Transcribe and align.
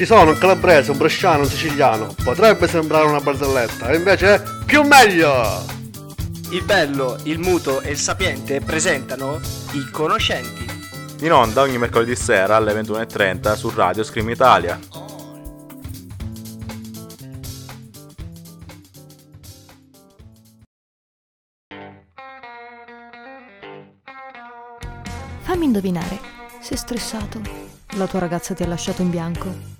Ci 0.00 0.06
sono 0.06 0.30
un 0.30 0.38
calabrese, 0.38 0.92
un 0.92 0.96
bresciano, 0.96 1.42
un 1.42 1.46
siciliano. 1.46 2.14
Potrebbe 2.24 2.66
sembrare 2.66 3.06
una 3.06 3.20
barzelletta, 3.20 3.90
e 3.90 3.96
invece 3.96 4.34
è 4.36 4.42
più 4.64 4.80
meglio! 4.80 5.62
Il 6.52 6.62
bello, 6.64 7.18
il 7.24 7.38
muto 7.38 7.82
e 7.82 7.90
il 7.90 7.98
sapiente 7.98 8.62
presentano 8.62 9.38
I 9.72 9.90
Conoscenti. 9.90 10.66
In 11.20 11.32
onda 11.32 11.60
ogni 11.60 11.76
mercoledì 11.76 12.16
sera 12.16 12.56
alle 12.56 12.72
21.30 12.80 13.54
su 13.56 13.70
Radio 13.74 14.02
Scream 14.02 14.30
Italia. 14.30 14.78
Fammi 25.42 25.64
indovinare, 25.66 26.18
sei 26.62 26.78
stressato? 26.78 27.42
La 27.96 28.06
tua 28.06 28.20
ragazza 28.20 28.54
ti 28.54 28.62
ha 28.62 28.66
lasciato 28.66 29.02
in 29.02 29.10
bianco? 29.10 29.79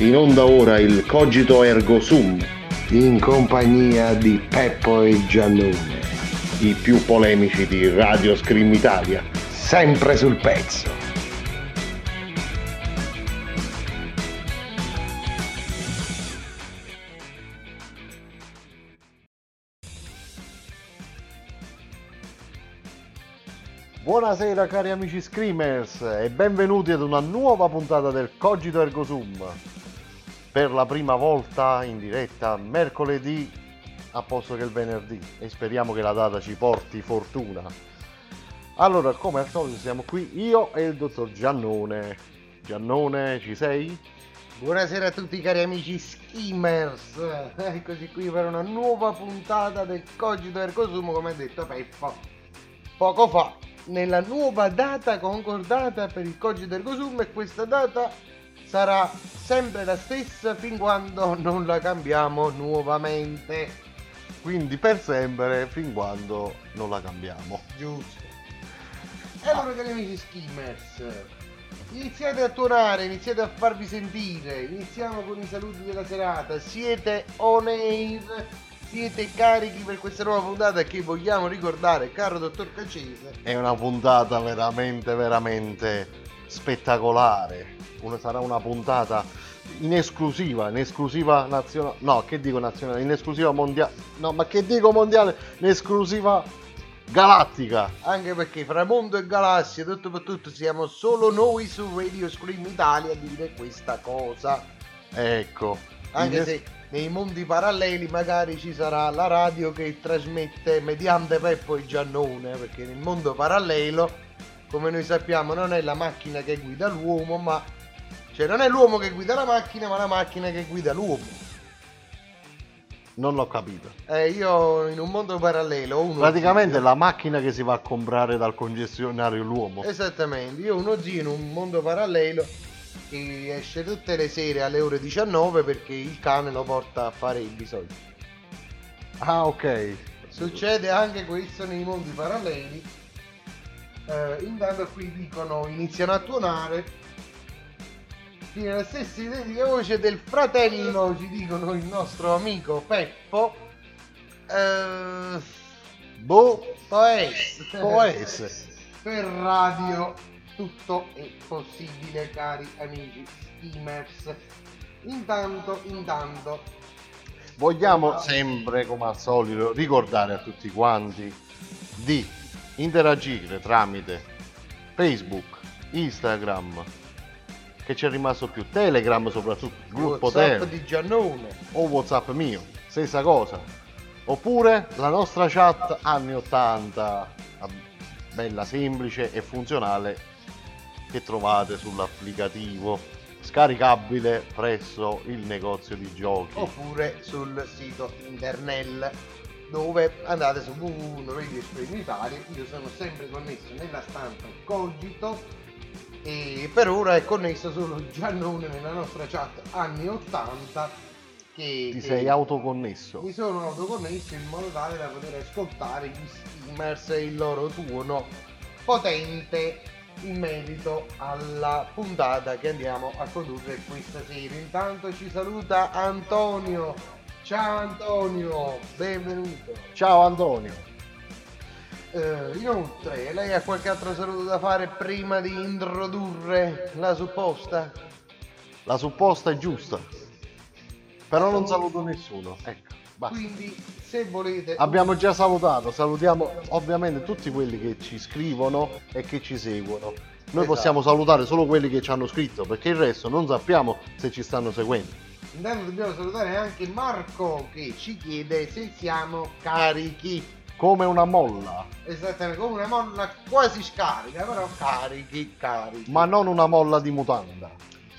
In 0.00 0.14
onda 0.14 0.44
ora 0.44 0.78
il 0.78 1.06
Cogito 1.06 1.62
Ergo 1.62 2.00
Sum, 2.00 2.38
in 2.90 3.18
compagnia 3.18 4.12
di 4.12 4.38
Peppo 4.46 5.00
e 5.00 5.24
Giannone, 5.26 6.00
i 6.58 6.74
più 6.74 7.02
polemici 7.06 7.66
di 7.66 7.88
Radio 7.88 8.36
Scream 8.36 8.74
Italia, 8.74 9.22
sempre 9.48 10.14
sul 10.18 10.36
pezzo. 10.36 10.90
Buonasera 24.02 24.66
cari 24.66 24.90
amici 24.90 25.22
Screamers 25.22 26.02
e 26.02 26.28
benvenuti 26.28 26.92
ad 26.92 27.00
una 27.00 27.20
nuova 27.20 27.66
puntata 27.70 28.10
del 28.10 28.32
Cogito 28.36 28.82
Ergo 28.82 29.02
Sum 29.02 29.44
per 30.56 30.70
la 30.70 30.86
prima 30.86 31.16
volta 31.16 31.84
in 31.84 31.98
diretta 31.98 32.56
mercoledì 32.56 33.52
a 34.12 34.22
posto 34.22 34.56
che 34.56 34.62
il 34.62 34.70
venerdì 34.70 35.20
e 35.38 35.50
speriamo 35.50 35.92
che 35.92 36.00
la 36.00 36.12
data 36.12 36.40
ci 36.40 36.54
porti 36.54 37.02
fortuna. 37.02 37.62
Allora, 38.76 39.12
come 39.12 39.40
al 39.40 39.48
solito 39.48 39.76
siamo 39.76 40.02
qui 40.06 40.30
io 40.40 40.72
e 40.72 40.84
il 40.84 40.94
dottor 40.94 41.30
Giannone. 41.30 42.16
Giannone, 42.62 43.38
ci 43.38 43.54
sei? 43.54 43.98
Buonasera 44.60 45.08
a 45.08 45.10
tutti 45.10 45.42
cari 45.42 45.60
amici 45.60 45.98
skimmers, 45.98 47.20
eccoci 47.56 48.08
qui 48.08 48.30
per 48.30 48.46
una 48.46 48.62
nuova 48.62 49.12
puntata 49.12 49.84
del 49.84 50.04
Cogito 50.16 50.58
Ergo 50.58 50.88
Sum 50.88 51.12
come 51.12 51.32
ha 51.32 51.34
detto 51.34 51.66
Peppo 51.66 52.14
poco 52.96 53.28
fa 53.28 53.54
nella 53.88 54.20
nuova 54.20 54.70
data 54.70 55.18
concordata 55.18 56.06
per 56.06 56.24
il 56.24 56.38
Cogito 56.38 56.74
Ergo 56.74 56.94
Sum 56.94 57.20
e 57.20 57.30
questa 57.30 57.66
data 57.66 58.10
sarà 58.66 59.10
sempre 59.44 59.84
la 59.84 59.96
stessa 59.96 60.54
fin 60.54 60.76
quando 60.76 61.34
non 61.38 61.66
la 61.66 61.78
cambiamo 61.78 62.50
nuovamente. 62.50 63.84
Quindi 64.42 64.76
per 64.76 65.00
sempre 65.00 65.66
fin 65.68 65.92
quando 65.92 66.54
non 66.72 66.90
la 66.90 67.00
cambiamo. 67.00 67.60
Giusto. 67.76 68.24
E 69.42 69.48
allora 69.48 69.74
cari 69.74 69.90
amici 69.90 70.16
skimmers, 70.16 71.02
iniziate 71.92 72.42
a 72.42 72.48
tuonare, 72.48 73.04
iniziate 73.04 73.40
a 73.40 73.48
farvi 73.48 73.86
sentire, 73.86 74.62
iniziamo 74.62 75.20
con 75.20 75.40
i 75.40 75.46
saluti 75.46 75.84
della 75.84 76.04
serata, 76.04 76.58
siete 76.58 77.24
on 77.36 77.68
air, 77.68 78.46
siete 78.88 79.30
carichi 79.32 79.82
per 79.82 79.98
questa 79.98 80.24
nuova 80.24 80.40
puntata 80.40 80.82
che 80.82 81.00
vogliamo 81.00 81.46
ricordare, 81.46 82.10
caro 82.10 82.40
dottor 82.40 82.74
Caccese. 82.74 83.34
È 83.42 83.54
una 83.54 83.74
puntata 83.74 84.40
veramente, 84.40 85.14
veramente 85.14 86.08
spettacolare. 86.46 87.75
Una- 88.06 88.18
sarà 88.18 88.38
una 88.40 88.60
puntata 88.60 89.24
in 89.80 89.92
esclusiva, 89.92 90.68
in 90.68 90.76
esclusiva 90.76 91.46
nazionale. 91.46 91.96
No, 91.98 92.24
che 92.24 92.40
dico 92.40 92.58
nazionale? 92.58 93.02
In 93.02 93.10
esclusiva 93.10 93.50
mondiale. 93.50 93.92
No, 94.18 94.32
ma 94.32 94.46
che 94.46 94.64
dico 94.64 94.92
mondiale? 94.92 95.36
In 95.58 95.66
esclusiva 95.66 96.42
galattica. 97.10 97.90
Anche 98.02 98.34
perché 98.34 98.64
fra 98.64 98.84
mondo 98.84 99.16
e 99.16 99.26
galassia, 99.26 99.84
tutto 99.84 100.10
per 100.10 100.22
tutto, 100.22 100.50
siamo 100.50 100.86
solo 100.86 101.32
noi 101.32 101.66
su 101.66 101.86
Radio 101.96 102.28
Scream 102.28 102.64
Italia 102.66 103.12
a 103.12 103.16
dire 103.16 103.52
questa 103.56 103.98
cosa. 104.00 104.62
Ecco. 105.12 105.76
Anche 106.12 106.38
es- 106.38 106.44
se 106.44 106.62
nei 106.90 107.08
mondi 107.08 107.44
paralleli 107.44 108.06
magari 108.06 108.56
ci 108.58 108.72
sarà 108.72 109.10
la 109.10 109.26
radio 109.26 109.72
che 109.72 109.98
trasmette 110.00 110.80
mediante 110.80 111.38
Peppo 111.38 111.76
e 111.76 111.84
Giannone, 111.84 112.56
perché 112.56 112.84
nel 112.84 112.98
mondo 112.98 113.34
parallelo, 113.34 114.08
come 114.70 114.90
noi 114.90 115.02
sappiamo, 115.04 115.54
non 115.54 115.72
è 115.72 115.80
la 115.82 115.94
macchina 115.94 116.40
che 116.42 116.56
guida 116.58 116.88
l'uomo, 116.88 117.36
ma 117.38 117.62
cioè 118.36 118.46
non 118.46 118.60
è 118.60 118.68
l'uomo 118.68 118.98
che 118.98 119.08
guida 119.12 119.34
la 119.34 119.46
macchina, 119.46 119.88
ma 119.88 119.96
la 119.96 120.06
macchina 120.06 120.50
che 120.50 120.64
guida 120.68 120.92
l'uomo. 120.92 121.24
Non 123.14 123.34
l'ho 123.34 123.46
capito. 123.48 123.90
Eh, 124.08 124.28
io 124.28 124.88
in 124.88 125.00
un 125.00 125.08
mondo 125.10 125.38
parallelo 125.38 125.96
ho 125.96 126.02
uno 126.02 126.20
Praticamente 126.20 126.74
zio- 126.74 126.82
la 126.82 126.94
macchina 126.94 127.40
che 127.40 127.50
si 127.50 127.62
va 127.62 127.72
a 127.72 127.78
comprare 127.78 128.36
dal 128.36 128.54
concessionario 128.54 129.42
l'uomo. 129.42 129.84
Esattamente, 129.84 130.60
io 130.60 130.74
ho 130.74 130.78
uno 130.78 131.00
zio 131.00 131.20
in 131.20 131.26
un 131.26 131.50
mondo 131.50 131.80
parallelo 131.80 132.46
che 133.08 133.56
esce 133.56 133.84
tutte 133.84 134.16
le 134.16 134.28
sere 134.28 134.60
alle 134.60 134.80
ore 134.80 135.00
19 135.00 135.62
perché 135.62 135.94
il 135.94 136.20
cane 136.20 136.50
lo 136.50 136.62
porta 136.62 137.06
a 137.06 137.10
fare 137.10 137.38
i 137.38 137.46
bisogni. 137.46 137.86
Ah, 139.20 139.46
ok. 139.46 139.94
Succede 140.28 140.90
anche 140.90 141.24
questo 141.24 141.64
nei 141.64 141.84
mondi 141.84 142.10
paralleli. 142.10 142.82
Eh, 144.08 144.36
intanto 144.42 144.86
qui 144.92 145.10
dicono 145.10 145.66
iniziano 145.68 146.12
a 146.12 146.18
tuonare. 146.18 147.04
Fino 148.56 148.72
alla 148.72 148.84
stessa 148.84 149.20
identica 149.20 149.66
voce 149.66 149.98
del 149.98 150.18
fratello, 150.18 151.14
ci 151.18 151.28
dicono 151.28 151.74
il 151.74 151.84
nostro 151.84 152.36
amico 152.36 152.82
Peppo. 152.86 153.54
Eh, 154.48 155.38
Boh, 156.20 156.74
può 156.88 158.00
essere. 158.00 158.50
Per 159.02 159.24
radio 159.26 160.14
tutto 160.56 161.08
è 161.12 161.30
possibile, 161.46 162.30
cari 162.30 162.66
amici 162.78 163.26
steamers. 163.58 164.34
Intanto, 165.02 165.82
intanto, 165.84 166.62
Vogliamo 167.56 168.18
sempre, 168.20 168.86
come 168.86 169.04
al 169.04 169.18
solito, 169.18 169.72
ricordare 169.72 170.32
a 170.32 170.38
tutti 170.38 170.70
quanti 170.70 171.30
di 171.96 172.26
interagire 172.76 173.60
tramite 173.60 174.24
Facebook, 174.94 175.58
Instagram 175.90 177.04
che 177.86 177.94
c'è 177.94 178.10
rimasto 178.10 178.48
più 178.48 178.68
Telegram 178.68 179.30
soprattutto, 179.30 179.74
il 179.86 179.94
gruppo 179.94 180.26
WhatsApp 180.26 180.42
Telegram 180.42 180.68
di 180.68 180.84
Giannone. 180.84 181.48
o 181.72 181.82
Whatsapp 181.82 182.28
mio, 182.30 182.62
stessa 182.88 183.22
cosa. 183.22 183.60
Oppure 184.24 184.88
la 184.96 185.08
nostra 185.08 185.48
chat 185.48 185.98
anni 186.02 186.34
80, 186.34 187.34
ah, 187.60 187.68
bella 188.34 188.64
semplice 188.64 189.32
e 189.32 189.40
funzionale 189.40 190.18
che 191.12 191.22
trovate 191.22 191.78
sull'applicativo 191.78 192.98
scaricabile 193.40 194.44
presso 194.52 195.22
il 195.26 195.38
negozio 195.46 195.94
di 195.94 196.12
giochi. 196.12 196.58
oppure 196.58 197.18
sul 197.20 197.64
sito 197.72 198.12
internet 198.26 199.12
dove 199.70 200.12
andate 200.24 200.60
su 200.60 200.70
www.radio 200.72 201.62
Stream 201.62 201.94
Italia 201.94 202.38
io 202.52 202.66
sono 202.66 202.88
sempre 202.96 203.30
connesso 203.30 203.72
nella 203.78 204.02
stanza 204.02 204.44
Cogito 204.64 205.40
e 206.26 206.68
per 206.74 206.88
ora 206.88 207.14
è 207.14 207.24
connesso 207.24 207.70
solo 207.70 208.10
Giannone 208.10 208.66
nella 208.66 208.90
nostra 208.90 209.26
chat 209.26 209.62
anni 209.70 210.08
80 210.08 210.90
che, 211.54 211.90
Ti 211.92 212.00
sei 212.00 212.28
autoconnesso? 212.28 213.22
mi 213.22 213.32
sono 213.32 213.62
autoconnesso 213.68 214.34
in 214.34 214.44
modo 214.48 214.66
tale 214.68 214.98
da 214.98 215.06
poter 215.06 215.40
ascoltare 215.40 216.08
gli 216.08 216.26
streamers 216.26 217.10
e 217.10 217.22
il 217.22 217.36
loro 217.36 217.68
tuono 217.68 218.26
potente 218.84 219.80
in 220.22 220.38
merito 220.38 221.06
alla 221.18 221.88
puntata 221.94 222.56
che 222.56 222.70
andiamo 222.70 223.12
a 223.18 223.26
condurre 223.32 223.78
questa 223.88 224.20
sera. 224.26 224.54
Intanto 224.54 225.14
ci 225.14 225.30
saluta 225.30 225.92
Antonio. 225.92 226.94
Ciao 227.42 227.78
Antonio, 227.78 228.78
benvenuto. 228.96 229.72
Ciao 229.92 230.22
Antonio. 230.22 230.95
Eh, 232.16 232.56
inoltre, 232.56 233.34
lei 233.34 233.52
ha 233.52 233.60
qualche 233.60 233.90
altro 233.90 234.14
saluto 234.14 234.44
da 234.44 234.58
fare 234.58 234.88
prima 234.88 235.40
di 235.40 235.52
introdurre 235.52 236.90
la 236.94 237.14
supposta? 237.14 237.92
La 238.84 238.96
supposta 238.96 239.50
è 239.50 239.58
giusta. 239.58 240.00
Però 241.28 241.50
non 241.50 241.66
saluto 241.66 242.02
nessuno. 242.02 242.56
Ecco, 242.64 242.94
basta. 243.16 243.36
Quindi, 243.36 243.76
se 244.02 244.24
volete... 244.24 244.76
Abbiamo 244.76 245.14
già 245.14 245.34
salutato, 245.34 245.90
salutiamo 245.90 246.52
ovviamente 246.70 247.22
tutti 247.22 247.50
quelli 247.50 247.78
che 247.78 247.98
ci 248.00 248.18
scrivono 248.18 248.92
e 249.12 249.20
che 249.20 249.42
ci 249.42 249.58
seguono. 249.58 250.06
Noi 250.06 250.62
Esatto. 250.62 250.64
possiamo 250.64 251.02
salutare 251.02 251.44
solo 251.44 251.66
quelli 251.66 251.90
che 251.90 252.00
ci 252.00 252.10
hanno 252.10 252.26
scritto, 252.26 252.64
perché 252.64 252.88
il 252.88 252.96
resto 252.96 253.28
non 253.28 253.46
sappiamo 253.46 253.98
se 254.16 254.30
ci 254.30 254.42
stanno 254.42 254.72
seguendo. 254.72 255.10
Intanto 255.54 255.84
dobbiamo 255.84 256.14
salutare 256.14 256.56
anche 256.56 256.86
Marco 256.86 257.68
che 257.74 257.92
ci 257.98 258.16
chiede 258.16 258.70
se 258.70 258.90
siamo 258.96 259.50
carichi. 259.60 260.55
Come 260.76 261.04
una 261.06 261.24
molla, 261.24 261.84
Esattamente, 262.04 262.60
come 262.60 262.84
una 262.84 262.86
molla 262.86 263.32
quasi 263.48 263.82
scarica, 263.82 264.44
però 264.44 264.68
carichi, 264.76 265.56
carichi. 265.58 266.10
ma 266.10 266.24
non 266.26 266.46
una 266.46 266.66
molla 266.66 267.00
di 267.00 267.10
mutanda. 267.10 267.70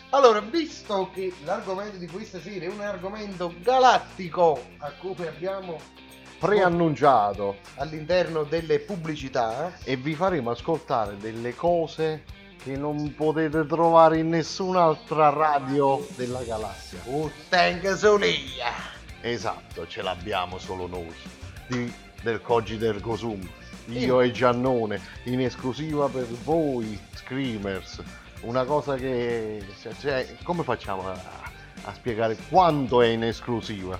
Allora, 0.09 0.39
visto 0.39 1.09
che 1.13 1.33
l'argomento 1.43 1.97
di 1.97 2.07
questa 2.07 2.39
sera 2.41 2.65
è 2.65 2.69
un 2.69 2.81
argomento 2.81 3.53
galattico 3.61 4.59
a 4.79 4.91
cui 4.91 5.25
abbiamo 5.27 5.77
Preannunciato 6.39 7.57
all'interno 7.77 8.43
delle 8.43 8.77
pubblicità, 8.79 9.73
e 9.83 9.95
vi 9.95 10.13
faremo 10.13 10.51
ascoltare 10.51 11.17
delle 11.17 11.55
cose 11.55 12.23
che 12.63 12.77
non 12.77 13.15
potete 13.15 13.65
trovare 13.65 14.19
in 14.19 14.29
nessun'altra 14.29 15.29
radio 15.29 16.05
della 16.15 16.43
galassia. 16.43 16.99
Uttenga 17.05 17.95
Solia. 17.95 18.71
Esatto, 19.21 19.87
ce 19.87 20.01
l'abbiamo 20.03 20.59
solo 20.59 20.85
noi. 20.85 21.15
Di- 21.67 21.91
del 22.21 22.41
Cogito 22.41 22.85
Ergo 22.85 23.15
Sum. 23.15 23.47
Io 23.87 24.19
e 24.21 24.31
Giannone, 24.31 24.99
in 25.23 25.39
esclusiva 25.39 26.07
per 26.07 26.27
voi, 26.43 26.99
Screamers. 27.15 28.01
Una 28.41 28.65
cosa 28.65 28.95
che... 28.95 29.63
cioè, 29.99 30.35
come 30.43 30.63
facciamo 30.63 31.07
a, 31.07 31.17
a 31.83 31.93
spiegare 31.93 32.37
quanto 32.49 33.01
è 33.01 33.07
in 33.07 33.23
esclusiva? 33.23 33.97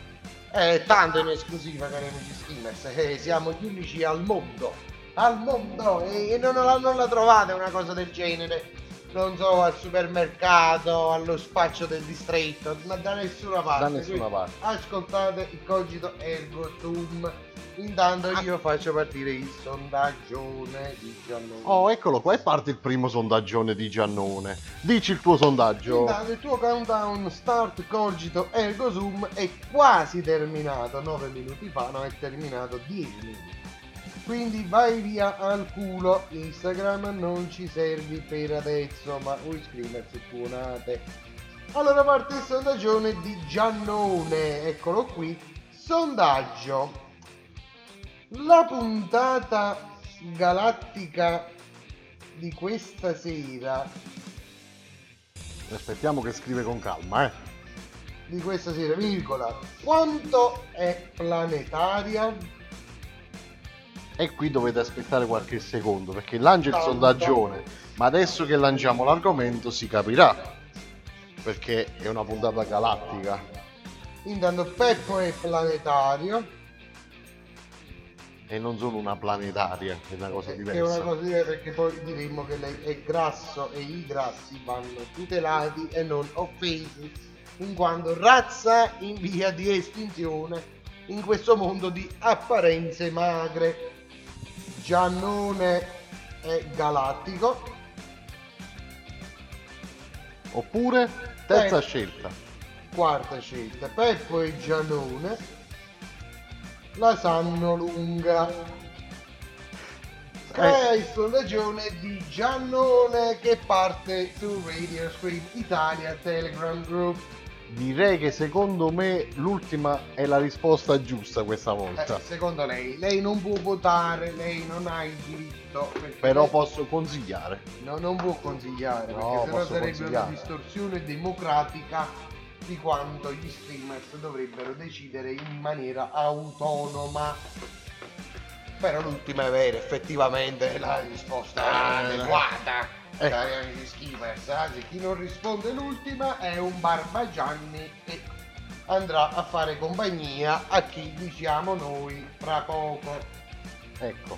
È 0.52 0.84
tanto 0.86 1.20
in 1.20 1.28
esclusiva, 1.28 1.88
cari 1.88 2.08
amici 2.08 2.34
skimmers, 2.34 2.86
eh, 2.96 3.18
siamo 3.18 3.52
gli 3.60 3.66
unici 3.66 4.04
al 4.04 4.24
mondo, 4.24 4.74
al 5.14 5.38
mondo, 5.40 6.04
e, 6.06 6.32
e 6.32 6.38
non, 6.38 6.56
la, 6.56 6.78
non 6.78 6.96
la 6.96 7.08
trovate 7.08 7.54
una 7.54 7.70
cosa 7.70 7.94
del 7.94 8.12
genere, 8.12 8.72
non 9.18 9.36
so, 9.36 9.64
al 9.64 9.76
supermercato, 9.76 11.12
allo 11.12 11.38
spaccio 11.38 11.88
del 11.88 12.04
distretto, 12.04 12.78
ma 12.84 12.96
da 12.98 13.16
nessuna 13.16 13.62
parte. 13.62 13.84
Da 13.84 13.90
nessuna 13.90 14.28
parte. 14.28 14.52
Ascoltate 14.60 15.48
il 15.52 15.64
cogito 15.64 16.14
ergo 16.20 16.72
sum. 16.80 17.32
Intanto 17.78 18.32
io 18.42 18.58
faccio 18.58 18.92
partire 18.94 19.32
il 19.32 19.50
sondaggione 19.62 20.96
di 21.00 21.16
Giannone. 21.26 21.62
Oh, 21.64 21.92
eccolo 21.92 22.22
qua, 22.22 22.34
e 22.34 22.40
parte 22.40 22.72
il 22.72 22.78
primo 22.78 23.08
sondaggione 23.08 23.76
di 23.76 23.90
Giannone. 23.90 24.58
Dici 24.82 25.12
il 25.12 25.20
tuo 25.20 25.38
sondaggio. 25.38 26.02
Intanto 26.02 26.32
il 26.32 26.40
tuo 26.40 26.58
countdown 26.58 27.30
start 27.30 27.86
cogito 27.88 28.50
ergo 28.52 28.92
sum 28.92 29.28
è 29.34 29.50
quasi 29.72 30.22
terminato 30.22 31.02
9 31.02 31.28
minuti 31.30 31.70
fa, 31.70 31.90
no 31.92 32.04
è 32.04 32.10
terminato 32.20 32.80
10 32.86 33.16
minuti. 33.22 33.56
Quindi 34.28 34.64
vai 34.68 35.02
via 35.02 35.38
al 35.38 35.72
culo, 35.72 36.26
Instagram 36.30 37.18
non 37.18 37.50
ci 37.50 37.68
servi 37.68 38.20
per 38.20 38.52
adesso, 38.52 39.18
ma 39.24 39.36
voi 39.44 39.60
screamers 39.64 40.10
tuonate. 40.30 41.02
Allora 41.72 42.04
parte 42.04 42.36
il 42.36 42.42
sondaggione 42.42 43.20
di 43.22 43.36
Giannone, 43.48 44.68
eccolo 44.68 45.06
qui. 45.06 45.36
Sondaggio. 45.72 46.92
La 48.28 48.66
puntata 48.68 49.98
galattica 50.36 51.48
di 52.36 52.54
questa 52.54 53.16
sera 53.16 53.90
Aspettiamo 55.70 56.22
che 56.22 56.32
scrive 56.32 56.64
con 56.64 56.80
calma, 56.80 57.26
eh. 57.26 57.32
di 58.28 58.40
questa 58.40 58.74
sera, 58.74 58.96
virgola, 58.96 59.54
quanto 59.84 60.64
è 60.72 61.12
planetaria? 61.14 62.57
E 64.20 64.34
qui 64.34 64.50
dovete 64.50 64.80
aspettare 64.80 65.28
qualche 65.28 65.60
secondo 65.60 66.12
perché 66.12 66.40
lancia 66.40 66.70
il 66.70 66.82
sondaggione, 66.82 67.62
ma 67.98 68.08
adesso 68.08 68.46
che 68.46 68.56
lanciamo 68.56 69.04
l'argomento 69.04 69.70
si 69.70 69.88
capirà. 69.88 70.56
Perché 71.44 71.96
è 71.98 72.08
una 72.08 72.24
puntata 72.24 72.64
galattica. 72.64 73.40
Intanto 74.24 74.66
Peppo 74.66 75.20
è 75.20 75.32
planetario, 75.40 76.46
E 78.48 78.58
non 78.60 78.78
solo 78.78 78.98
una 78.98 79.16
planetaria, 79.16 80.00
è 80.10 80.16
una 80.16 80.30
cosa 80.30 80.48
che 80.48 80.54
è 80.54 80.58
diversa. 80.58 80.96
una 80.96 81.04
cosa 81.04 81.22
diversa 81.22 81.50
perché 81.50 81.72
poi 81.72 82.04
diremmo 82.04 82.46
che 82.46 82.58
lei 82.58 82.76
è 82.84 83.02
grasso 83.04 83.72
e 83.74 83.82
i 83.82 84.06
grassi 84.08 84.60
vanno 84.66 85.06
tutelati 85.14 85.90
e 85.92 86.02
non 86.04 86.28
offesi, 86.34 87.12
in 87.58 87.74
quanto 87.76 88.18
razza 88.18 88.94
in 89.00 89.16
via 89.16 89.52
di 89.52 89.70
estinzione 89.70 90.76
in 91.08 91.22
questo 91.22 91.56
mondo 91.56 91.90
di 91.90 92.10
apparenze 92.20 93.12
magre. 93.12 93.97
Giannone 94.92 95.86
è 96.40 96.64
galattico, 96.74 97.62
Oppure, 100.52 101.10
terza 101.46 101.80
Eh. 101.80 101.82
scelta. 101.82 102.30
quarta 102.96 103.38
scelta, 103.40 103.90
Peppo 103.90 104.40
e 104.40 104.58
Giannone 104.58 105.38
la 106.94 107.18
sanno 107.18 107.76
lunga. 107.76 108.50
Crea 110.54 110.94
il 110.94 111.04
sondaggione 111.14 111.84
di 112.00 112.24
Giannone 112.30 113.40
che 113.42 113.60
parte 113.66 114.32
su 114.40 114.64
Radio 114.66 115.12
Scream 115.12 115.44
Italia 115.52 116.16
Telegram 116.24 116.82
Group. 116.86 117.20
Direi 117.70 118.18
che 118.18 118.32
secondo 118.32 118.92
me 118.92 119.28
l'ultima 119.36 120.00
è 120.14 120.26
la 120.26 120.38
risposta 120.38 121.02
giusta 121.02 121.44
questa 121.44 121.74
Eh, 121.74 121.76
volta. 121.76 122.20
secondo 122.20 122.66
lei, 122.66 122.98
lei 122.98 123.20
non 123.22 123.42
può 123.42 123.56
votare, 123.62 124.32
lei 124.32 124.66
non 124.66 124.88
ha 124.88 125.04
il 125.04 125.14
diritto. 125.26 125.92
Però 126.22 126.48
posso 126.48 126.86
consigliare. 126.86 127.62
No, 127.84 127.98
non 128.00 128.16
può 128.16 128.34
consigliare, 128.42 129.12
No, 129.12 129.18
perché 129.44 129.46
sennò 129.52 129.66
sarebbe 129.66 130.06
una 130.06 130.28
distorsione 130.30 131.04
democratica 131.04 132.08
di 132.66 132.78
quanto 132.78 133.32
gli 133.34 133.50
streamers 133.50 134.16
dovrebbero 134.20 134.74
decidere 134.74 135.32
in 135.34 135.60
maniera 135.60 136.12
autonoma. 136.12 137.36
Però 138.80 139.02
l'ultima 139.02 139.48
è 139.48 139.50
vera, 139.50 139.78
effettivamente 139.78 140.74
è 140.76 140.78
la 140.78 141.00
risposta 141.00 141.64
Eh, 141.64 142.06
adeguata. 142.14 142.88
eh. 143.18 143.30
Cari 143.30 143.54
amici 143.56 143.86
streamers, 143.88 144.50
anzi 144.50 144.86
chi 144.90 145.00
non 145.00 145.16
risponde 145.16 145.72
l'ultima 145.72 146.38
è 146.40 146.58
un 146.58 146.80
Barbagianni 146.80 147.92
che 148.06 148.22
andrà 148.86 149.30
a 149.30 149.44
fare 149.44 149.78
compagnia 149.80 150.66
a 150.68 150.82
chi 150.84 151.12
diciamo 151.16 151.74
noi 151.74 152.28
fra 152.38 152.62
poco. 152.62 153.18
Ecco. 154.00 154.38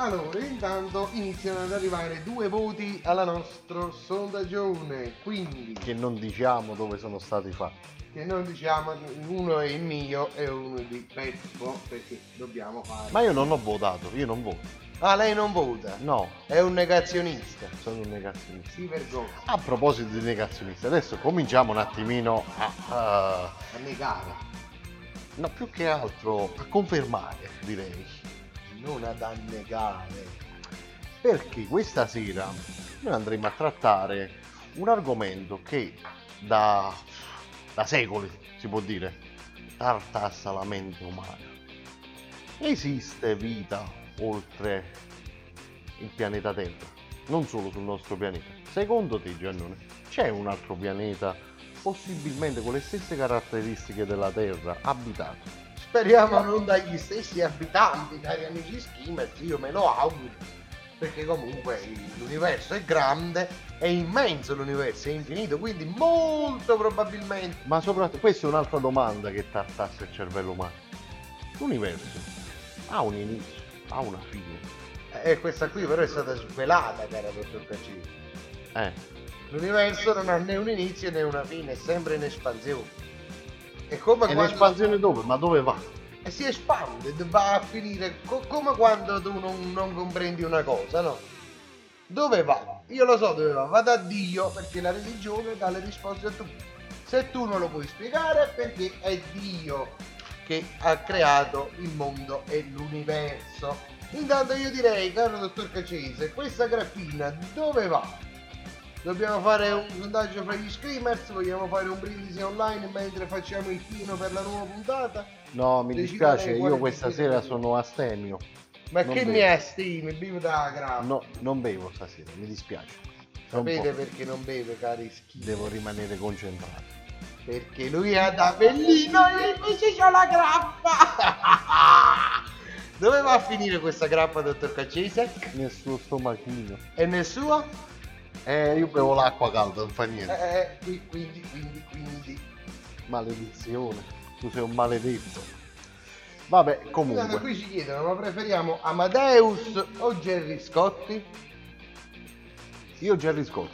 Allora, 0.00 0.38
intanto 0.38 1.08
iniziano 1.14 1.58
ad 1.62 1.72
arrivare 1.72 2.22
due 2.22 2.48
voti 2.48 3.00
alla 3.04 3.24
nostro 3.24 3.90
sondaggione, 3.90 5.14
quindi 5.24 5.72
Che 5.72 5.92
non 5.92 6.14
diciamo 6.14 6.74
dove 6.76 6.98
sono 6.98 7.18
stati 7.18 7.50
fatti. 7.50 7.88
che 8.12 8.24
noi 8.24 8.44
diciamo 8.44 8.92
uno 9.26 9.58
è 9.58 9.66
il 9.66 9.82
mio 9.82 10.28
e 10.36 10.48
uno 10.48 10.78
di 10.78 11.04
Peppo 11.12 11.80
perché 11.88 12.20
dobbiamo 12.36 12.84
fare. 12.84 13.10
Ma 13.10 13.22
io 13.22 13.32
non 13.32 13.50
ho 13.50 13.56
votato, 13.60 14.08
io 14.14 14.24
non 14.26 14.40
voto. 14.42 14.86
Ah, 15.00 15.16
lei 15.16 15.34
non 15.34 15.50
vota? 15.52 15.96
No, 16.00 16.28
È 16.46 16.60
un 16.60 16.74
negazionista. 16.74 17.66
sono 17.82 17.96
un 18.02 18.08
negazionista. 18.08 18.70
Si 18.70 18.86
vergogna 18.86 19.28
A 19.46 19.58
proposito 19.58 20.10
di 20.16 20.20
negazionisti, 20.24 20.86
adesso 20.86 21.18
cominciamo 21.18 21.72
un 21.72 21.78
attimino 21.78 22.44
a, 22.56 22.72
a- 22.88 23.42
a 23.44 23.78
negare, 23.84 24.30
no, 25.36 25.48
più 25.50 25.68
che 25.70 25.88
altro 25.88 26.52
a 26.56 26.64
confermare, 26.68 27.48
direi. 27.64 28.06
Non 28.80 29.04
ad 29.04 29.22
annegare. 29.22 30.46
Perché 31.20 31.66
questa 31.66 32.06
sera 32.06 32.48
noi 33.00 33.12
andremo 33.12 33.46
a 33.46 33.50
trattare 33.50 34.30
un 34.74 34.88
argomento 34.88 35.60
che 35.62 35.94
da, 36.40 36.94
da 37.74 37.84
secoli, 37.84 38.30
si 38.58 38.68
può 38.68 38.80
dire, 38.80 39.16
tartassa 39.76 40.52
la 40.52 40.64
mente 40.64 41.04
umana. 41.04 41.46
Esiste 42.58 43.36
vita 43.36 43.84
oltre 44.20 44.90
il 45.98 46.10
pianeta 46.14 46.52
Terra, 46.54 46.86
non 47.26 47.46
solo 47.46 47.70
sul 47.70 47.82
nostro 47.82 48.16
pianeta. 48.16 48.50
Secondo 48.70 49.20
te, 49.20 49.36
Giannone, 49.36 49.76
c'è 50.08 50.28
un 50.28 50.46
altro 50.48 50.74
pianeta 50.74 51.36
possibilmente 51.82 52.60
con 52.60 52.72
le 52.72 52.80
stesse 52.80 53.16
caratteristiche 53.16 54.04
della 54.04 54.30
Terra 54.30 54.78
abitato? 54.82 55.67
Speriamo 55.88 56.42
non 56.42 56.66
dagli 56.66 56.98
stessi 56.98 57.40
abitanti, 57.40 58.20
cari 58.20 58.44
amici 58.44 58.78
skimmers, 58.78 59.40
io 59.40 59.58
me 59.58 59.70
lo 59.70 59.90
auguro. 59.90 60.34
Perché 60.98 61.24
comunque 61.24 61.80
l'universo 62.18 62.74
è 62.74 62.82
grande, 62.82 63.48
è 63.78 63.86
immenso 63.86 64.54
l'universo, 64.54 65.08
è 65.08 65.12
infinito, 65.12 65.58
quindi 65.58 65.84
molto 65.86 66.76
probabilmente 66.76 67.56
Ma 67.64 67.80
soprattutto, 67.80 68.18
questa 68.18 68.46
è 68.46 68.50
un'altra 68.50 68.78
domanda 68.78 69.30
che 69.30 69.48
tartassa 69.50 70.02
il 70.02 70.12
cervello 70.12 70.50
umano. 70.50 70.72
L'universo 71.56 72.18
ha 72.88 73.00
un 73.00 73.14
inizio, 73.14 73.62
ha 73.88 74.00
una 74.00 74.20
fine. 74.28 74.58
E 75.22 75.40
questa 75.40 75.68
qui 75.68 75.86
però 75.86 76.02
è 76.02 76.06
stata 76.06 76.34
svelata, 76.34 77.06
cara 77.06 77.30
dottor 77.30 77.64
Caccini. 77.66 78.02
Eh, 78.74 78.92
L'universo 79.50 80.12
non 80.12 80.28
ha 80.28 80.36
né 80.36 80.56
un 80.56 80.68
inizio 80.68 81.10
né 81.10 81.22
una 81.22 81.44
fine, 81.44 81.72
è 81.72 81.76
sempre 81.76 82.16
in 82.16 82.24
espansione. 82.24 83.06
È 83.88 83.96
come 83.98 84.24
e 84.24 84.34
quando... 84.34 84.42
l'espansione 84.42 84.98
dove? 84.98 85.22
Ma 85.24 85.36
dove 85.36 85.62
va? 85.62 85.74
E 86.22 86.30
si 86.30 86.44
espande, 86.44 87.14
va 87.16 87.54
a 87.54 87.60
finire 87.60 88.16
co- 88.26 88.44
come 88.46 88.72
quando 88.76 89.20
tu 89.22 89.38
non, 89.38 89.72
non 89.72 89.94
comprendi 89.94 90.42
una 90.42 90.62
cosa, 90.62 91.00
no? 91.00 91.18
Dove 92.06 92.42
va? 92.42 92.80
Io 92.88 93.04
lo 93.04 93.16
so 93.16 93.32
dove 93.32 93.52
va, 93.52 93.64
va 93.64 93.80
da 93.80 93.96
Dio 93.96 94.48
perché 94.50 94.80
la 94.80 94.92
religione 94.92 95.56
dà 95.56 95.70
le 95.70 95.80
risposte 95.80 96.26
a 96.26 96.30
tutti. 96.30 96.64
Se 97.04 97.30
tu 97.30 97.46
non 97.46 97.60
lo 97.60 97.68
puoi 97.68 97.86
spiegare 97.86 98.52
perché 98.54 98.92
è 99.00 99.18
Dio 99.32 99.88
che 100.44 100.64
ha 100.80 100.96
creato 100.98 101.70
il 101.78 101.90
mondo 101.90 102.42
e 102.48 102.66
l'universo. 102.70 103.76
Intanto 104.10 104.54
io 104.54 104.70
direi, 104.70 105.12
caro 105.12 105.38
dottor 105.38 105.70
Cacese, 105.70 106.32
questa 106.32 106.66
graffina 106.66 107.36
dove 107.54 107.86
va? 107.86 108.26
Dobbiamo 109.02 109.40
fare 109.40 109.70
un 109.70 109.86
sondaggio 109.88 110.42
fra 110.42 110.54
gli 110.56 110.68
screamers, 110.70 111.30
vogliamo 111.30 111.66
fare 111.68 111.88
un 111.88 111.98
brindisi 112.00 112.42
online 112.42 112.90
mentre 112.92 113.26
facciamo 113.26 113.70
il 113.70 113.80
chino 113.86 114.16
per 114.16 114.32
la 114.32 114.40
nuova 114.42 114.64
puntata? 114.64 115.24
No, 115.52 115.82
mi 115.82 115.94
Decidere 115.94 116.34
dispiace, 116.36 116.58
io 116.58 116.76
questa 116.78 117.10
sera 117.10 117.40
sono 117.40 117.76
astemio. 117.76 118.38
Ma 118.90 119.02
Non 119.02 119.14
che 119.14 119.20
bevo. 119.20 119.32
mi 119.32 119.40
estimi, 119.42 120.12
bevo 120.14 120.38
da 120.38 120.72
graffa. 120.74 121.02
No, 121.02 121.22
non 121.40 121.60
bevo 121.60 121.90
stasera, 121.94 122.30
mi 122.36 122.46
dispiace. 122.46 122.96
Sapete 123.48 123.92
perché 123.92 124.24
non 124.24 124.42
beve, 124.44 124.76
cari 124.78 125.08
schifi? 125.10 125.44
Devo 125.44 125.68
rimanere 125.68 126.16
concentrato. 126.16 126.96
Perché 127.44 127.88
lui 127.88 128.12
è 128.12 128.18
ad 128.18 128.38
Avellino 128.38 129.26
e 129.28 129.54
invece 129.56 129.94
c'ho 129.96 130.10
la 130.10 130.26
grappa! 130.26 130.90
Dove 132.98 133.20
va 133.22 133.34
a 133.34 133.38
finire 133.38 133.78
questa 133.78 134.06
grappa, 134.06 134.42
dottor 134.42 134.74
Caccese? 134.74 135.30
Nel 135.52 135.70
suo 135.70 135.96
stomachino. 135.98 136.76
E 136.94 137.06
nel 137.06 137.24
suo? 137.24 137.64
Eh, 138.44 138.78
io 138.78 138.86
bevo 138.86 139.14
l'acqua 139.14 139.50
calda, 139.50 139.80
non 139.82 139.90
fa 139.90 140.04
niente. 140.04 140.32
Eh, 140.32 140.78
qui- 140.84 141.06
quindi, 141.08 141.40
quindi, 141.50 141.84
quindi. 141.90 142.40
Maledizione. 143.06 144.02
Tu 144.40 144.50
sei 144.50 144.62
un 144.62 144.70
maledetto. 144.70 145.40
Vabbè, 146.46 146.90
comunque. 146.90 147.40
qui 147.40 147.56
ci 147.56 147.68
chiedono, 147.68 148.08
ma 148.08 148.20
preferiamo 148.20 148.78
Amadeus 148.80 149.84
o 149.98 150.18
Gerry 150.18 150.58
Scotti? 150.60 151.22
Io 153.00 153.16
Gerry 153.16 153.44
Scott. 153.44 153.70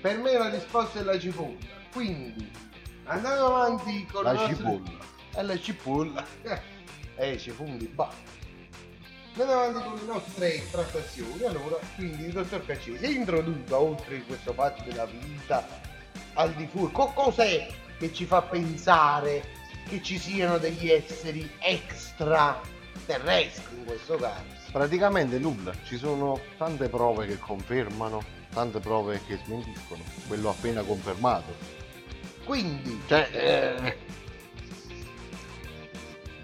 Per 0.00 0.18
me 0.18 0.32
la 0.36 0.48
risposta 0.50 0.98
è 1.00 1.02
la 1.02 1.18
cipolla. 1.18 1.56
Quindi, 1.92 2.50
andando 3.04 3.46
avanti 3.46 4.06
con 4.12 4.24
La 4.24 4.32
nostri- 4.32 4.56
cipolla. 4.56 4.90
È 5.34 5.42
la 5.42 5.58
cipolla. 5.58 6.26
Eh, 7.16 7.38
cipolla, 7.38 7.86
bah. 7.94 8.10
Andiamo 9.34 9.62
avanti 9.62 9.82
con 9.88 9.94
le 9.94 10.04
nostre 10.12 10.62
trattazioni. 10.70 11.42
Allora, 11.44 11.76
quindi 11.96 12.24
il 12.24 12.32
dottor 12.32 12.66
Caccese 12.66 13.06
introduca, 13.06 13.78
oltre 13.78 14.22
questo 14.24 14.52
fatto 14.52 14.82
della 14.84 15.06
vita 15.06 15.66
al 16.34 16.52
di 16.52 16.66
fuori, 16.66 16.92
co- 16.92 17.12
cos'è 17.14 17.66
che 17.98 18.12
ci 18.12 18.26
fa 18.26 18.42
pensare 18.42 19.42
che 19.88 20.02
ci 20.02 20.18
siano 20.18 20.58
degli 20.58 20.90
esseri 20.90 21.50
extraterrestri 21.60 23.76
in 23.76 23.86
questo 23.86 24.16
caso? 24.16 24.44
Praticamente 24.70 25.38
nulla. 25.38 25.72
Ci 25.82 25.96
sono 25.96 26.38
tante 26.58 26.90
prove 26.90 27.26
che 27.26 27.38
confermano, 27.38 28.22
tante 28.52 28.80
prove 28.80 29.18
che 29.26 29.38
smentiscono. 29.44 30.02
Quello 30.26 30.50
appena 30.50 30.82
confermato. 30.82 31.54
Quindi, 32.44 33.00
Cioè, 33.06 33.28
eh... 33.32 33.96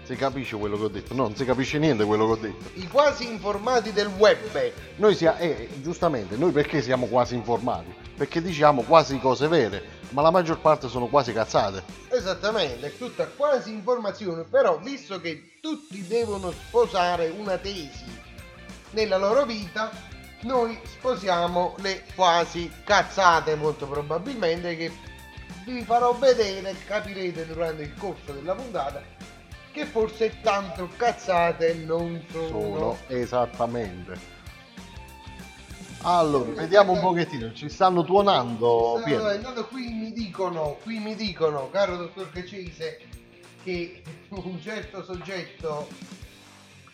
Si 0.09 0.15
capisce 0.15 0.57
quello 0.57 0.75
che 0.75 0.83
ho 0.85 0.87
detto? 0.87 1.13
No, 1.13 1.21
non 1.21 1.35
si 1.35 1.45
capisce 1.45 1.77
niente 1.77 2.03
quello 2.03 2.25
che 2.25 2.31
ho 2.31 2.35
detto. 2.37 2.79
i 2.79 2.87
quasi 2.87 3.27
informati 3.27 3.93
del 3.93 4.07
web 4.07 4.39
Noi 4.95 5.13
siamo, 5.13 5.37
eh, 5.37 5.69
giustamente, 5.83 6.35
noi 6.35 6.51
perché 6.51 6.81
siamo 6.81 7.05
quasi 7.05 7.35
informati? 7.35 7.93
Perché 8.17 8.41
diciamo 8.41 8.81
quasi 8.81 9.19
cose 9.19 9.47
vere, 9.47 9.83
ma 10.09 10.23
la 10.23 10.31
maggior 10.31 10.61
parte 10.61 10.87
sono 10.87 11.05
quasi 11.05 11.31
cazzate. 11.31 11.83
Esattamente, 12.07 12.87
è 12.87 12.97
tutta 12.97 13.27
quasi 13.27 13.71
informazione, 13.71 14.45
però 14.49 14.79
visto 14.79 15.21
che 15.21 15.59
tutti 15.61 16.03
devono 16.07 16.49
sposare 16.53 17.29
una 17.29 17.59
tesi 17.59 18.05
nella 18.89 19.17
loro 19.17 19.45
vita, 19.45 19.91
noi 20.41 20.75
sposiamo 20.85 21.75
le 21.81 22.05
quasi 22.15 22.67
cazzate 22.83 23.53
molto 23.53 23.85
probabilmente 23.85 24.75
che 24.75 24.91
vi 25.65 25.83
farò 25.83 26.15
vedere, 26.15 26.75
capirete 26.87 27.45
durante 27.45 27.83
il 27.83 27.93
corso 27.93 28.31
della 28.31 28.55
puntata 28.55 29.18
che 29.79 29.85
forse 29.85 30.41
tanto 30.41 30.89
cazzate 30.97 31.73
non 31.73 32.21
sono. 32.29 32.47
Sono 32.49 32.97
esattamente. 33.07 34.37
Allora, 36.01 36.51
vediamo 36.51 36.93
un 36.93 36.99
pochettino, 36.99 37.53
ci 37.53 37.69
stanno 37.69 38.03
tuonando 38.03 38.95
Allora, 38.95 39.03
Piero. 39.03 39.31
intanto 39.33 39.67
qui 39.67 39.89
mi 39.89 40.11
dicono, 40.11 40.77
qui 40.83 40.99
mi 40.99 41.15
dicono, 41.15 41.69
caro 41.69 41.95
dottor 41.97 42.29
Cacese, 42.31 42.99
che 43.63 44.01
un 44.29 44.59
certo 44.61 45.03
soggetto 45.03 45.87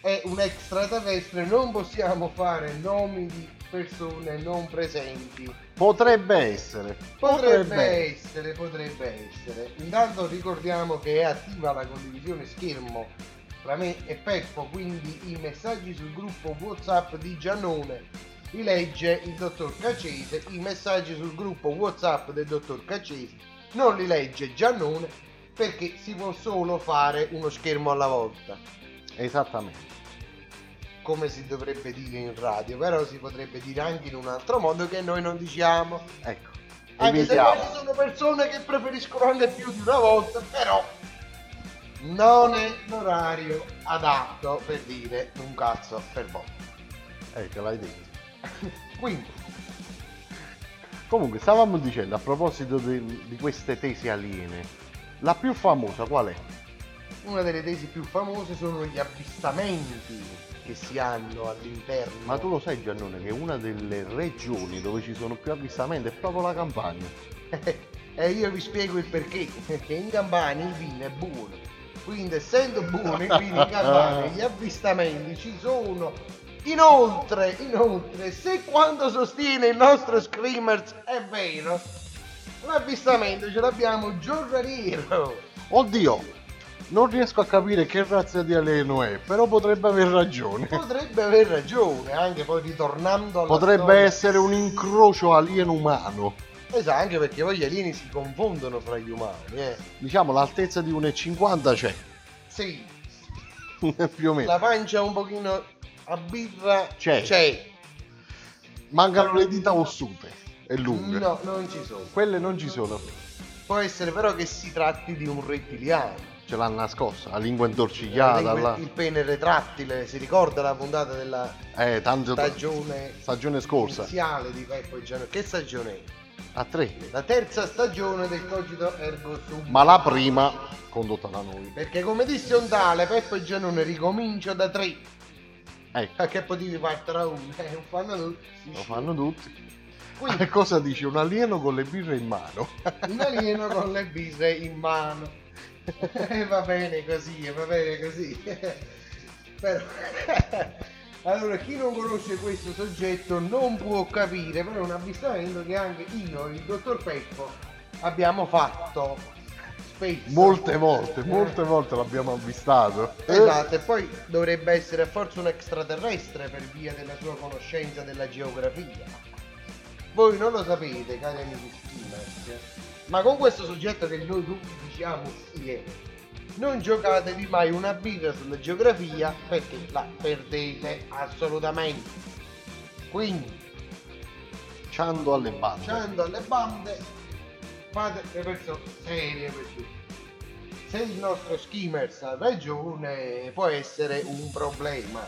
è 0.01 0.21
un 0.25 0.39
extraterrestre, 0.39 1.45
non 1.45 1.71
possiamo 1.71 2.29
fare 2.33 2.73
nomi 2.81 3.25
di 3.27 3.47
persone 3.69 4.37
non 4.37 4.67
presenti. 4.67 5.53
Potrebbe 5.73 6.35
essere. 6.37 6.97
Potrebbe 7.19 8.13
essere, 8.13 8.51
potrebbe 8.53 9.29
essere. 9.29 9.73
Intanto 9.77 10.27
ricordiamo 10.27 10.99
che 10.99 11.19
è 11.19 11.23
attiva 11.23 11.73
la 11.73 11.85
condivisione 11.85 12.45
schermo 12.45 13.07
tra 13.61 13.75
me 13.75 13.95
e 14.05 14.15
Peppo, 14.15 14.67
quindi 14.71 15.19
i 15.25 15.37
messaggi 15.37 15.95
sul 15.95 16.13
gruppo 16.13 16.55
WhatsApp 16.59 17.15
di 17.15 17.37
Giannone 17.37 18.03
li 18.51 18.63
legge 18.63 19.21
il 19.25 19.33
dottor 19.33 19.75
Cacese, 19.79 20.43
i 20.49 20.59
messaggi 20.59 21.15
sul 21.15 21.33
gruppo 21.33 21.69
WhatsApp 21.69 22.29
del 22.29 22.45
dottor 22.45 22.85
Cacese 22.85 23.53
non 23.71 23.95
li 23.97 24.07
legge 24.07 24.53
Giannone 24.53 25.07
perché 25.53 25.95
si 25.97 26.13
può 26.13 26.31
solo 26.33 26.77
fare 26.77 27.29
uno 27.31 27.49
schermo 27.49 27.91
alla 27.91 28.07
volta, 28.07 28.57
Esattamente. 29.17 29.94
Come 31.05 31.29
si 31.29 31.45
dovrebbe 31.45 31.93
dire 31.93 32.17
in 32.17 32.33
radio, 32.35 32.79
però 32.79 33.05
si 33.05 33.17
potrebbe 33.17 33.61
dire 33.61 33.79
anche 33.79 34.07
in 34.07 34.15
un 34.15 34.27
altro 34.27 34.57
modo 34.57 34.87
che 34.87 35.01
noi 35.01 35.21
non 35.21 35.37
diciamo. 35.37 36.01
Ecco. 36.23 36.49
Anche 36.97 37.25
se 37.25 37.33
Evitiamo. 37.33 37.49
poi 37.51 37.59
ci 37.59 37.73
sono 37.73 37.91
persone 37.91 38.47
che 38.47 38.59
preferiscono 38.61 39.25
anche 39.25 39.47
più 39.49 39.71
di 39.71 39.81
una 39.81 39.99
volta, 39.99 40.41
però 40.49 40.83
non 42.01 42.55
è 42.55 42.71
l'orario 42.87 43.63
adatto 43.83 44.61
per 44.65 44.79
dire 44.81 45.31
un 45.37 45.53
cazzo 45.53 46.01
per 46.11 46.25
volta. 46.25 46.63
Ecco, 47.35 47.61
l'hai 47.61 47.77
detto. 47.77 48.09
Quindi, 48.99 49.43
Comunque, 51.07 51.37
stavamo 51.37 51.77
dicendo 51.77 52.15
a 52.15 52.19
proposito 52.19 52.77
di, 52.77 53.25
di 53.27 53.37
queste 53.37 53.77
tesi 53.77 54.09
aliene, 54.09 54.65
la 55.19 55.35
più 55.35 55.53
famosa 55.53 56.03
qual 56.05 56.27
è? 56.27 56.35
una 57.25 57.41
delle 57.41 57.63
tesi 57.63 57.87
più 57.87 58.03
famose 58.03 58.55
sono 58.55 58.85
gli 58.85 58.99
avvistamenti 58.99 60.23
che 60.65 60.75
si 60.75 60.97
hanno 60.97 61.49
all'interno. 61.49 62.13
Ma 62.25 62.37
tu 62.37 62.49
lo 62.49 62.59
sai 62.59 62.81
Giannone 62.81 63.21
che 63.21 63.31
una 63.31 63.57
delle 63.57 64.03
regioni 64.03 64.81
dove 64.81 65.01
ci 65.01 65.13
sono 65.13 65.35
più 65.35 65.51
avvistamenti 65.51 66.07
è 66.07 66.11
proprio 66.11 66.41
la 66.41 66.53
Campania. 66.53 67.07
E 68.17 68.29
io 68.29 68.49
vi 68.49 68.61
spiego 68.61 68.97
il 68.97 69.03
perché. 69.03 69.45
Perché 69.65 69.95
in 69.95 70.09
Campania 70.09 70.63
il 70.63 70.73
vino 70.75 71.03
è 71.03 71.09
buono. 71.09 71.53
Quindi 72.05 72.35
essendo 72.35 72.81
buono 72.83 73.21
il 73.21 73.37
vino 73.37 73.61
in 73.61 73.67
Campania, 73.69 74.27
gli 74.27 74.39
avvistamenti 74.39 75.35
ci 75.35 75.53
sono 75.59 76.13
Inoltre, 76.65 77.55
inoltre, 77.59 78.31
se 78.31 78.63
quanto 78.63 79.09
sostiene 79.09 79.67
il 79.67 79.77
nostro 79.77 80.19
Screamers 80.19 80.95
è 81.05 81.21
vero, 81.29 81.79
l'avvistamento 82.65 83.51
ce 83.51 83.59
l'abbiamo 83.59 84.17
giornaliero. 84.17 85.35
Oddio, 85.69 86.23
non 86.89 87.09
riesco 87.09 87.41
a 87.41 87.45
capire 87.45 87.85
che 87.85 88.03
razza 88.03 88.43
di 88.43 88.53
alieno 88.53 89.01
è, 89.03 89.17
però 89.17 89.47
potrebbe 89.47 89.87
aver 89.89 90.07
ragione. 90.07 90.67
Potrebbe 90.67 91.23
aver 91.23 91.47
ragione, 91.47 92.11
anche 92.11 92.43
poi 92.43 92.61
ritornando 92.61 93.39
alla 93.39 93.47
Potrebbe 93.47 93.81
storia. 93.83 94.01
essere 94.01 94.37
un 94.37 94.53
incrocio 94.53 95.33
alieno-umano. 95.33 96.33
Esatto, 96.71 97.01
anche 97.01 97.17
perché 97.17 97.43
poi 97.43 97.57
gli 97.57 97.63
alieni 97.63 97.93
si 97.93 98.09
confondono 98.09 98.79
fra 98.79 98.97
gli 98.97 99.09
umani, 99.09 99.55
eh. 99.55 99.75
Diciamo 99.97 100.31
l'altezza 100.33 100.81
di 100.81 100.91
1,50 100.91 101.73
c'è, 101.73 101.93
Sì, 102.47 102.83
più 104.15 104.31
o 104.31 104.33
meno. 104.33 104.47
la 104.51 104.59
pancia 104.59 105.01
un 105.01 105.13
pochino 105.13 105.63
a 106.05 106.17
birra 106.17 106.87
C'è. 106.97 107.21
c'è. 107.23 107.65
Mancano 108.89 109.33
le 109.33 109.47
dita 109.47 109.73
ossute 109.73 110.29
e 110.67 110.77
lunghe. 110.77 111.17
No, 111.19 111.39
non 111.43 111.67
ci 111.69 111.83
sono. 111.83 112.03
Quelle 112.13 112.39
non 112.39 112.57
ci 112.57 112.69
sono. 112.69 112.99
Può 113.65 113.77
essere 113.77 114.11
però 114.11 114.35
che 114.35 114.45
si 114.45 114.71
tratti 114.71 115.15
di 115.15 115.25
un 115.27 115.45
rettiliano. 115.45 116.33
Ce 116.47 116.55
l'ha 116.55 116.67
nascosta, 116.67 117.31
la 117.31 117.37
lingua 117.39 117.67
intorcigliata. 117.67 118.53
Il- 118.53 118.61
la- 118.61 118.75
Il 118.77 118.89
pene 118.89 119.23
retrattile, 119.23 120.05
si 120.07 120.17
ricorda 120.19 120.61
la 120.61 120.75
puntata 120.75 121.13
della 121.13 121.51
Eh, 121.75 122.01
tanto 122.03 122.33
stagione 122.33 123.13
stagione 123.19 123.59
scorsa. 123.61 124.01
iniziale 124.03 124.51
di 124.51 124.61
Peppo 124.61 124.97
e 124.97 125.03
Gianni? 125.03 125.27
Che 125.27 125.41
stagione 125.41 125.89
è? 125.91 126.01
A 126.53 126.63
tre. 126.65 126.95
La 127.11 127.23
terza 127.23 127.65
stagione 127.65 128.27
del 128.27 128.47
Cogito 128.47 128.95
Ergo 128.97 129.39
Sum. 129.47 129.63
Ma 129.69 129.83
la 129.83 129.99
prima 130.01 130.53
condotta 130.89 131.27
da 131.27 131.41
noi. 131.41 131.71
Perché 131.73 132.01
come 132.01 132.25
disse 132.25 132.53
un 132.53 132.67
tale, 132.67 133.07
Peppo 133.07 133.35
e 133.35 133.43
Giannone 133.43 133.81
ricomincio 133.83 134.53
da 134.53 134.69
tre. 134.69 134.95
Ecco, 135.91 136.21
A 136.21 136.27
che 136.27 136.41
potevi 136.43 136.77
partire 136.77 137.17
da 137.17 137.27
uno? 137.27 137.39
Eh, 137.57 137.69
non 137.73 137.83
fanno 137.89 138.15
tutti. 138.15 138.45
sì, 138.63 138.71
lo 138.71 138.77
sì. 138.79 138.85
fanno 138.85 139.15
tutti. 139.15 139.63
Quindi, 140.19 140.47
cosa 140.47 140.79
dice? 140.79 141.07
Un 141.07 141.17
alieno 141.17 141.59
con 141.59 141.73
le 141.75 141.83
birre 141.83 142.15
in 142.17 142.27
mano. 142.27 142.67
un 143.09 143.19
alieno 143.19 143.67
con 143.67 143.91
le 143.91 144.05
birre 144.05 144.51
in 144.53 144.77
mano. 144.77 145.43
E 146.29 146.45
va 146.45 146.61
bene 146.61 147.05
così, 147.05 147.49
va 147.49 147.65
bene 147.65 147.99
così. 147.99 148.43
Però... 149.59 149.83
Allora, 151.27 151.57
chi 151.57 151.75
non 151.75 151.95
conosce 151.95 152.35
questo 152.35 152.71
soggetto 152.73 153.39
non 153.39 153.77
può 153.77 154.05
capire, 154.05 154.63
però 154.63 154.81
è 154.81 154.83
un 154.83 154.91
avvistamento 154.91 155.65
che 155.65 155.75
anche 155.75 156.05
io 156.15 156.47
e 156.47 156.51
il 156.53 156.61
dottor 156.61 157.01
Peppo 157.01 157.49
abbiamo 158.01 158.45
fatto 158.45 159.17
spesso. 159.95 160.21
Molte 160.25 160.77
volte, 160.77 161.21
Eh. 161.21 161.23
molte 161.23 161.63
volte 161.63 161.95
l'abbiamo 161.95 162.33
avvistato. 162.33 163.15
Esatto, 163.25 163.73
e 163.73 163.79
poi 163.79 164.07
dovrebbe 164.27 164.71
essere 164.73 165.07
forse 165.07 165.39
un 165.39 165.47
extraterrestre 165.47 166.47
per 166.49 166.61
via 166.73 166.93
della 166.93 167.15
sua 167.19 167.35
conoscenza 167.35 168.03
della 168.03 168.29
geografia. 168.29 169.05
Voi 170.13 170.37
non 170.37 170.51
lo 170.51 170.63
sapete, 170.63 171.19
cari 171.19 171.41
amici 171.41 171.71
skimmers, 171.83 172.74
ma 173.07 173.21
con 173.21 173.37
questo 173.37 173.65
soggetto 173.65 174.07
che 174.07 174.17
noi 174.17 174.43
tutti 174.43 174.67
diciamo 174.87 175.31
sì 175.53 175.71
è, 175.71 175.83
non 176.55 176.79
giocatevi 176.79 177.47
mai 177.47 177.71
una 177.71 177.93
birra 177.93 178.33
sulla 178.33 178.59
geografia 178.59 179.33
perché 179.47 179.77
la 179.91 180.07
perdete 180.21 181.05
assolutamente. 181.09 182.09
Quindi, 183.11 183.63
Ciando 184.89 185.33
alle 185.33 185.51
bande. 185.51 185.85
lasciando 185.85 186.23
alle 186.23 186.39
bande, 186.41 186.99
fate 187.91 188.21
le 188.31 188.41
persone 188.43 188.79
serie 189.03 189.49
per 189.49 189.65
tutti. 189.75 190.03
Se 190.87 190.97
il 190.99 191.19
nostro 191.19 191.57
skimmers 191.57 192.21
ha 192.21 192.37
ragione, 192.39 193.51
può 193.53 193.67
essere 193.67 194.21
un 194.25 194.49
problema. 194.51 195.27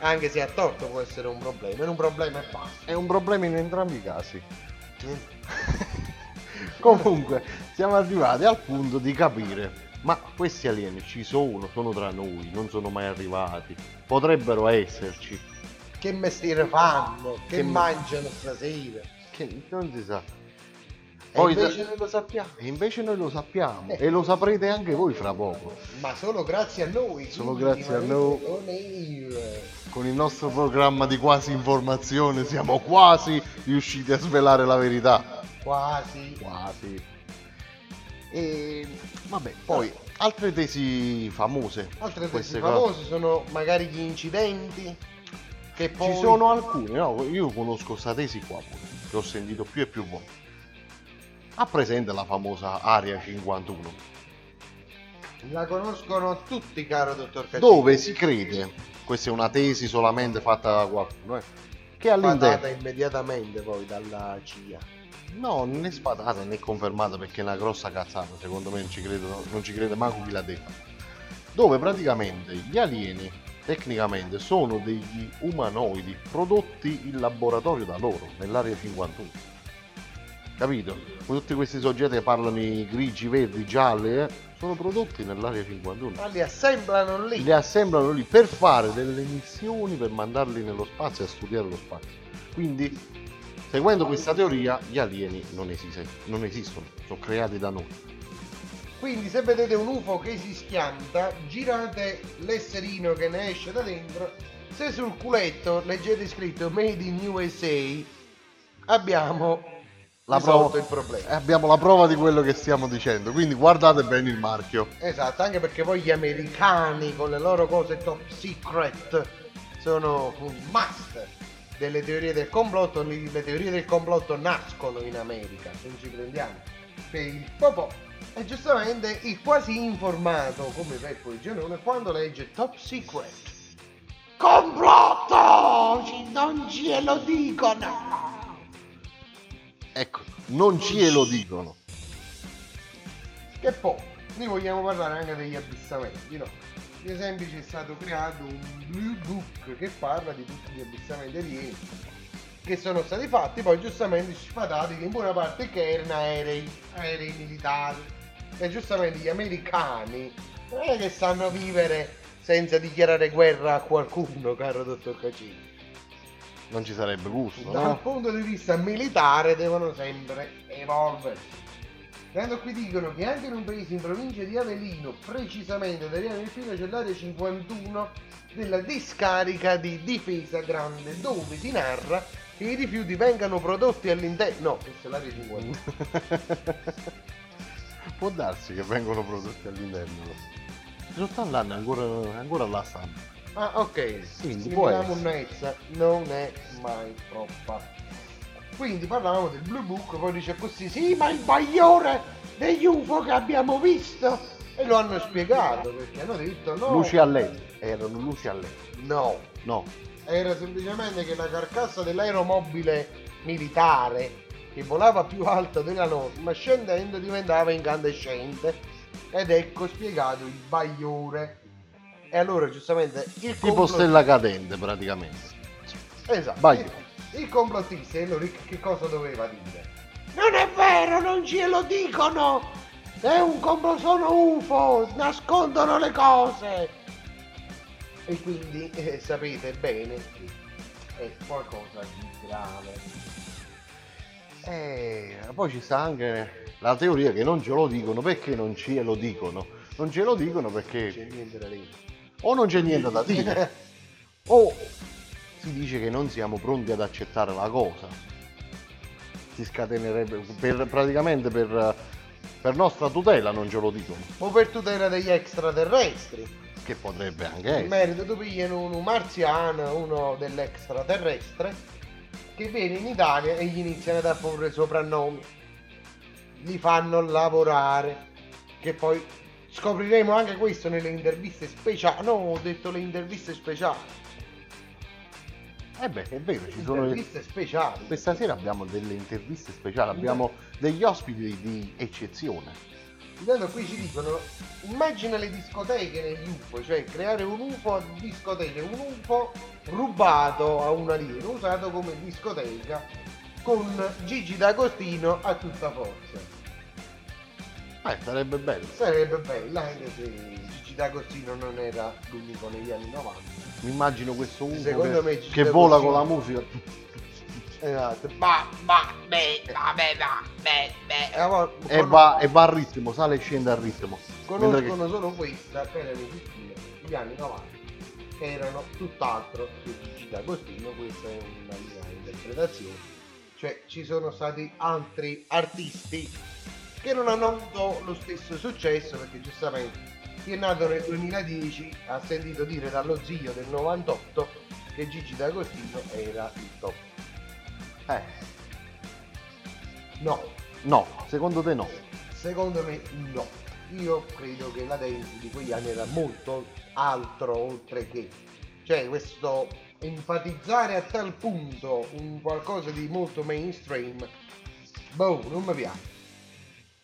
Anche 0.00 0.28
se 0.28 0.42
a 0.42 0.46
torto 0.46 0.86
può 0.88 1.00
essere 1.00 1.28
un 1.28 1.38
problema, 1.38 1.84
è 1.84 1.88
un 1.88 1.96
problema 1.96 2.42
e 2.42 2.46
basta. 2.50 2.84
È 2.84 2.92
un 2.92 3.06
problema 3.06 3.46
in 3.46 3.56
entrambi 3.56 3.96
i 3.96 4.02
casi. 4.02 4.42
Comunque, 6.80 7.42
siamo 7.74 7.94
arrivati 7.96 8.44
al 8.44 8.58
punto 8.58 8.98
di 8.98 9.12
capire. 9.12 9.82
Ma 10.02 10.18
questi 10.36 10.68
alieni 10.68 11.02
ci 11.02 11.24
sono, 11.24 11.68
sono 11.72 11.90
tra 11.90 12.10
noi, 12.10 12.50
non 12.52 12.68
sono 12.68 12.90
mai 12.90 13.06
arrivati. 13.06 13.74
Potrebbero 14.06 14.68
esserci. 14.68 15.40
Che 15.98 16.12
mestiere 16.12 16.66
fanno? 16.66 17.38
Che, 17.48 17.56
Che- 17.56 17.62
mangiano 17.62 18.28
stasera? 18.28 19.00
Che 19.30 19.62
non 19.70 19.90
si 19.94 20.04
sa. 20.04 20.22
E 21.36 21.36
Poi 21.36 21.52
invece 21.54 21.84
noi 21.84 21.96
lo 21.96 22.06
sappiamo. 22.06 22.48
E 22.56 22.66
invece 22.66 23.02
noi 23.02 23.16
lo 23.16 23.28
sappiamo 23.30 23.96
e 23.96 24.08
lo 24.08 24.22
saprete 24.22 24.68
anche 24.68 24.94
voi 24.94 25.14
fra 25.14 25.34
poco 25.34 25.74
Ma 25.98 26.14
solo 26.14 26.44
grazie 26.44 26.84
a 26.84 26.86
noi. 26.92 27.28
Solo 27.28 27.54
quindi 27.54 27.64
grazie 27.64 27.94
a 27.94 27.98
rimanete 27.98 28.12
noi. 28.12 28.40
on 28.44 28.68
air. 28.68 29.60
con 29.90 30.06
il 30.06 30.12
nostro 30.12 30.48
programma 30.48 31.06
di 31.06 31.16
quasi 31.16 31.50
informazione 31.50 32.44
siamo 32.44 32.78
quasi 32.78 33.42
riusciti 33.64 34.12
a 34.12 34.18
svelare 34.18 34.64
la 34.64 34.76
verità 34.76 35.42
Quasi. 35.64 36.36
quasi 36.40 37.02
e 38.30 38.86
vabbè 39.28 39.54
poi 39.64 39.92
altre 40.18 40.52
tesi 40.52 41.30
famose 41.30 41.88
Altre 41.98 42.28
tesi 42.28 42.58
famose 42.58 43.04
sono 43.04 43.44
magari 43.50 43.86
gli 43.86 44.00
incidenti. 44.00 44.96
Che 45.74 45.88
poi 45.88 46.12
ci 46.12 46.20
sono 46.20 46.50
alcune 46.50 46.98
no 46.98 47.22
io 47.30 47.50
conosco 47.50 47.92
questa 47.92 48.12
tesi 48.14 48.40
qua 48.40 48.58
pure 48.58 48.82
che 49.08 49.16
ho 49.16 49.22
sentito 49.22 49.64
più 49.64 49.82
e 49.82 49.86
più 49.86 50.04
volte 50.06 50.42
ha 51.54 51.66
presente 51.66 52.12
la 52.12 52.24
famosa 52.24 52.80
Area 52.80 53.20
51 53.20 53.92
La 55.50 55.66
conoscono 55.66 56.42
tutti, 56.42 56.86
caro 56.86 57.14
dottor 57.14 57.44
Cacciari. 57.44 57.60
dove 57.64 57.96
si 57.96 58.12
crede 58.12 58.72
questa 59.04 59.30
è 59.30 59.32
una 59.32 59.48
tesi 59.48 59.86
solamente 59.86 60.40
fatta 60.40 60.74
da 60.74 60.86
qualcuno 60.86 61.36
eh, 61.36 61.42
che 61.98 62.10
all'interno 62.10 62.66
immediatamente 62.66 63.62
poi 63.62 63.86
dalla 63.86 64.38
CIA. 64.42 65.03
No, 65.32 65.68
è 65.82 65.90
sfatata 65.90 66.44
né 66.44 66.58
confermata 66.58 67.18
perché 67.18 67.40
è 67.40 67.44
una 67.44 67.56
grossa 67.56 67.90
cazzata, 67.90 68.36
secondo 68.40 68.70
me 68.70 68.80
non 68.80 68.90
ci, 68.90 69.02
credo, 69.02 69.44
non 69.50 69.62
ci 69.62 69.72
crede 69.72 69.94
manco 69.94 70.22
chi 70.24 70.30
l'ha 70.30 70.42
detta. 70.42 70.70
Dove 71.52 71.78
praticamente 71.78 72.54
gli 72.54 72.78
alieni 72.78 73.30
tecnicamente 73.64 74.38
sono 74.38 74.78
degli 74.78 75.28
umanoidi 75.40 76.16
prodotti 76.30 77.00
in 77.04 77.20
laboratorio 77.20 77.84
da 77.84 77.96
loro, 77.98 78.28
nell'area 78.38 78.76
51. 78.76 79.52
Capito? 80.56 80.96
Tutti 81.26 81.52
questi 81.54 81.80
soggetti 81.80 82.14
che 82.14 82.22
parlano 82.22 82.60
i 82.60 82.86
grigi, 82.88 83.26
verdi, 83.26 83.64
gialli, 83.64 84.20
eh, 84.20 84.28
sono 84.58 84.74
prodotti 84.74 85.24
nell'area 85.24 85.64
51. 85.64 86.14
Ma 86.16 86.26
li 86.26 86.40
assemblano 86.40 87.26
lì. 87.26 87.42
Li 87.42 87.50
assemblano 87.50 88.10
lì 88.12 88.22
per 88.22 88.46
fare 88.46 88.92
delle 88.92 89.22
missioni 89.22 89.96
per 89.96 90.10
mandarli 90.10 90.62
nello 90.62 90.84
spazio 90.84 91.24
a 91.24 91.28
studiare 91.28 91.68
lo 91.68 91.76
spazio. 91.76 92.22
Quindi, 92.54 92.96
seguendo 93.74 94.06
questa 94.06 94.32
teoria, 94.32 94.78
gli 94.88 95.00
alieni 95.00 95.42
non, 95.50 95.68
esiste- 95.68 96.06
non 96.26 96.44
esistono, 96.44 96.86
sono 97.08 97.18
creati 97.18 97.58
da 97.58 97.70
noi. 97.70 97.84
Quindi 99.00 99.28
se 99.28 99.42
vedete 99.42 99.74
un 99.74 99.88
UFO 99.88 100.20
che 100.20 100.38
si 100.38 100.54
schianta, 100.54 101.32
girate 101.48 102.20
l'esserino 102.38 103.14
che 103.14 103.28
ne 103.28 103.50
esce 103.50 103.72
da 103.72 103.80
dentro. 103.82 104.30
Se 104.76 104.92
sul 104.92 105.16
culetto 105.16 105.82
leggete 105.86 106.28
scritto 106.28 106.70
Made 106.70 107.02
in 107.02 107.18
USA, 107.26 108.00
abbiamo 108.84 109.60
La 110.26 110.38
prova- 110.38 110.78
il 110.78 110.84
problema. 110.84 111.28
Abbiamo 111.30 111.66
la 111.66 111.76
prova 111.76 112.06
di 112.06 112.14
quello 112.14 112.42
che 112.42 112.54
stiamo 112.54 112.86
dicendo, 112.86 113.32
quindi 113.32 113.54
guardate 113.54 114.04
bene 114.04 114.30
il 114.30 114.38
marchio. 114.38 114.86
Esatto, 115.00 115.42
anche 115.42 115.58
perché 115.58 115.82
poi 115.82 116.00
gli 116.00 116.12
americani 116.12 117.14
con 117.16 117.28
le 117.28 117.40
loro 117.40 117.66
cose 117.66 117.96
top 117.96 118.20
secret 118.28 119.28
sono 119.80 120.32
un 120.38 120.54
master 120.70 121.26
delle 121.84 122.02
teorie 122.02 122.32
del 122.32 122.48
complotto. 122.48 123.02
Le 123.02 123.44
teorie 123.44 123.70
del 123.70 123.84
complotto 123.84 124.36
nascono 124.36 125.00
in 125.00 125.16
America, 125.16 125.70
se 125.80 125.88
non 125.88 125.98
ci 126.00 126.08
prendiamo 126.08 126.54
per 127.10 127.20
il 127.20 127.50
popò. 127.58 127.88
E 128.34 128.44
giustamente 128.44 129.20
il 129.22 129.40
quasi 129.42 129.84
informato 129.84 130.64
come 130.74 130.96
Peppo 130.96 131.32
e 131.32 131.40
Gianone 131.40 131.78
quando 131.78 132.10
legge 132.10 132.50
top 132.52 132.76
secret. 132.76 133.30
Complotto! 134.36 136.02
Non 136.32 136.68
ce 136.68 137.02
dicono! 137.24 138.32
Ecco, 139.92 140.20
non 140.46 140.80
ce 140.80 141.12
dicono. 141.28 141.76
Che 143.60 143.72
poi, 143.72 143.96
noi 144.36 144.46
vogliamo 144.48 144.82
parlare 144.82 145.20
anche 145.20 145.36
degli 145.36 145.54
abissamenti, 145.54 146.36
no? 146.36 146.46
Ad 147.04 147.10
esempio 147.10 147.46
c'è 147.46 147.60
stato 147.60 147.94
creato 147.98 148.44
un 148.44 148.58
Blue 148.86 149.14
Book 149.26 149.76
che 149.76 149.90
parla 149.98 150.32
di 150.32 150.42
tutti 150.42 150.72
gli 150.72 150.80
abissamenti 150.80 151.36
alieni 151.36 151.76
che 152.64 152.78
sono 152.78 153.02
stati 153.02 153.28
fatti, 153.28 153.60
poi 153.60 153.78
giustamente 153.78 154.32
sfatati 154.32 154.96
che 154.96 155.04
in 155.04 155.10
buona 155.10 155.34
parte 155.34 155.68
che 155.68 155.86
erano 155.86 156.14
aerei, 156.14 156.66
aerei 156.94 157.34
militari. 157.36 158.02
E 158.56 158.70
giustamente 158.70 159.18
gli 159.18 159.28
americani 159.28 160.32
non 160.70 160.80
è 160.80 160.96
che 160.96 161.10
sanno 161.10 161.50
vivere 161.50 162.16
senza 162.40 162.78
dichiarare 162.78 163.28
guerra 163.28 163.74
a 163.74 163.80
qualcuno, 163.80 164.54
caro 164.54 164.82
dottor 164.82 165.20
Cacini. 165.20 165.72
Non 166.68 166.86
ci 166.86 166.94
sarebbe 166.94 167.28
gusto, 167.28 167.70
Dal 167.70 167.84
no? 167.84 167.98
punto 167.98 168.30
di 168.30 168.40
vista 168.40 168.76
militare 168.76 169.56
devono 169.56 169.92
sempre 169.92 170.64
evolversi. 170.68 171.63
Tanto 172.34 172.58
qui 172.58 172.72
dicono 172.72 173.14
che 173.14 173.24
anche 173.26 173.46
in 173.46 173.52
un 173.52 173.62
paese 173.62 173.94
in 173.94 174.00
provincia 174.00 174.42
di 174.42 174.58
Avellino, 174.58 175.14
precisamente 175.24 176.06
ad 176.06 176.14
Ariano 176.14 176.40
Irpino, 176.40 176.74
c'è 176.74 176.86
l'area 176.88 177.14
51 177.14 178.10
della 178.54 178.80
discarica 178.80 179.76
di 179.76 180.02
difesa 180.02 180.58
grande, 180.58 181.20
dove 181.20 181.56
si 181.56 181.70
narra 181.70 182.26
che 182.56 182.64
i 182.64 182.74
rifiuti 182.74 183.14
vengano 183.14 183.60
prodotti 183.60 184.10
all'interno. 184.10 184.70
No, 184.70 184.78
questa 184.78 185.06
è 185.06 185.10
l'area 185.12 185.30
51. 185.30 185.78
Può 188.18 188.30
darsi 188.30 188.74
che 188.74 188.82
vengono 188.82 189.22
prodotti 189.22 189.68
all'interno. 189.68 190.24
Ci 191.14 191.28
stanno 191.30 191.50
l'anno 191.52 191.74
ancora, 191.74 192.36
ancora 192.36 192.66
là 192.66 192.82
stanno. 192.82 193.12
Ah, 193.52 193.70
ok. 193.74 193.92
Quindi 193.92 194.26
Quindi 194.40 194.68
può 194.70 194.88
la 194.88 195.04
essere. 195.04 195.14
monnezza 195.14 195.76
non 195.90 196.24
è 196.32 196.52
mai 196.80 197.14
troppa. 197.28 197.80
Quindi 198.76 199.06
parlavamo 199.06 199.48
del 199.48 199.60
Blue 199.60 199.82
Book, 199.82 200.18
poi 200.18 200.32
dice 200.32 200.54
così, 200.56 200.88
sì, 200.88 201.14
ma 201.14 201.30
il 201.30 201.38
bagliore 201.38 202.20
degli 202.56 202.84
UFO 202.86 203.20
che 203.22 203.30
abbiamo 203.30 203.78
visto! 203.78 204.52
E 204.76 204.84
lo 204.84 204.96
hanno 204.96 205.18
spiegato, 205.20 205.90
perché 205.94 206.20
hanno 206.22 206.36
detto 206.36 206.76
no. 206.76 206.90
Luci 206.92 207.16
a 207.16 207.24
LED. 207.24 207.60
Erano 207.78 208.18
luci 208.18 208.48
a 208.48 208.54
LED. 208.54 208.66
No, 209.04 209.38
No. 209.62 209.84
era 210.24 210.56
semplicemente 210.56 211.24
che 211.24 211.36
la 211.36 211.48
carcassa 211.48 212.02
dell'aeromobile 212.02 213.08
militare 213.44 214.42
che 214.72 214.82
volava 214.82 215.22
più 215.24 215.44
alto 215.44 215.82
della 215.82 216.06
norma 216.06 216.50
scendendo 216.52 217.18
diventava 217.18 217.70
incandescente 217.70 218.74
ed 219.30 219.50
ecco 219.50 219.86
spiegato 219.86 220.44
il 220.44 220.58
bagliore 220.68 221.60
e 222.30 222.38
allora 222.38 222.68
giustamente 222.68 223.24
il 223.40 223.52
Tipo 223.52 223.66
complot- 223.74 223.92
stella 223.94 224.24
cadente 224.24 224.76
praticamente. 224.76 225.52
esatto 226.26 226.58
Bagliore. 226.60 227.03
Il, 227.36 227.48
complottista 227.48 228.18
e 228.18 228.24
allora 228.24 228.46
che 228.66 228.80
cosa 228.80 229.06
doveva 229.06 229.46
dire? 229.46 229.84
Non 230.34 230.54
è 230.54 230.68
vero 230.74 231.20
non 231.20 231.44
ce 231.44 231.66
lo 231.66 231.82
dicono! 231.82 232.60
È 233.20 233.38
un 233.38 233.58
complotto 233.60 233.98
sono 233.98 234.32
UFO 234.32 235.08
nascondono 235.16 235.98
le 235.98 236.10
cose! 236.10 236.88
E 238.26 238.40
quindi 238.40 238.90
eh, 238.94 239.20
sapete 239.20 239.72
bene 239.72 240.14
che 240.14 240.64
è 241.18 241.30
qualcosa 241.46 242.00
di 242.00 242.46
grave. 242.46 242.92
E 244.66 245.36
poi 245.54 245.70
ci 245.70 245.80
sta 245.80 245.98
anche 245.98 246.64
la 246.78 246.96
teoria 246.96 247.32
che 247.32 247.44
non 247.44 247.62
ce 247.62 247.70
lo 247.70 247.86
dicono. 247.86 248.22
Perché 248.22 248.54
non 248.54 248.74
ce 248.74 249.02
lo 249.02 249.14
dicono. 249.14 249.66
Non 249.96 250.10
ce 250.10 250.22
lo 250.22 250.34
dicono 250.34 250.68
c'è 250.68 250.74
perché 250.82 251.28
niente 251.30 251.58
da 251.58 251.68
dire. 251.68 251.86
o 252.42 252.54
non 252.54 252.66
c'è 252.66 252.80
niente 252.80 253.10
da 253.10 253.22
dire 253.22 253.70
o 254.48 254.74
si 255.64 255.72
dice 255.72 255.98
che 255.98 256.10
non 256.10 256.28
siamo 256.28 256.58
pronti 256.58 256.92
ad 256.92 257.00
accettare 257.00 257.54
la 257.54 257.68
cosa. 257.70 258.06
Si 259.54 259.64
scatenerebbe 259.64 260.44
per, 260.60 260.86
praticamente 260.86 261.48
per, 261.48 261.94
per 262.60 262.76
nostra 262.76 263.08
tutela 263.08 263.50
non 263.50 263.70
ce 263.70 263.80
lo 263.80 263.90
dicono. 263.90 264.18
o 264.38 264.50
per 264.50 264.68
tutela 264.68 265.08
degli 265.08 265.30
extraterrestri 265.30 266.44
Che 266.84 266.94
potrebbe 266.96 267.46
anche 267.46 267.60
in 267.60 267.66
essere. 267.68 267.88
merito 267.88 268.24
tu 268.26 268.36
pigliano 268.36 268.80
uno 268.80 269.00
marziano 269.00 269.96
uno 269.96 270.36
dell'extraterrestre 270.38 271.74
che 272.56 272.68
viene 272.68 272.96
in 272.96 273.06
Italia 273.06 273.54
e 273.54 273.64
gli 273.66 273.78
iniziano 273.78 274.18
a 274.18 274.22
dare 274.22 274.38
pure 274.40 274.70
soprannomi 274.70 275.40
li 276.64 276.78
fanno 276.78 277.20
lavorare 277.20 278.26
che 278.80 278.92
poi 278.92 279.24
scopriremo 279.70 280.32
anche 280.32 280.56
questo 280.56 280.88
nelle 280.88 281.08
interviste 281.08 281.68
speciali 281.68 282.24
no 282.26 282.32
ho 282.32 282.58
detto 282.58 282.90
le 282.90 282.98
interviste 282.98 283.54
speciali 283.54 283.98
Eh 286.00 286.08
beh, 286.08 286.28
è 286.28 286.40
vero, 286.40 286.70
ci 286.70 286.82
sono. 286.82 287.04
interviste 287.04 287.42
speciali 287.42 288.06
Questa 288.06 288.34
sera 288.34 288.52
abbiamo 288.52 288.84
delle 288.84 289.14
interviste 289.14 289.72
speciali, 289.72 290.10
abbiamo 290.10 290.52
degli 290.78 291.02
ospiti 291.04 291.56
di 291.60 291.94
eccezione. 291.96 292.92
Intanto 293.38 293.66
qui 293.68 293.86
ci 293.86 293.96
dicono, 293.96 294.38
immagina 294.82 295.36
le 295.36 295.50
discoteche 295.50 296.22
negli 296.22 296.48
UFO, 296.48 296.82
cioè 296.82 297.04
creare 297.04 297.42
un 297.42 297.60
UFO 297.60 297.94
a 297.96 298.02
discoteche, 298.18 298.80
un 298.80 298.98
UFO 298.98 299.52
rubato 299.86 300.82
a 300.82 300.90
un 300.90 301.10
alieno, 301.10 301.50
usato 301.50 301.90
come 301.90 302.12
discoteca, 302.22 303.02
con 303.62 304.14
Gigi 304.24 304.56
D'Agostino 304.56 305.40
a 305.42 305.54
tutta 305.54 305.90
forza. 305.90 306.38
Eh, 308.06 308.18
sarebbe 308.22 308.58
bello. 308.58 308.86
Sarebbe 308.94 309.38
bella 309.38 309.82
anche 309.82 310.10
se 310.16 310.32
Gigi 310.76 310.94
D'Agostino 310.94 311.54
non 311.54 311.78
era 311.78 312.14
l'unico 312.30 312.68
negli 312.68 312.90
anni 312.90 313.10
90. 313.10 313.53
Mi 313.84 313.90
immagino 313.90 314.32
questo 314.34 314.64
UFO 314.64 314.80
Secondo 314.80 315.20
che, 315.20 315.24
me 315.24 315.42
ci 315.42 315.50
che 315.50 315.56
deve 315.62 315.70
vola 315.70 315.98
con 315.98 316.12
la 316.12 316.24
musica. 316.24 316.62
Esatto. 317.80 318.28
Ba, 318.38 318.66
ba, 318.84 319.12
be, 319.28 319.62
ba, 319.66 319.92
be, 319.94 320.16
ba, 320.16 320.42
be, 320.62 320.94
be. 321.06 321.34
Allora, 321.36 321.70
E 321.86 321.98
con- 321.98 322.08
va, 322.08 322.38
e 322.38 322.48
va 322.48 322.62
al 322.62 322.68
ritmo, 322.68 323.12
sale 323.12 323.34
e 323.34 323.38
scende 323.38 323.70
al 323.70 323.76
ritmo. 323.76 324.18
Mentre 324.48 324.80
che- 324.82 324.88
conoscono 324.88 325.08
solo 325.08 325.30
questa 325.32 325.80
per 325.82 326.04
le 326.04 326.16
discipline 326.16 326.72
gli 327.06 327.14
anni 327.14 327.34
90 327.36 327.62
che 328.38 328.52
erano 328.52 328.84
tutt'altro 328.96 329.68
che 329.84 329.94
Gigi 330.02 330.28
D'Agostino 330.30 330.88
questa 330.96 331.28
è 331.28 331.38
una 331.66 331.76
mia 331.78 332.10
interpretazione 332.16 332.94
cioè 333.56 333.82
ci 333.86 334.04
sono 334.04 334.30
stati 334.30 334.72
altri 334.78 335.44
artisti 335.48 336.28
che 337.02 337.12
non 337.12 337.28
hanno 337.28 337.46
avuto 337.48 338.00
lo 338.06 338.14
stesso 338.14 338.56
successo 338.56 339.18
perché 339.18 339.40
giustamente 339.42 340.13
chi 340.44 340.52
è 340.52 340.56
nato 340.56 340.86
nel 340.86 341.02
2010 341.02 341.96
ha 342.06 342.20
sentito 342.24 342.64
dire 342.64 342.90
dallo 342.90 343.18
zio 343.24 343.52
del 343.52 343.66
98 343.68 344.48
che 344.94 345.08
Gigi 345.08 345.34
D'Agostino 345.34 346.00
era 346.12 346.52
il 346.54 346.68
top 346.78 346.94
Eh, 348.06 348.22
no 350.20 350.62
no, 350.84 351.06
secondo 351.26 351.62
te 351.62 351.74
no. 351.74 351.88
Secondo 352.32 352.82
me 352.82 353.00
no. 353.32 353.46
Io 353.90 354.24
credo 354.36 354.72
che 354.72 354.86
la 354.86 354.96
dance 354.96 355.38
di 355.40 355.50
quegli 355.50 355.72
anni 355.72 355.88
era 355.88 356.04
molto 356.06 356.66
altro 356.94 357.56
oltre 357.56 358.08
che. 358.08 358.28
Cioè 358.82 359.08
questo 359.08 359.68
enfatizzare 360.00 360.96
a 360.96 361.02
tal 361.02 361.32
punto 361.34 362.06
un 362.18 362.40
qualcosa 362.40 362.90
di 362.90 363.08
molto 363.08 363.42
mainstream. 363.42 364.26
Boh, 365.12 365.42
non 365.48 365.62
mi 365.62 365.74
piace. 365.74 366.13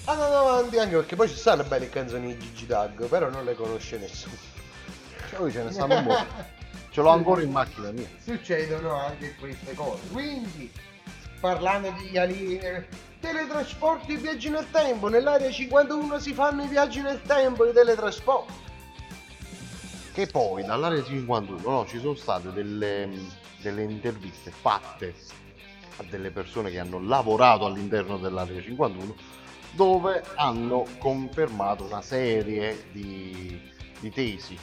Andando 0.05 0.37
avanti 0.37 0.79
anche 0.79 0.97
perché 0.97 1.17
poi 1.17 1.29
ci 1.29 1.37
stanno 1.37 1.63
belle 1.65 1.89
canzoni 1.89 2.37
di 2.37 2.39
Gigi 2.39 2.67
Dag, 2.67 3.07
però 3.07 3.29
non 3.29 3.45
le 3.45 3.55
conosce 3.55 3.99
nessuno. 3.99 4.37
Cioè, 5.29 5.39
poi 5.39 5.53
ce 5.53 5.63
ne 5.63 5.73
stanno 5.73 5.97
un 5.97 6.07
po'. 6.07 6.59
Ce 6.91 7.01
l'ho 7.03 7.11
ancora 7.11 7.41
in 7.41 7.53
macchina 7.53 7.93
mia. 7.93 8.09
Succedono 8.19 8.95
anche 8.95 9.37
queste 9.37 9.75
cose. 9.75 10.03
Quindi, 10.11 10.73
parlando 11.39 11.93
di 11.93 12.19
alieni, 12.19 12.85
teletrasporti 13.21 14.15
e 14.15 14.17
viaggi 14.17 14.51
nel 14.51 14.69
tempo. 14.73 15.09
Nell'area 15.09 15.51
51 15.53 16.19
si 16.19 16.33
fanno 16.33 16.65
i 16.65 16.67
viaggi 16.67 17.01
nel 17.01 17.23
tempo, 17.23 17.65
i 17.65 17.73
teletrasporti. 17.73 18.53
Che 20.13 20.27
poi 20.27 20.65
dall'area 20.65 21.05
51 21.05 21.61
no, 21.71 21.87
ci 21.87 22.01
sono 22.01 22.17
state 22.17 22.53
delle, 22.53 23.09
delle 23.63 23.85
interviste 23.85 24.51
fatte 24.51 25.15
a 25.99 26.03
delle 26.03 26.33
persone 26.33 26.71
che 26.73 26.81
hanno 26.81 27.01
lavorato 27.01 27.67
all'interno 27.67 28.19
dell'area 28.19 28.61
51 28.61 29.15
dove 29.73 30.23
hanno 30.35 30.87
confermato 30.99 31.85
una 31.85 32.03
serie 32.03 32.87
di, 32.93 33.61
di 34.01 34.11
tesi 34.11 34.59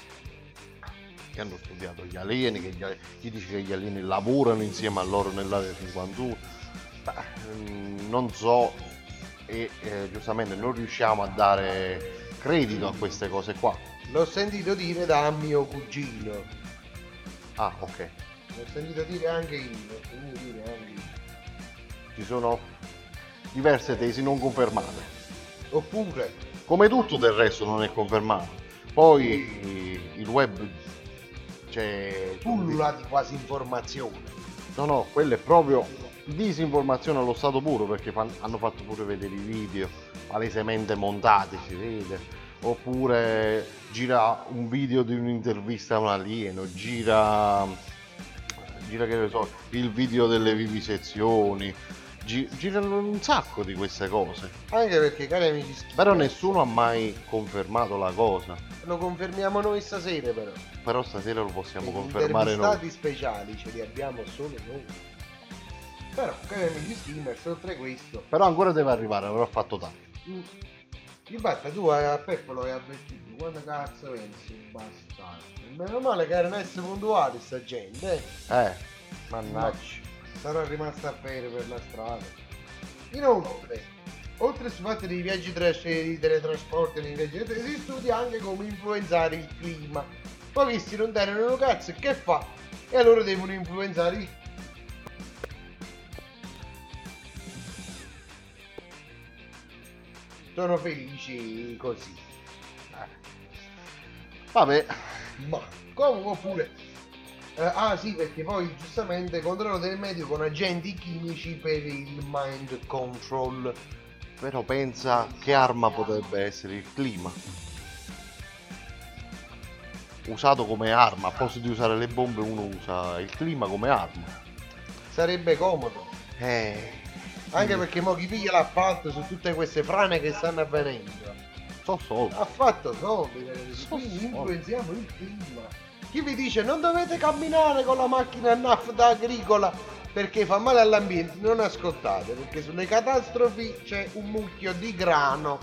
che 1.34 1.42
hanno 1.42 1.58
studiato 1.64 2.04
gli 2.06 2.18
alieni, 2.18 2.62
che 2.62 2.70
gli, 2.70 2.84
chi 3.20 3.30
dice 3.30 3.48
che 3.48 3.62
gli 3.62 3.72
alieni 3.72 4.02
lavorano 4.02 4.64
insieme 4.64 5.00
a 5.00 5.04
loro 5.04 5.32
nell'area 5.32 5.74
51, 5.74 6.36
Beh, 7.04 7.14
mm, 7.70 8.10
non 8.10 8.34
so 8.34 8.74
e 9.46 9.70
eh, 9.82 10.10
giustamente 10.12 10.56
non 10.56 10.74
riusciamo 10.74 11.24
a 11.24 11.28
dare 11.28 12.28
credito 12.40 12.88
a 12.88 12.94
queste 12.94 13.30
cose 13.30 13.54
qua. 13.54 13.76
L'ho 14.12 14.26
sentito 14.26 14.74
dire 14.76 15.06
da 15.06 15.32
mio 15.32 15.66
cugino. 15.66 16.44
Ah, 17.56 17.74
ok. 17.80 18.10
L'ho 18.56 18.66
sentito 18.72 19.04
dire 19.04 19.28
anche 19.28 19.56
io. 19.56 19.78
L'ho 19.88 20.00
sentito 20.10 20.44
dire 20.44 20.60
anche 20.60 20.92
io. 20.92 21.02
Ci 22.16 22.24
sono 22.24 22.60
diverse 23.52 23.98
tesi 23.98 24.22
non 24.22 24.40
confermate. 24.40 25.16
Oppure, 25.70 26.34
Come 26.68 26.90
tutto 26.90 27.16
del 27.16 27.32
resto 27.32 27.64
non 27.64 27.82
è 27.82 27.94
confermato. 27.94 28.50
Poi 28.94 30.02
il 30.16 30.28
web 30.28 30.68
c'è... 31.70 32.36
pullula 32.42 32.92
di 32.92 33.04
quasi 33.08 33.36
informazione. 33.36 34.20
No, 34.76 34.84
no, 34.84 35.08
quello 35.14 35.36
è 35.36 35.38
proprio 35.38 35.88
disinformazione 36.26 37.20
allo 37.20 37.34
stato 37.34 37.62
puro 37.62 37.86
perché 37.86 38.12
fan- 38.12 38.30
hanno 38.42 38.58
fatto 38.58 38.84
pure 38.84 39.06
vedere 39.06 39.34
i 39.34 39.38
video 39.38 39.88
palesemente 40.28 40.94
montati, 40.96 41.58
si 41.66 41.76
vede. 41.76 42.20
Oppure 42.64 43.66
gira 43.92 44.44
un 44.50 44.68
video 44.68 45.04
di 45.04 45.14
un'intervista 45.14 45.96
a 45.96 46.00
un 46.00 46.08
alieno, 46.10 46.70
gira, 46.74 47.66
gira 48.90 49.06
che 49.06 49.16
ne 49.16 49.30
so, 49.30 49.50
il 49.70 49.90
video 49.90 50.28
delle 50.28 50.54
vivisezioni, 50.54 51.74
gi- 52.28 52.50
girano 52.58 52.98
un 52.98 53.22
sacco 53.22 53.64
di 53.64 53.74
queste 53.74 54.10
cose. 54.10 54.52
Anche 54.72 55.00
perché, 55.00 55.28
cari 55.28 55.48
amici, 55.48 55.74
schifi, 55.74 55.96
Però 55.96 56.14
nessuno 56.14 56.62
ha 56.62 56.66
mai 56.66 57.16
confermato 57.30 57.98
la 57.98 58.12
cosa. 58.12 58.56
lo 58.84 58.98
confermiamo 58.98 59.62
noi 59.62 59.80
stasera 59.82 60.32
però. 60.32 60.52
Però 60.84 61.02
stasera 61.02 61.42
lo 61.42 61.50
possiamo 61.50 61.90
confermare 61.92 62.56
noi. 62.56 62.66
intervistati 62.66 62.90
speciali 62.92 63.58
ce 63.58 63.70
li 63.72 63.82
abbiamo 63.82 64.24
solo 64.26 64.56
noi. 64.68 64.84
Però, 66.14 66.34
cari 66.48 66.64
amici 66.68 66.96
skimmers, 66.96 67.46
oltre 67.46 67.76
questo, 67.78 68.24
Però 68.30 68.46
ancora 68.46 68.72
deve 68.72 68.92
arrivare, 68.92 69.28
avrà 69.28 69.46
fatto 69.46 69.78
tanto. 69.78 70.06
Mm. 70.30 70.42
Infatti 71.30 71.72
tu 71.74 71.88
a 71.88 72.18
Peppo 72.18 72.54
lo 72.54 72.62
hai 72.64 72.72
avvertito, 72.72 73.36
quando 73.38 73.62
cazzo 73.64 74.12
pensi? 74.12 74.54
Bastardo. 74.72 75.44
Meno 75.76 76.00
male 76.00 76.26
che 76.28 76.34
erano 76.34 76.56
essere 76.56 76.82
puntuali 76.86 77.38
sta 77.40 77.64
gente, 77.64 78.14
eh. 78.14 78.56
Eh, 78.56 78.74
mannaggia. 79.30 80.06
Sarà 80.40 80.64
rimasta 80.66 81.10
a 81.10 81.14
pere 81.14 81.48
per 81.48 81.68
la 81.68 81.80
strada. 81.90 82.26
Inoltre, 83.12 83.84
oltre 84.38 84.66
al 84.66 84.72
fatto 84.72 85.08
dei 85.08 85.22
viaggi 85.22 85.52
tra 85.54 85.72
di 85.72 86.20
teletrasporti 86.20 87.02
nei 87.02 87.16
viaggi, 87.16 87.44
si 87.62 87.78
studia 87.80 88.18
anche 88.18 88.40
come 88.40 88.66
influenzare 88.66 89.36
il 89.36 89.48
clima. 89.60 90.06
Ma 90.54 90.64
questi 90.64 90.96
non 90.96 91.12
un 91.52 91.58
cazzo, 91.58 91.94
che 92.00 92.14
fa? 92.14 92.46
E 92.90 92.98
allora 92.98 93.24
devono 93.24 93.54
influenzare 93.54 94.16
il 94.16 94.28
sono 100.58 100.76
felici 100.78 101.78
così. 101.78 102.16
Vabbè, 104.52 104.86
Ma 105.50 105.62
comunque 105.94 106.36
pure. 106.38 106.87
Eh, 107.58 107.72
ah 107.74 107.98
sì, 107.98 108.14
perché 108.14 108.44
poi 108.44 108.74
giustamente 108.78 109.42
controllo 109.42 109.80
del 109.80 109.98
medico 109.98 110.28
con 110.28 110.42
agenti 110.44 110.94
chimici 110.94 111.54
per 111.54 111.86
il 111.86 112.24
mind 112.30 112.86
control. 112.86 113.74
però 114.40 114.62
pensa 114.62 115.28
che 115.40 115.54
arma 115.56 115.90
potrebbe 115.90 116.44
essere 116.44 116.76
il 116.76 116.86
clima. 116.94 117.32
Usato 120.28 120.66
come 120.66 120.92
arma, 120.92 121.30
a 121.30 121.32
posto 121.32 121.58
di 121.60 121.70
usare 121.70 121.96
le 121.98 122.08
bombe 122.08 122.42
uno 122.42 122.64
usa 122.66 123.20
il 123.20 123.30
clima 123.32 123.66
come 123.68 123.90
arma. 123.90 124.26
Sarebbe 125.10 125.58
comodo. 125.58 126.06
Eh, 126.38 126.92
Anche 127.52 127.78
perché 127.78 128.02
mo 128.02 128.14
chi 128.14 128.28
piglia 128.28 128.52
l'appalto 128.52 129.10
su 129.10 129.24
tutte 129.26 129.54
queste 129.54 129.82
frane 129.84 130.20
che 130.20 130.34
stanno 130.34 130.62
avvenendo. 130.62 131.12
so 131.84 131.98
solo. 132.06 132.30
Ha 132.38 132.46
fatto 132.46 132.94
soldi, 132.94 133.46
ragazzi, 133.48 133.88
quindi 133.88 134.26
influenziamo 134.26 134.92
il 134.92 135.06
clima. 135.16 135.87
Chi 136.18 136.24
vi 136.24 136.34
dice 136.34 136.64
non 136.64 136.82
dovete 136.82 137.18
camminare 137.18 137.84
con 137.84 137.96
la 137.98 138.08
macchina 138.08 138.54
a 138.54 138.56
nafta 138.56 139.10
agricola 139.10 139.72
perché 140.12 140.48
fa 140.48 140.58
male 140.58 140.80
all'ambiente? 140.80 141.38
Non 141.42 141.60
ascoltate, 141.60 142.34
perché 142.34 142.64
sulle 142.64 142.88
catastrofi 142.88 143.76
c'è 143.84 144.10
un 144.14 144.32
mucchio 144.32 144.74
di 144.74 144.96
grano 144.96 145.60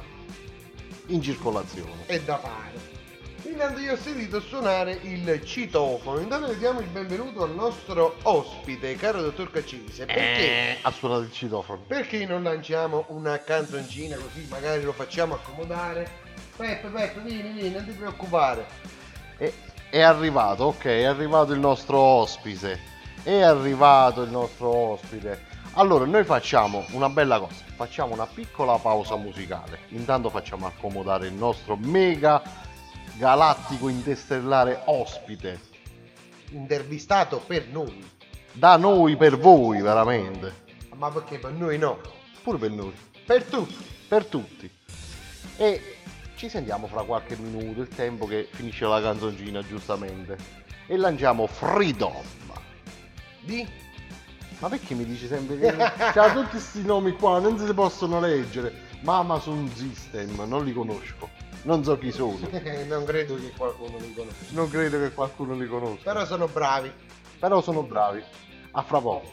In 1.06 1.20
circolazione. 1.20 2.06
e 2.06 2.22
da 2.22 2.38
fare. 2.38 3.50
Intanto 3.50 3.80
io 3.80 3.94
ho 3.94 3.96
sentito 3.96 4.38
suonare 4.38 4.96
il 5.02 5.42
citofono, 5.44 6.20
intanto 6.20 6.46
le 6.46 6.58
diamo 6.58 6.78
il 6.78 6.86
benvenuto 6.86 7.42
al 7.42 7.52
nostro 7.52 8.14
ospite, 8.22 8.94
caro 8.94 9.22
dottor 9.22 9.50
Caccese, 9.50 10.06
perché? 10.06 10.78
Ha 10.82 10.90
suonato 10.92 11.22
il 11.22 11.32
citofono. 11.32 11.82
Perché 11.84 12.24
non 12.26 12.44
lanciamo 12.44 13.06
una 13.08 13.40
canzoncina 13.40 14.14
così 14.14 14.46
magari 14.48 14.84
lo 14.84 14.92
facciamo 14.92 15.34
accomodare? 15.34 16.08
Peppe, 16.56 16.86
Peppe, 16.86 17.20
vieni, 17.22 17.50
vieni, 17.50 17.74
non 17.74 17.84
ti 17.84 17.90
preoccupare. 17.90 18.66
E- 19.38 19.72
è 19.94 20.00
arrivato, 20.00 20.64
ok, 20.64 20.86
è 20.86 21.04
arrivato 21.04 21.52
il 21.52 21.60
nostro 21.60 21.98
ospite. 21.98 22.80
È 23.22 23.40
arrivato 23.42 24.22
il 24.22 24.30
nostro 24.30 24.74
ospite. 24.74 25.46
Allora, 25.74 26.04
noi 26.04 26.24
facciamo 26.24 26.84
una 26.90 27.08
bella 27.08 27.38
cosa. 27.38 27.62
Facciamo 27.76 28.12
una 28.12 28.26
piccola 28.26 28.76
pausa 28.78 29.14
musicale. 29.14 29.82
Intanto 29.90 30.30
facciamo 30.30 30.66
accomodare 30.66 31.28
il 31.28 31.34
nostro 31.34 31.76
mega 31.76 32.42
galattico 33.16 33.88
interstellare 33.88 34.82
ospite. 34.86 35.60
Intervistato 36.50 37.38
per 37.38 37.68
noi. 37.68 38.04
Da 38.50 38.76
noi 38.76 39.16
per 39.16 39.38
voi, 39.38 39.80
veramente. 39.80 40.64
Ma 40.96 41.08
perché 41.08 41.38
per 41.38 41.52
noi 41.52 41.78
no? 41.78 42.00
Pure 42.42 42.58
per 42.58 42.72
noi. 42.72 42.92
Per 43.24 43.44
tutti. 43.44 43.86
Per 44.08 44.24
tutti. 44.24 44.68
E 45.56 45.93
ci 46.44 46.50
sentiamo 46.50 46.86
fra 46.86 47.04
qualche 47.04 47.36
minuto, 47.36 47.80
il 47.80 47.88
tempo 47.88 48.26
che 48.26 48.48
finisce 48.50 48.84
la 48.84 49.00
canzoncina, 49.00 49.62
giustamente. 49.62 50.36
E 50.86 50.96
lanciamo 50.98 51.46
Freedom. 51.46 52.12
Di? 53.40 53.66
Ma 54.58 54.68
perché 54.68 54.94
mi 54.94 55.06
dici 55.06 55.26
sempre 55.26 55.58
che 55.58 55.72
c'ha 56.12 56.32
tutti 56.32 56.50
questi 56.50 56.82
nomi 56.84 57.12
qua, 57.12 57.38
non 57.38 57.58
si 57.58 57.72
possono 57.72 58.20
leggere? 58.20 58.72
Mama 59.00 59.38
Sound 59.38 59.72
System, 59.72 60.42
non 60.46 60.64
li 60.64 60.74
conosco. 60.74 61.30
Non 61.62 61.82
so 61.82 61.96
chi 61.96 62.12
sono. 62.12 62.38
non 62.88 63.04
credo 63.04 63.36
che 63.36 63.50
qualcuno 63.56 63.96
li 63.96 64.12
conosca. 64.12 64.44
Non 64.50 64.68
credo 64.68 64.98
che 64.98 65.12
qualcuno 65.12 65.54
li 65.54 65.66
conosca. 65.66 66.12
Però 66.12 66.26
sono 66.26 66.46
bravi. 66.46 66.92
Però 67.38 67.62
sono 67.62 67.82
bravi. 67.82 68.22
A 68.72 68.82
fra 68.82 69.00
poco. 69.00 69.32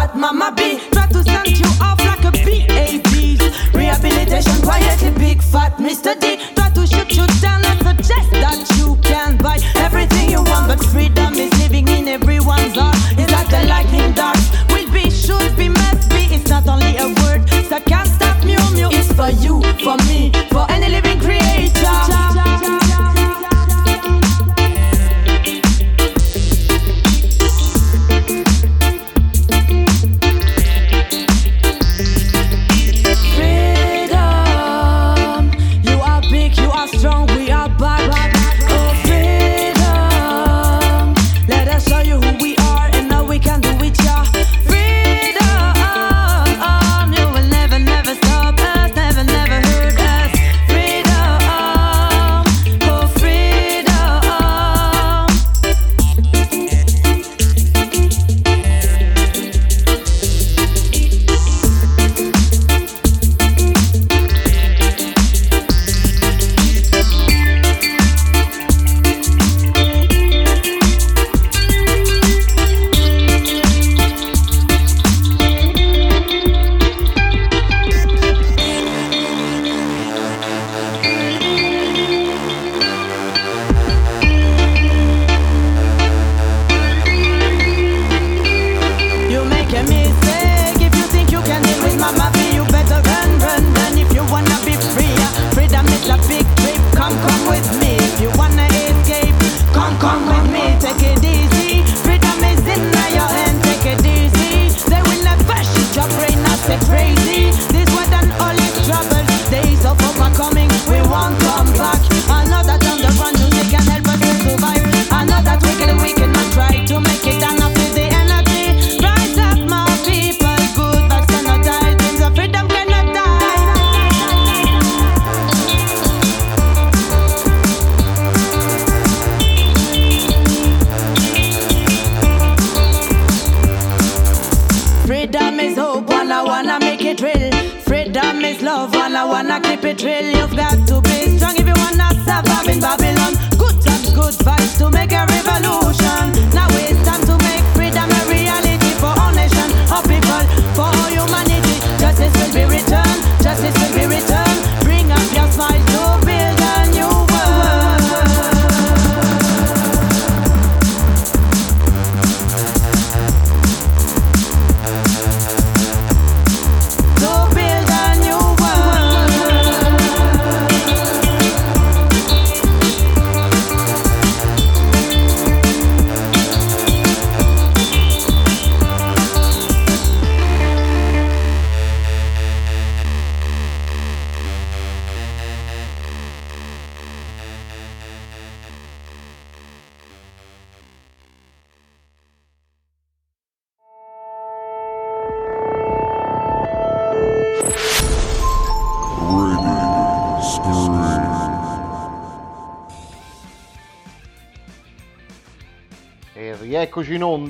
Fat 0.00 0.16
mama 0.16 0.50
B, 0.56 0.80
try 0.92 1.06
to 1.08 1.22
send 1.22 1.58
you 1.58 1.66
off 1.82 1.99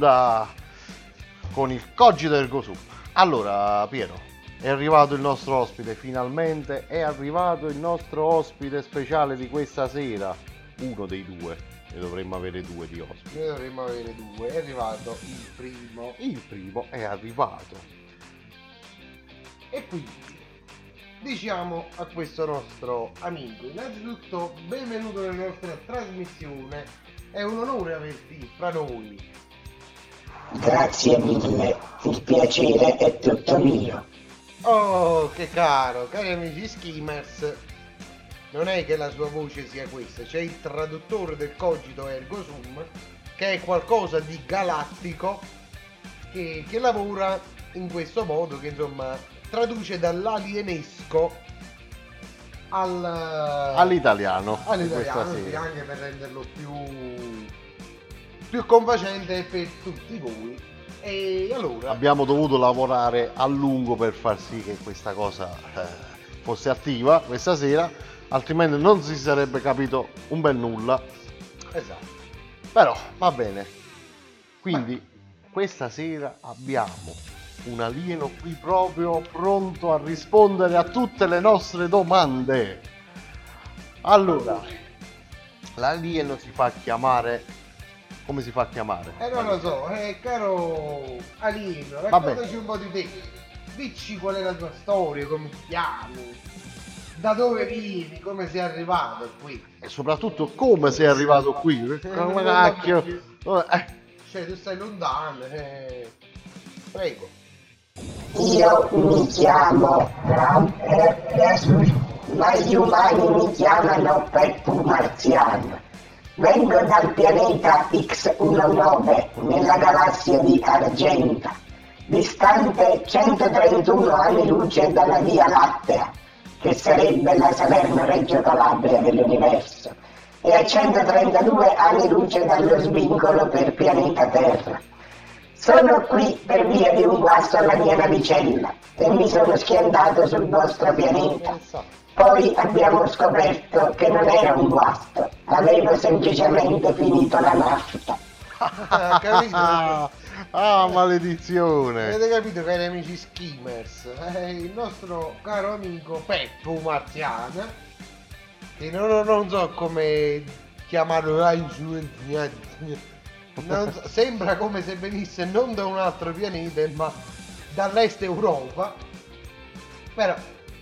onda 0.00 0.48
con 1.52 1.70
il 1.70 1.92
Cogito 1.94 2.32
del 2.32 2.48
Gosù. 2.48 2.72
Allora, 3.12 3.86
Piero, 3.86 4.18
è 4.58 4.68
arrivato 4.68 5.14
il 5.14 5.20
nostro 5.20 5.56
ospite, 5.56 5.94
finalmente 5.94 6.86
è 6.86 7.00
arrivato 7.00 7.66
il 7.66 7.76
nostro 7.76 8.24
ospite 8.24 8.80
speciale 8.82 9.36
di 9.36 9.48
questa 9.50 9.88
sera. 9.88 10.34
Uno 10.80 11.04
dei 11.04 11.24
due, 11.24 11.56
ne 11.92 12.00
dovremmo 12.00 12.36
avere 12.36 12.62
due 12.62 12.88
di 12.88 13.00
ospiti. 13.00 13.38
Noi 13.38 13.48
dovremmo 13.48 13.82
avere 13.84 14.14
due. 14.14 14.48
È 14.48 14.56
arrivato 14.56 15.18
il 15.20 15.46
primo. 15.54 16.14
Il 16.16 16.40
primo 16.48 16.86
è 16.88 17.02
arrivato. 17.02 17.76
E 19.68 19.86
quindi 19.86 20.38
diciamo 21.20 21.88
a 21.96 22.06
questo 22.06 22.46
nostro 22.46 23.12
amico, 23.20 23.66
innanzitutto 23.66 24.54
benvenuto 24.66 25.20
nella 25.20 25.48
nostra 25.48 25.76
trasmissione. 25.84 26.84
È 27.30 27.42
un 27.42 27.58
onore 27.58 27.92
averti 27.92 28.50
fra 28.56 28.72
noi. 28.72 29.48
Grazie 30.52 31.16
mille, 31.18 31.76
il 32.02 32.22
piacere 32.22 32.96
è 32.96 33.18
tutto 33.18 33.58
mio. 33.58 34.04
Oh, 34.62 35.30
che 35.30 35.48
caro, 35.48 36.08
cari 36.08 36.32
amici 36.32 36.66
skimmers. 36.66 37.54
Non 38.50 38.66
è 38.68 38.84
che 38.84 38.96
la 38.96 39.10
sua 39.10 39.28
voce 39.28 39.68
sia 39.68 39.86
questa, 39.88 40.22
c'è 40.22 40.40
il 40.40 40.60
traduttore 40.60 41.36
del 41.36 41.54
cogito 41.56 42.08
ergo 42.08 42.42
sum, 42.42 42.84
che 43.36 43.52
è 43.52 43.60
qualcosa 43.60 44.18
di 44.18 44.40
galattico, 44.44 45.40
che, 46.32 46.64
che 46.68 46.78
lavora 46.80 47.38
in 47.74 47.90
questo 47.90 48.24
modo, 48.24 48.58
che 48.58 48.68
insomma 48.68 49.16
traduce 49.48 50.00
dall'alienesco 50.00 51.32
al, 52.70 53.04
All'italiano. 53.04 54.58
all'italiano, 54.66 55.32
sì, 55.32 55.54
anche 55.54 55.82
per 55.82 55.96
renderlo 55.98 56.44
più, 56.54 57.46
più 58.50 58.66
confacente 58.66 59.44
per 59.44 59.68
tutti 59.82 60.18
voi. 60.18 60.58
E 61.00 61.50
allora... 61.54 61.90
Abbiamo 61.90 62.24
dovuto 62.24 62.58
lavorare 62.58 63.30
a 63.32 63.46
lungo 63.46 63.94
per 63.94 64.12
far 64.12 64.38
sì 64.38 64.62
che 64.62 64.76
questa 64.82 65.12
cosa 65.12 65.56
eh, 65.76 65.86
fosse 66.42 66.68
attiva 66.68 67.20
questa 67.20 67.54
sera, 67.54 67.90
altrimenti 68.28 68.76
non 68.76 69.02
si 69.02 69.14
sarebbe 69.16 69.60
capito 69.62 70.08
un 70.28 70.40
bel 70.40 70.56
nulla. 70.56 71.00
Esatto. 71.72 72.18
Però 72.72 72.96
va 73.18 73.30
bene. 73.30 73.66
Quindi 74.60 75.00
questa 75.52 75.88
sera 75.88 76.38
abbiamo 76.40 77.14
un 77.64 77.80
alieno 77.80 78.30
qui 78.40 78.56
proprio 78.60 79.22
pronto 79.30 79.92
a 79.92 80.00
rispondere 80.02 80.76
a 80.76 80.84
tutte 80.84 81.26
le 81.26 81.40
nostre 81.40 81.88
domande. 81.88 82.80
Allora, 84.02 84.60
l'alieno 85.76 86.36
si 86.36 86.50
fa 86.50 86.70
chiamare 86.70 87.44
come 88.30 88.42
si 88.42 88.52
fa 88.52 88.60
a 88.60 88.66
chiamare? 88.68 89.12
Eh 89.18 89.28
non 89.28 89.44
lo 89.44 89.58
so, 89.58 89.88
eh, 89.88 90.20
caro 90.22 91.16
Alino, 91.40 92.00
raccontaci 92.00 92.54
un 92.54 92.64
po' 92.64 92.76
di 92.76 92.88
te. 92.92 93.08
Dici 93.74 94.18
qual 94.18 94.36
è 94.36 94.40
la 94.40 94.52
tua 94.52 94.70
storia, 94.80 95.26
come 95.26 95.48
ti 95.48 95.56
chiami, 95.66 96.32
da 97.16 97.32
dove 97.34 97.64
vivi, 97.66 98.20
come 98.20 98.48
sei 98.48 98.60
arrivato 98.60 99.30
qui. 99.42 99.60
E 99.80 99.88
soprattutto 99.88 100.46
come 100.54 100.92
sei 100.92 101.07
arrivato 101.07 101.55
qui? 101.55 101.98
Come 101.98 102.44
cacchio? 102.44 103.05
Eh, 103.05 103.84
Cioè 104.30 104.46
tu 104.46 104.55
stai 104.55 104.76
lontano, 104.76 105.44
eh. 105.46 106.09
Prego. 106.92 107.28
Io 108.36 108.88
mi 108.92 109.26
chiamo 109.26 110.09
Ram 110.26 110.72
Erasmus, 110.78 111.90
ma 112.36 112.57
gli 112.57 112.76
umani 112.76 113.28
mi 113.28 113.52
chiamano 113.55 114.28
Peppu 114.30 114.82
Marziano. 114.82 115.80
Vengo 116.41 116.80
dal 116.86 117.12
pianeta 117.12 117.86
X19 117.91 119.26
nella 119.43 119.76
galassia 119.76 120.38
di 120.38 120.59
Argenta, 120.64 121.51
distante 122.07 123.03
131 123.05 124.11
anni 124.11 124.47
luce 124.47 124.91
dalla 124.91 125.18
Via 125.18 125.47
Lattea, 125.47 126.11
che 126.62 126.72
sarebbe 126.72 127.36
la 127.36 127.53
Salerno-Reggio 127.53 128.41
Calabria 128.41 129.03
dell'universo, 129.03 129.95
e 130.41 130.55
a 130.55 130.64
132 130.64 131.74
anni 131.74 132.09
luce 132.09 132.47
dallo 132.47 132.78
svincolo 132.78 133.47
per 133.49 133.74
pianeta 133.74 134.26
Terra. 134.28 134.80
Sono 135.61 136.00
qui 136.06 136.40
per 136.46 136.66
via 136.68 136.90
di 136.94 137.02
un 137.02 137.20
guasto 137.20 137.58
alla 137.58 137.76
mia 137.76 137.94
navicella 137.94 138.74
e 138.94 139.11
mi 139.11 139.28
sono 139.28 139.54
schiantato 139.58 140.26
sul 140.26 140.48
vostro 140.48 140.94
pianeta. 140.94 141.58
Poi 142.14 142.54
abbiamo 142.56 143.06
scoperto 143.06 143.92
che 143.94 144.08
non 144.08 144.26
era 144.26 144.54
un 144.54 144.70
guasto, 144.70 145.28
avevo 145.44 145.94
semplicemente 145.98 146.94
finito 146.94 147.38
la 147.40 147.52
nafta. 147.52 148.18
Ah, 148.56 149.18
capito? 149.20 149.56
ah, 150.52 150.88
maledizione! 150.88 152.14
Avete 152.14 152.30
capito 152.30 152.64
cari 152.64 152.86
amici 152.86 153.16
skimmers? 153.18 154.08
Eh, 154.34 154.52
il 154.52 154.72
nostro 154.72 155.34
caro 155.42 155.74
amico 155.74 156.22
Peppo 156.24 156.80
Marziana, 156.82 157.68
che 158.78 158.90
non, 158.90 159.26
non 159.26 159.50
so 159.50 159.68
come 159.74 160.42
chiamarlo, 160.88 161.36
dai, 161.36 161.62
su- 161.68 162.08
non 163.66 163.92
sembra 164.06 164.56
come 164.56 164.82
se 164.82 164.96
venisse 164.96 165.44
non 165.44 165.74
da 165.74 165.84
un 165.86 165.98
altro 165.98 166.32
pianeta 166.32 166.86
ma 166.94 167.12
dall'est 167.74 168.22
Europa, 168.22 168.94
però 170.14 170.34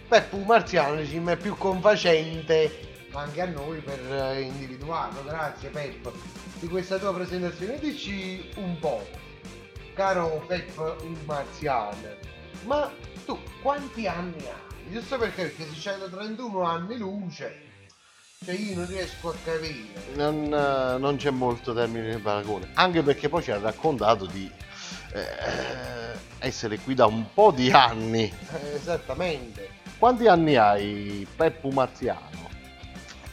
Peppo 0.09 0.39
Marziano 0.39 1.05
ci 1.05 1.23
è 1.23 1.37
più 1.37 1.57
confacente 1.57 2.87
anche 3.13 3.41
a 3.41 3.47
noi 3.47 3.81
per 3.81 4.01
eh, 4.13 4.41
individuarlo. 4.43 5.23
Grazie 5.25 5.71
Peppo 5.71 6.13
di 6.55 6.69
questa 6.69 6.99
tua 6.99 7.15
presentazione. 7.15 7.79
Dici 7.79 8.51
un 8.57 8.79
po', 8.79 9.07
caro 9.95 10.43
Peppo 10.47 10.97
Marziano, 11.25 12.17
ma 12.65 12.91
tu 13.25 13.39
quanti 13.63 14.07
anni 14.07 14.39
hai? 14.39 14.93
Giusto 14.93 15.19
perché, 15.19 15.43
perché 15.43 15.65
se 15.65 15.81
c'hai 15.81 15.99
da 15.99 16.09
31 16.09 16.63
anni 16.63 16.97
luce, 16.97 17.68
cioè 18.49 18.57
io 18.57 18.77
non 18.77 18.87
riesco 18.87 19.29
a 19.29 19.35
capire. 19.45 20.15
Non, 20.15 20.45
eh, 20.45 20.99
non 20.99 21.17
c'è 21.17 21.31
molto 21.31 21.75
termine 21.75 22.15
di 22.15 22.21
paragone, 22.23 22.71
anche 22.75 23.03
perché 23.03 23.29
poi 23.29 23.43
ci 23.43 23.51
ha 23.51 23.59
raccontato 23.59 24.25
di 24.25 24.51
eh, 25.13 26.17
essere 26.39 26.79
qui 26.79 26.95
da 26.95 27.05
un 27.05 27.27
po' 27.35 27.51
di 27.51 27.71
anni. 27.71 28.23
Eh, 28.23 28.75
esattamente. 28.75 29.69
Quanti 29.99 30.27
anni 30.29 30.57
hai, 30.57 31.27
Peppu 31.37 31.69
Marziano? 31.71 32.49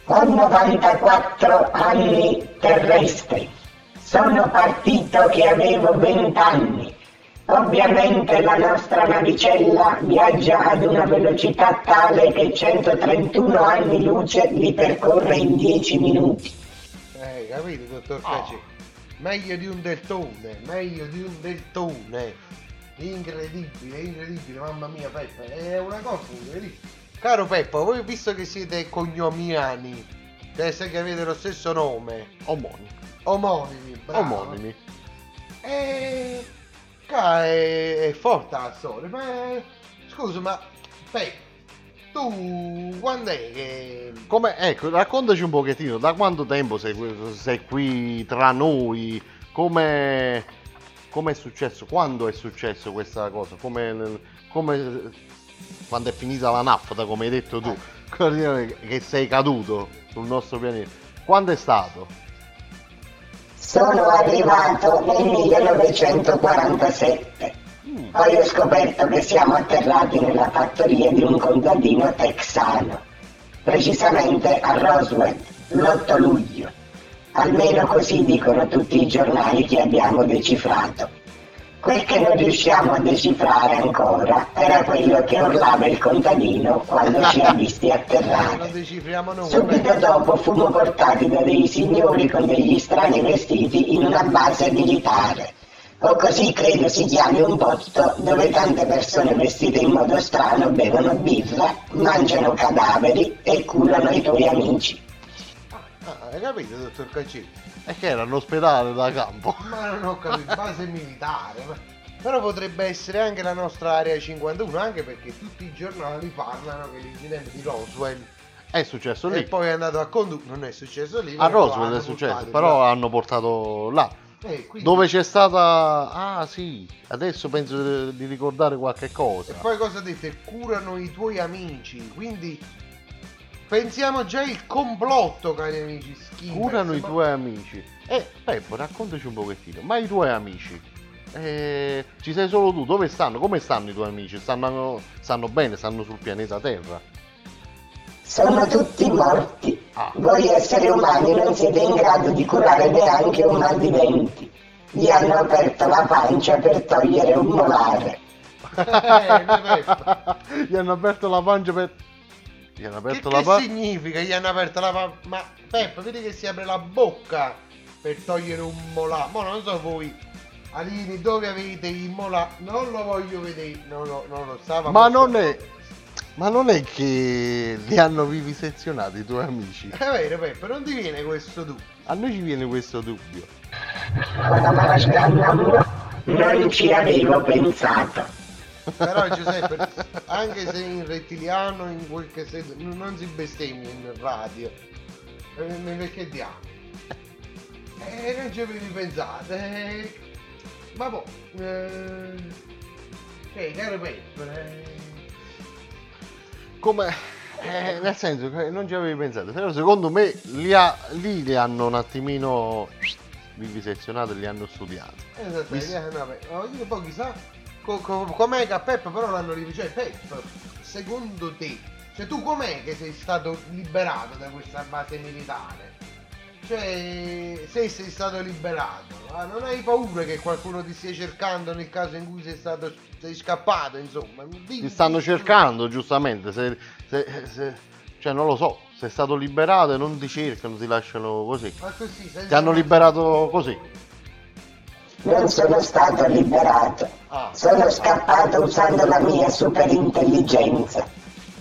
Ho 0.08 0.24
94 0.24 1.72
anni 1.72 2.50
terrestri. 2.60 3.50
Sono 3.98 4.50
partito 4.50 5.28
che 5.28 5.48
avevo 5.48 5.98
20 5.98 6.38
anni. 6.38 6.95
Ovviamente 7.48 8.42
la 8.42 8.58
nostra 8.58 9.06
navicella 9.06 10.00
viaggia 10.02 10.72
ad 10.72 10.84
una 10.84 11.06
velocità 11.06 11.80
tale 11.86 12.32
che 12.34 12.52
131 12.52 13.58
anni 13.60 14.04
luce 14.04 14.50
li 14.52 14.74
percorre 14.74 15.38
in 15.38 15.56
10 15.56 16.00
minuti. 16.00 16.52
Eh, 17.22 17.48
capito, 17.48 17.94
dottor 17.94 18.22
Caci? 18.22 18.58
Meglio 19.18 19.58
di 19.58 19.68
un 19.68 19.80
deltone, 19.80 20.60
meglio 20.66 21.06
di 21.06 21.22
un 21.22 21.40
deltone. 21.40 22.34
Incredibile, 22.96 24.00
incredibile, 24.00 24.60
mamma 24.60 24.88
mia 24.88 25.10
Peppa, 25.10 25.44
è 25.44 25.80
una 25.80 26.00
cosa 26.00 26.24
incredibile. 26.32 26.80
Caro 27.20 27.46
Peppa, 27.46 27.80
voi 27.80 28.02
visto 28.04 28.34
che 28.34 28.46
siete 28.46 28.90
cognomiani, 28.90 30.04
deve 30.56 30.70
essere 30.70 30.90
che 30.90 30.98
avete 30.98 31.24
lo 31.24 31.36
stesso 31.36 31.72
nome, 31.74 32.28
Omonimi. 32.46 32.88
omonimi, 33.24 34.02
bravo. 34.04 34.42
Omonimi. 34.42 34.76
E... 35.62 36.46
Ca 37.06 37.46
è, 37.46 38.16
forte 38.20 38.56
la 38.56 38.74
storia, 38.78 39.10
ma... 39.10 39.24
Scusa, 40.08 40.40
ma... 40.40 40.60
Peppa, 41.12 41.44
tu 42.12 42.96
quando 43.00 43.30
è 43.30 43.52
che... 43.54 44.14
Come, 44.28 44.58
ecco, 44.58 44.90
raccontaci 44.90 45.44
un 45.44 45.50
pochettino, 45.50 45.98
da 45.98 46.14
quanto 46.14 46.46
tempo 46.46 46.78
sei, 46.78 46.94
qui- 46.94 47.34
sei 47.36 47.66
qui 47.66 48.26
tra 48.26 48.52
noi? 48.52 49.22
Come, 49.52 50.46
come 51.10 51.32
è 51.32 51.36
successo? 51.36 51.86
Quando 51.86 52.28
è 52.28 52.32
successo 52.32 52.92
questa 52.92 53.30
cosa? 53.30 53.56
Come, 53.60 54.20
come- 54.50 55.12
quando 55.88 56.10
è 56.10 56.14
finita 56.14 56.52
la 56.52 56.62
nafta, 56.62 57.06
come 57.06 57.26
hai 57.26 57.32
detto 57.32 57.62
tu, 57.62 57.76
che 58.88 59.00
sei 59.02 59.28
caduto 59.28 59.90
sul 60.12 60.26
nostro 60.26 60.58
pianeta? 60.60 60.90
Quando 61.26 61.52
è 61.52 61.56
stato? 61.56 62.25
Sono 63.66 64.06
arrivato 64.06 65.04
nel 65.06 65.26
1947. 65.26 67.54
Poi 68.12 68.36
ho 68.36 68.46
scoperto 68.46 69.08
che 69.08 69.22
siamo 69.22 69.56
atterrati 69.56 70.20
nella 70.20 70.52
fattoria 70.52 71.12
di 71.12 71.24
un 71.24 71.40
contadino 71.40 72.14
texano, 72.14 73.02
precisamente 73.64 74.60
a 74.60 74.78
Roswell, 74.78 75.36
l'8 75.70 76.20
luglio. 76.20 76.72
Almeno 77.32 77.88
così 77.88 78.24
dicono 78.24 78.68
tutti 78.68 79.02
i 79.02 79.08
giornali 79.08 79.66
che 79.66 79.82
abbiamo 79.82 80.24
decifrato. 80.24 81.15
Quel 81.86 82.04
che 82.04 82.18
non 82.20 82.36
riusciamo 82.36 82.94
a 82.94 83.00
decifrare 83.00 83.76
ancora 83.76 84.48
era 84.56 84.84
quello 84.84 85.24
che 85.24 85.40
urlava 85.40 85.86
il 85.86 86.00
contadino 86.00 86.80
quando 86.80 87.22
ci 87.26 87.40
ha 87.42 87.54
visti 87.54 87.92
atterrare. 87.92 88.72
Subito 89.48 89.94
dopo 90.00 90.36
fummo 90.36 90.72
portati 90.72 91.30
da 91.30 91.44
dei 91.44 91.68
signori 91.68 92.28
con 92.28 92.48
degli 92.48 92.80
strani 92.80 93.22
vestiti 93.22 93.94
in 93.94 94.04
una 94.04 94.24
base 94.24 94.72
militare. 94.72 95.54
O 96.00 96.16
così 96.16 96.52
credo 96.54 96.90
si 96.90 97.06
chiami 97.06 97.42
un 97.42 97.56
posto 97.56 98.16
dove 98.18 98.50
tante 98.50 98.84
persone 98.88 99.36
vestite 99.36 99.78
in 99.78 99.92
modo 99.92 100.20
strano 100.20 100.72
bevono 100.72 101.14
birra, 101.14 101.72
mangiano 101.92 102.54
cadaveri 102.54 103.38
e 103.44 103.64
curano 103.64 104.10
i 104.10 104.24
tuoi 104.24 104.48
amici. 104.48 105.00
Ah, 105.70 106.30
hai 106.32 106.42
capito, 106.42 106.78
dottor 106.78 107.10
Caccini? 107.12 107.48
È 107.86 107.96
che 107.98 108.08
era 108.08 108.24
l'ospedale 108.24 108.94
da 108.94 109.12
campo. 109.12 109.56
Ma 109.70 109.92
non 109.92 110.04
ho 110.06 110.18
capito, 110.18 110.56
base 110.56 110.86
militare. 110.88 111.64
ma- 111.68 111.78
Però 112.22 112.42
potrebbe 112.42 112.86
essere 112.86 113.20
anche 113.22 113.44
la 113.44 113.54
nostra 113.54 113.94
area 113.98 114.20
51, 114.20 114.78
anche 114.80 115.04
perché 115.04 115.38
tutti 115.38 115.66
i 115.66 115.74
giornali 115.74 116.28
parlano 116.30 116.90
che 116.92 116.98
l'incidente 116.98 117.52
di 117.54 117.62
Roswell 117.62 118.26
È 118.72 118.82
successo 118.84 119.30
e 119.30 119.38
lì. 119.38 119.44
poi 119.46 119.68
è 119.68 119.72
andato 119.72 120.00
a 120.00 120.08
condurre, 120.08 120.44
non 120.48 120.64
è 120.64 120.72
successo 120.72 121.22
lì. 121.22 121.36
A 121.38 121.46
Roswell 121.48 121.96
è 121.96 122.02
successo, 122.02 122.46
però 122.48 122.80
là. 122.80 122.90
hanno 122.90 123.10
portato 123.10 123.92
là. 123.92 124.10
Eh, 124.42 124.66
quindi- 124.68 124.84
Dove 124.88 125.06
c'è 125.08 125.24
stata... 125.24 126.10
Ah 126.12 126.46
sì, 126.48 126.88
adesso 127.08 127.48
penso 127.50 128.10
di 128.12 128.26
ricordare 128.26 128.76
qualche 128.78 129.12
cosa. 129.12 129.52
E 129.52 129.56
poi 129.56 129.78
cosa 129.78 130.02
dite? 130.02 130.38
Curano 130.44 130.98
i 130.98 131.12
tuoi 131.12 131.40
amici, 131.40 132.12
quindi 132.14 132.60
pensiamo 133.68 134.26
già 134.26 134.44
il 134.44 134.66
complotto, 134.66 135.54
cari 135.54 135.80
amici. 135.80 136.16
Schifo. 136.16 136.54
Curano 136.54 136.94
i 136.94 137.02
tuoi 137.02 137.30
amici. 137.30 137.84
E 138.08 138.26
Peppo, 138.44 138.76
raccontaci 138.76 139.28
un 139.28 139.34
pochettino. 139.34 139.82
Ma 139.82 139.98
i 139.98 140.08
tuoi 140.08 140.30
amici? 140.30 140.80
Eh, 141.34 142.06
ci 142.22 142.34
sei 142.34 142.48
solo 142.48 142.72
tu? 142.72 142.86
Dove 142.86 143.08
stanno? 143.08 143.40
Come 143.40 143.60
stanno 143.60 143.90
i 143.90 143.94
tuoi 143.94 144.08
amici? 144.08 144.38
Stanno, 144.38 145.02
stanno 145.20 145.48
bene? 145.50 145.76
Stanno 145.76 146.04
sul 146.04 146.18
pianeta 146.18 146.60
Terra? 146.60 147.00
Sono 148.22 148.66
tutti 148.68 149.10
morti. 149.12 149.80
Ah. 149.94 150.12
Voi 150.16 150.48
esseri 150.48 150.88
umani 150.88 151.34
non 151.36 151.54
siete 151.54 151.80
in 151.80 151.94
grado 151.96 152.32
di 152.32 152.46
curare 152.46 152.90
neanche 152.90 153.44
un 153.44 153.58
mal 153.58 153.78
di 153.78 153.92
denti. 153.92 154.52
Gli 154.92 155.10
hanno 155.10 155.34
aperto 155.34 155.88
la 155.88 156.06
pancia 156.08 156.58
per 156.58 156.84
togliere 156.84 157.34
un 157.34 157.48
molare. 157.48 158.20
Eh. 158.76 160.66
Gli 160.68 160.76
hanno 160.76 160.92
aperto 160.92 161.30
la 161.30 161.42
pancia 161.42 161.72
per... 161.72 161.94
Gli 162.78 162.84
hanno 162.84 163.02
Che, 163.02 163.08
aperto 163.08 163.30
che 163.30 163.36
la 163.36 163.42
pancia... 163.42 163.66
significa? 163.66 164.20
Gli 164.20 164.32
hanno 164.34 164.48
aperto 164.48 164.80
la 164.80 164.92
pa- 164.92 165.14
Ma 165.28 165.44
Peppa, 165.70 166.02
vedi 166.02 166.22
che 166.22 166.34
si 166.34 166.46
apre 166.46 166.66
la 166.66 166.78
bocca 166.78 167.56
per 168.02 168.18
togliere 168.18 168.62
un 168.62 168.76
molà. 168.94 169.30
Ma 169.32 169.44
non 169.44 169.64
so 169.64 169.80
voi, 169.80 170.14
Alini, 170.72 171.22
dove 171.22 171.48
avete 171.48 171.88
il 171.88 172.10
molà? 172.10 172.50
Non 172.58 172.92
lo 172.92 173.04
voglio 173.04 173.40
vedere. 173.40 173.80
Non 173.88 174.06
lo, 174.06 174.26
non 174.30 174.46
lo 174.46 174.60
stava. 174.62 174.92
Ma 174.92 175.08
non 175.08 175.36
è... 175.36 175.58
Ma 176.36 176.50
non 176.50 176.68
è 176.68 176.84
che 176.84 177.80
li 177.86 177.98
hanno 177.98 178.26
vivisezionati 178.26 179.20
i 179.20 179.26
tuoi 179.26 179.46
amici? 179.46 179.88
È 179.88 179.98
vero, 179.98 180.38
Peppa, 180.38 180.68
non 180.68 180.84
ti 180.84 180.94
viene 180.94 181.24
questo 181.24 181.64
dubbio. 181.64 181.84
A 182.04 182.14
noi 182.14 182.34
ci 182.34 182.42
viene 182.42 182.66
questo 182.66 183.00
dubbio. 183.00 183.48
Non 186.26 186.70
ci 186.70 186.92
avevo 186.92 187.42
pensato. 187.42 188.26
Però 188.98 189.28
Giuseppe, 189.30 189.90
anche 190.26 190.68
se 190.72 190.80
in 190.80 191.06
rettiliano, 191.06 191.86
in 191.90 192.08
quel 192.10 192.30
che 192.32 192.46
sei, 192.46 192.64
non 192.78 193.18
si 193.18 193.26
bestemmia 193.26 193.90
in 193.90 194.14
radio. 194.20 194.70
Eh, 195.58 195.64
Perché 195.64 196.30
diamo? 196.30 196.54
Eh, 198.08 198.36
non 198.38 198.52
ci 198.54 198.62
avevi 198.62 198.86
pensato. 198.88 199.54
eh. 199.54 200.20
Ma 200.98 201.10
boh. 201.10 201.24
Eh, 201.58 202.36
eh, 203.54 203.72
caro 203.72 204.00
Peppa, 204.00 204.44
eh, 204.54 204.84
Come... 206.80 207.14
eh, 207.62 208.00
nel 208.02 208.16
senso 208.16 208.52
che 208.52 208.70
non 208.70 208.88
ci 208.88 208.94
avevi 208.94 209.18
pensato. 209.18 209.52
Però 209.52 209.72
secondo 209.72 210.10
me 210.10 210.34
li, 210.54 210.74
ha- 210.74 210.96
lì 211.12 211.42
li 211.44 211.56
hanno 211.56 211.88
un 211.88 211.96
attimino 211.96 212.88
vivisezionati 213.56 214.32
e 214.32 214.36
li 214.36 214.46
hanno 214.46 214.68
studiati. 214.68 215.24
Esatto, 215.48 215.66
Visto- 215.74 215.96
eh, 215.96 216.12
no, 216.12 216.26
beh, 216.26 216.40
oh, 216.50 216.70
io 216.78 216.86
poi 216.86 217.04
chissà 217.06 217.34
co- 217.86 218.00
co- 218.00 218.26
com'è 218.26 218.66
che 218.68 218.74
a 218.74 218.80
Peppa 218.80 219.10
però 219.12 219.30
l'hanno 219.30 219.54
rivisto. 219.54 219.82
Cioè, 219.82 219.92
Peppa, 219.92 220.42
secondo 220.82 221.54
te, 221.56 221.78
cioè 222.16 222.28
tu 222.28 222.42
com'è 222.42 222.84
che 222.84 222.96
sei 222.96 223.14
stato 223.14 223.58
liberato 223.70 224.38
da 224.38 224.48
questa 224.50 224.84
base 224.90 225.18
militare? 225.18 225.94
Cioè, 226.68 227.68
se 227.70 227.88
sei 227.90 228.10
stato 228.10 228.42
liberato, 228.42 229.14
ah, 229.32 229.46
non 229.46 229.64
hai 229.64 229.82
paura 229.82 230.24
che 230.24 230.40
qualcuno 230.40 230.84
ti 230.84 230.94
stia 230.96 231.14
cercando 231.14 231.76
nel 231.76 231.90
caso 231.92 232.16
in 232.16 232.28
cui 232.32 232.42
sei 232.42 232.58
stato 232.58 232.92
sei 233.20 233.36
scappato, 233.36 233.98
insomma? 233.98 234.44
Dimmi- 234.46 234.82
Ti 234.82 234.90
stanno 234.90 235.22
cercando, 235.22 235.88
giustamente. 235.88 236.52
Se, 236.52 236.76
se- 237.08 237.46
se- 237.46 237.74
cioè, 238.20 238.34
non 238.34 238.48
lo 238.48 238.56
so. 238.56 238.80
Sei 238.98 239.10
stato 239.12 239.36
liberato 239.36 239.94
e 239.94 239.98
non 239.98 240.18
ti 240.18 240.28
cercano, 240.28 240.76
ti 240.78 240.88
lasciano 240.88 241.46
così. 241.46 241.72
Ma 241.82 241.92
così, 241.92 242.32
Ti 242.32 242.54
hanno 242.54 242.72
liberato 242.72 243.50
così. 243.52 243.78
Non 245.26 245.50
sono 245.50 245.80
stato 245.82 246.28
liberato. 246.28 247.10
Ah. 247.30 247.50
Sono 247.52 247.90
scappato 247.90 248.62
usando 248.62 249.08
la 249.08 249.20
mia 249.20 249.50
superintelligenza. 249.50 251.04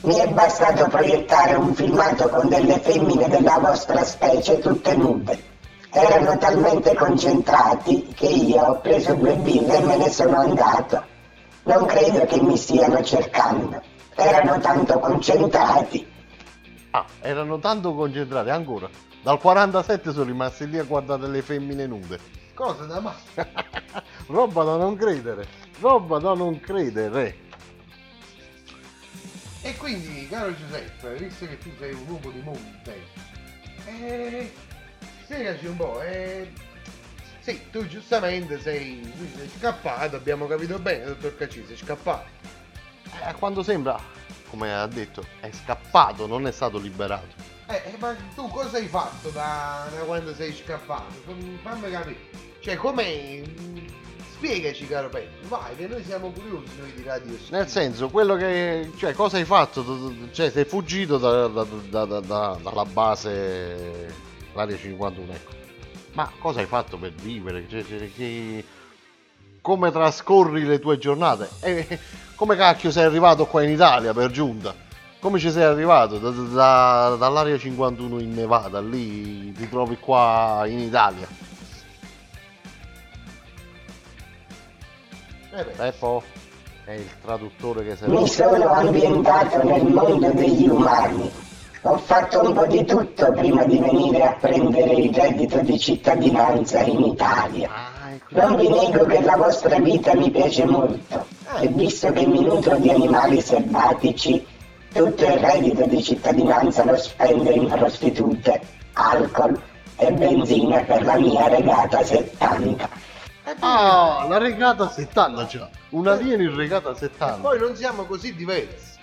Mi 0.02 0.16
è 0.16 0.28
bastato 0.28 0.86
proiettare 0.88 1.54
un 1.54 1.74
filmato 1.74 2.28
con 2.28 2.50
delle 2.50 2.78
femmine 2.80 3.26
della 3.26 3.58
vostra 3.58 4.04
specie 4.04 4.58
tutte 4.58 4.94
nude. 4.94 5.42
Erano 5.90 6.36
talmente 6.36 6.94
concentrati 6.94 8.06
che 8.14 8.26
io 8.26 8.60
ho 8.60 8.80
preso 8.80 9.14
due 9.14 9.34
birre 9.36 9.78
e 9.78 9.84
me 9.84 9.96
ne 9.96 10.10
sono 10.10 10.40
andato. 10.40 11.02
Non 11.62 11.86
credo 11.86 12.26
che 12.26 12.42
mi 12.42 12.58
stiano 12.58 13.02
cercando. 13.02 13.80
Erano 14.14 14.60
tanto 14.60 14.98
concentrati. 14.98 16.06
Ah, 16.90 17.06
erano 17.22 17.58
tanto 17.58 17.94
concentrati 17.94 18.50
ancora. 18.50 18.90
Dal 19.22 19.40
47 19.40 20.12
sono 20.12 20.24
rimasti 20.24 20.68
lì 20.68 20.78
a 20.78 20.84
guardare 20.84 21.26
le 21.28 21.40
femmine 21.40 21.86
nude. 21.86 22.43
Cosa 22.54 22.84
da 22.84 23.00
ma? 23.00 23.14
Roba 24.26 24.62
da 24.62 24.76
non 24.76 24.96
credere. 24.96 25.46
Roba 25.80 26.18
da 26.20 26.34
non 26.34 26.60
credere. 26.60 27.42
E 29.62 29.76
quindi, 29.76 30.28
caro 30.28 30.54
Giuseppe, 30.54 31.14
visto 31.14 31.46
che 31.46 31.58
tu 31.58 31.70
sei 31.78 31.92
un 31.92 32.06
uomo 32.06 32.30
di 32.30 32.40
monte, 32.42 33.02
eh, 33.86 34.52
spiegaci 35.22 35.66
un 35.66 35.76
po', 35.76 36.02
eh, 36.02 36.52
sì, 37.40 37.70
tu 37.70 37.86
giustamente 37.86 38.60
sei, 38.60 39.00
sei 39.34 39.50
scappato, 39.58 40.16
abbiamo 40.16 40.46
capito 40.46 40.78
bene, 40.78 41.06
dottor 41.06 41.36
Cacci, 41.36 41.64
sei 41.66 41.76
scappato. 41.76 42.28
Eh, 43.20 43.24
a 43.24 43.34
quanto 43.34 43.62
sembra, 43.62 43.98
come 44.50 44.72
ha 44.74 44.86
detto, 44.86 45.24
è 45.40 45.50
scappato, 45.50 46.26
non 46.26 46.46
è 46.46 46.52
stato 46.52 46.78
liberato. 46.78 47.43
Eh, 47.66 47.82
eh, 47.86 47.96
ma 47.98 48.14
tu 48.34 48.46
cosa 48.48 48.76
hai 48.76 48.86
fatto 48.88 49.30
da, 49.30 49.86
da 49.90 50.02
quando 50.04 50.34
sei 50.34 50.52
scappato? 50.54 51.14
Fammi 51.62 51.90
capire. 51.90 52.16
Cioè, 52.60 52.76
com'è? 52.76 53.42
Spiegaci, 54.34 54.86
caro 54.86 55.08
Petro, 55.08 55.30
vai, 55.48 55.74
che 55.76 55.86
noi 55.86 56.04
siamo 56.04 56.30
curiosi, 56.30 56.66
noi 56.78 56.92
di 56.94 57.02
Radio 57.02 57.32
Schifo. 57.36 57.56
Nel 57.56 57.68
senso, 57.68 58.08
quello 58.10 58.36
che. 58.36 58.90
Cioè, 58.98 59.14
cosa 59.14 59.38
hai 59.38 59.44
fatto? 59.44 60.12
Cioè, 60.32 60.50
sei 60.50 60.64
fuggito 60.66 61.16
da- 61.16 61.46
da- 61.46 61.64
da- 61.64 62.04
da- 62.04 62.20
da- 62.20 62.58
dalla 62.62 62.84
base. 62.84 64.12
L'area 64.52 64.76
51, 64.76 65.32
ecco. 65.32 65.52
Ma 66.12 66.30
cosa 66.38 66.60
hai 66.60 66.66
fatto 66.66 66.96
per 66.98 67.12
vivere? 67.12 67.66
Cioè, 67.68 67.84
cioè, 67.86 68.12
che- 68.14 68.64
come 69.62 69.90
trascorri 69.90 70.64
le 70.64 70.78
tue 70.78 70.98
giornate. 70.98 71.48
E 71.60 71.98
come 72.36 72.56
cacchio 72.56 72.90
sei 72.90 73.04
arrivato 73.04 73.46
qua 73.46 73.62
in 73.62 73.70
Italia 73.70 74.12
per 74.12 74.30
giunta? 74.30 74.74
Come 75.24 75.38
ci 75.38 75.50
sei 75.50 75.62
arrivato? 75.62 76.18
Da- 76.18 76.28
da- 76.28 77.16
dall'area 77.18 77.56
51 77.56 78.20
in 78.20 78.34
Nevada, 78.34 78.78
lì 78.82 79.50
ti 79.52 79.66
trovi 79.70 79.96
qua 79.98 80.64
in 80.66 80.80
Italia. 80.80 81.26
Eh 85.56 85.64
beh, 85.78 85.92
è 86.84 86.92
il 86.92 87.08
traduttore 87.22 87.84
che 87.84 87.96
Mi 88.06 88.28
serve. 88.28 88.58
sono 88.58 88.70
ambientato 88.70 89.62
nel 89.64 89.86
mondo 89.86 90.30
degli 90.32 90.68
umani. 90.68 91.30
Ho 91.86 91.96
fatto 91.96 92.42
un 92.42 92.52
po' 92.52 92.66
di 92.66 92.84
tutto 92.84 93.32
prima 93.32 93.64
di 93.64 93.78
venire 93.78 94.24
a 94.24 94.34
prendere 94.38 94.92
il 94.92 95.14
reddito 95.14 95.58
di 95.60 95.78
cittadinanza 95.78 96.82
in 96.82 97.00
Italia. 97.00 97.70
Non 98.28 98.56
vi 98.56 98.68
nego 98.68 99.06
che 99.06 99.22
la 99.22 99.36
vostra 99.38 99.78
vita 99.78 100.14
mi 100.14 100.30
piace 100.30 100.66
molto 100.66 101.24
e 101.62 101.68
visto 101.68 102.12
che 102.12 102.26
mi 102.26 102.42
nutro 102.44 102.76
di 102.76 102.90
animali 102.90 103.40
selvatici, 103.40 104.52
tutto 104.94 105.24
il 105.24 105.38
reddito 105.38 105.86
di 105.86 106.02
cittadinanza 106.02 106.84
lo 106.84 106.96
spendo 106.96 107.50
in 107.50 107.66
prostitute, 107.66 108.60
alcol 108.92 109.60
e 109.96 110.12
benzina 110.12 110.84
per 110.84 111.02
la 111.02 111.18
mia 111.18 111.48
regata 111.48 112.04
70. 112.04 112.88
Ah, 113.58 114.24
la 114.28 114.38
regata 114.38 114.88
70 114.88 115.46
già. 115.46 115.68
Un 115.90 116.06
alieno 116.06 116.44
in 116.44 116.54
regata 116.54 116.94
70. 116.94 117.40
poi 117.40 117.58
non 117.58 117.74
siamo 117.74 118.04
così 118.04 118.36
diversi. 118.36 118.98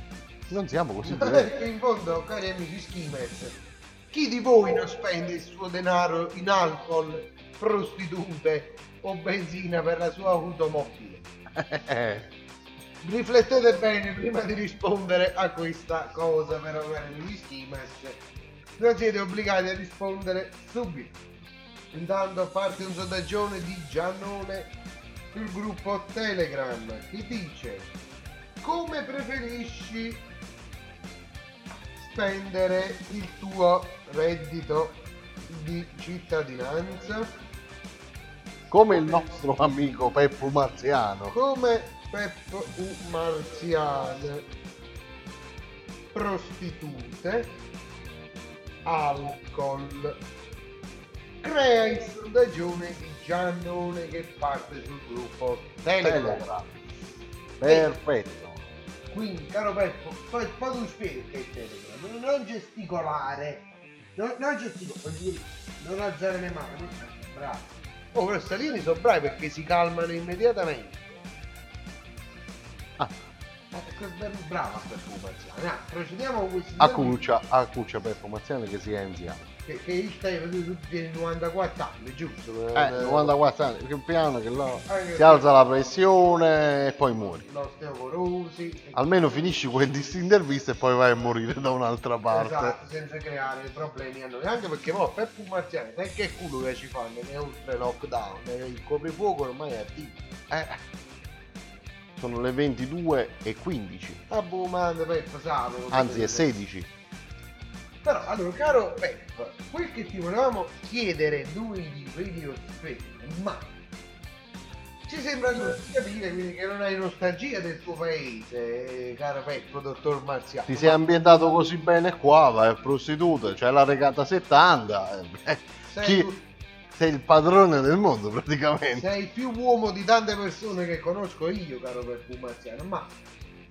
Non 0.48 0.68
siamo 0.70 0.94
così 0.94 1.18
diversi. 1.18 1.50
Perché 1.50 1.66
in 1.66 1.80
fondo, 1.80 2.24
cari 2.26 2.52
amici 2.52 2.80
schimers, 2.80 3.52
chi 4.10 4.30
di 4.30 4.40
voi 4.40 4.74
non 4.74 4.88
spende 4.88 5.34
il 5.34 5.42
suo 5.42 5.68
denaro 5.68 6.32
in 6.36 6.50
alcol, 6.50 7.32
prostitute 7.60 8.76
o 9.02 9.14
benzina 9.16 9.82
per 9.82 9.98
la 9.98 10.12
sua 10.12 10.30
automobile? 10.30 11.20
Riflettete 13.08 13.74
bene 13.76 14.14
prima 14.14 14.42
di 14.42 14.54
rispondere 14.54 15.34
a 15.34 15.50
questa 15.50 16.10
cosa, 16.14 16.58
però, 16.60 16.88
cari 16.90 17.16
amici 17.16 17.38
schimers. 17.38 17.90
Non 18.78 18.96
siete 18.96 19.20
obbligati 19.20 19.70
a 19.70 19.74
rispondere 19.74 20.52
subito. 20.70 21.18
Intanto 21.94 22.48
parte 22.48 22.84
un 22.84 22.94
sondaggione 22.94 23.62
di 23.64 23.76
Giannone 23.90 24.70
sul 25.34 25.52
gruppo 25.52 26.04
Telegram 26.14 26.88
che 27.10 27.26
dice 27.28 27.80
come 28.62 29.04
preferisci 29.04 30.16
spendere 32.12 32.96
il 33.12 33.28
tuo 33.40 33.86
reddito 34.12 34.92
di 35.64 35.86
cittadinanza 35.98 37.26
Come 38.68 38.98
il 38.98 39.04
nostro 39.04 39.56
amico 39.58 40.10
Peppo 40.12 40.48
Marziano. 40.50 41.30
come 41.30 42.00
Peppo 42.12 42.66
U 42.76 42.96
Marziane 43.10 44.44
prostitute 46.12 47.48
alcol 48.84 50.18
crea 51.40 51.86
il 51.88 52.02
sondaggione 52.02 52.94
di 52.98 53.08
Giannone 53.24 54.08
che 54.08 54.24
parte 54.38 54.84
sul 54.84 55.00
gruppo 55.08 55.58
Telegram 55.84 56.38
Telegram. 56.38 56.64
Perfetto. 57.60 58.50
Quindi, 59.14 59.46
caro 59.46 59.74
Peppo, 59.74 60.14
poi, 60.30 60.46
poi 60.58 60.72
tu 60.72 60.88
spieghi 60.88 61.30
che 61.30 61.40
è 61.40 61.50
Telegram, 61.52 62.20
non 62.20 62.46
gesticolare, 62.46 63.62
non, 64.16 64.36
non 64.38 64.58
gesticolare, 64.58 65.40
non 65.84 66.02
alzare 66.02 66.40
le 66.40 66.52
mani, 66.52 66.88
bravo. 67.36 67.80
Oh, 68.14 68.26
però 68.26 68.40
Salini 68.40 68.82
sono 68.82 69.00
bravi 69.00 69.22
perché 69.22 69.48
si 69.48 69.64
calmano 69.64 70.12
immediatamente. 70.12 71.00
Ah. 73.02 73.10
Ben 74.20 74.32
bravo 74.48 74.76
a 74.76 74.82
Peppo 74.88 75.12
Marziano. 75.22 75.68
Ah, 75.68 75.80
procediamo 75.90 76.40
con 76.42 76.52
questi 76.52 76.74
A 76.78 76.90
cuccia, 76.90 77.42
a 77.48 77.66
cuccia 77.66 78.00
Peppo 78.00 78.28
Marziano 78.28 78.66
che 78.66 78.78
si 78.80 78.92
è 78.92 78.98
anziano. 78.98 79.40
che, 79.66 79.80
che 79.84 79.92
il 79.94 80.18
te 80.20 80.50
tu, 80.50 80.64
tu 80.66 80.78
tieni 80.90 81.10
94 81.14 81.84
anni, 81.84 82.14
giusto? 82.14 82.68
Eh, 82.76 82.90
94 82.90 83.64
anni, 83.64 83.88
che 83.88 83.96
piano 84.06 84.40
che 84.40 84.50
là 84.50 84.78
Anche 84.88 85.16
si 85.16 85.24
alza 85.24 85.52
la 85.52 85.66
pressione 85.66 86.88
e 86.88 86.92
poi 86.92 87.14
muori. 87.14 87.48
L'osteoporosi. 87.52 88.90
Almeno 88.92 89.30
finisci 89.30 89.68
questa 89.68 90.18
intervista 90.18 90.74
e 90.74 90.76
poi 90.76 90.94
vai 90.96 91.12
a 91.12 91.16
morire 91.16 91.60
da 91.60 91.72
un'altra 91.72 92.18
parte. 92.18 92.54
Esatto, 92.54 92.88
senza 92.88 93.18
creare 93.18 93.70
problemi 93.70 94.22
a 94.22 94.28
noi. 94.28 94.44
Anche 94.44 94.68
perché 94.68 94.92
mo 94.92 95.08
Peppo 95.10 95.44
Marziani, 95.48 95.94
sai 95.96 96.12
che 96.14 96.30
culo 96.34 96.62
che 96.66 96.76
ci 96.76 96.86
fanno 96.88 97.20
ne 97.28 97.38
oltre 97.38 97.78
lockdown, 97.78 98.42
il 98.68 98.84
coprifuoco 98.84 99.44
ormai 99.44 99.72
è 99.72 99.78
attivo. 99.78 100.10
Eh, 100.50 101.10
sono 102.22 102.40
le 102.40 102.52
22 102.52 103.30
e 103.42 103.56
15, 103.56 104.16
A 104.28 104.42
Bumanda 104.44 105.04
Peppo 105.06 105.40
sa. 105.40 105.72
anzi 105.90 106.22
è 106.22 106.28
16. 106.28 106.86
Però 108.04 108.24
allora 108.28 108.52
caro 108.52 108.94
Peppo, 109.00 109.50
quel 109.72 109.92
che 109.92 110.06
ti 110.06 110.20
volevamo 110.20 110.68
chiedere 110.88 111.48
noi 111.56 111.90
di 111.92 112.08
Radio 112.16 112.54
Spring, 112.76 113.00
ma 113.42 113.58
ci 115.08 115.20
sembra 115.20 115.52
di 115.52 115.60
capire 115.92 116.32
quindi 116.32 116.54
che 116.54 116.66
non 116.68 116.80
hai 116.82 116.96
nostalgia 116.96 117.60
del 117.60 117.82
tuo 117.82 117.94
paese, 117.94 119.16
caro 119.18 119.42
Peppo, 119.44 119.80
dottor 119.80 120.24
Marziano. 120.24 120.68
Ti 120.68 120.76
sei 120.76 120.90
ambientato 120.90 121.50
così 121.50 121.78
bene 121.78 122.16
qua, 122.18 122.50
vai 122.52 122.68
a 122.70 122.76
prostitute, 122.76 123.56
c'è 123.56 123.72
la 123.72 123.84
regata 123.84 124.24
70. 124.26 125.22
eh, 125.46 125.58
Sei, 125.92 126.04
chi- 126.06 126.42
sei 127.02 127.14
il 127.14 127.20
padrone 127.20 127.82
del 127.82 127.98
mondo 127.98 128.30
praticamente. 128.30 129.00
sei 129.00 129.26
più 129.26 129.52
uomo 129.56 129.90
di 129.90 130.04
tante 130.06 130.36
persone 130.36 130.86
che 130.86 131.00
conosco 131.00 131.50
io, 131.50 131.80
caro 131.82 132.04
Peppo 132.04 132.36
Marziano, 132.40 132.84
ma 132.84 133.08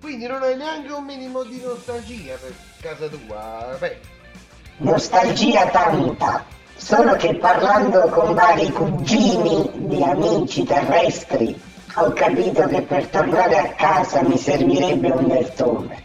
quindi 0.01 0.27
non 0.27 0.41
hai 0.41 0.57
neanche 0.57 0.91
un 0.91 1.05
minimo 1.05 1.43
di 1.43 1.61
nostalgia 1.61 2.35
per 2.35 2.53
casa 2.81 3.07
tua, 3.07 3.77
Peppo. 3.79 4.07
Nostalgia 4.79 5.65
tanta, 5.67 6.43
solo 6.75 7.15
che 7.15 7.35
parlando 7.35 8.01
con 8.09 8.33
vari 8.33 8.69
cugini 8.69 9.69
di 9.75 10.03
amici 10.03 10.65
terrestri 10.65 11.57
ho 11.95 12.11
capito 12.11 12.67
che 12.67 12.81
per 12.81 13.07
tornare 13.07 13.57
a 13.57 13.69
casa 13.75 14.23
mi 14.23 14.37
servirebbe 14.37 15.09
un 15.09 15.27
bertone. 15.27 16.03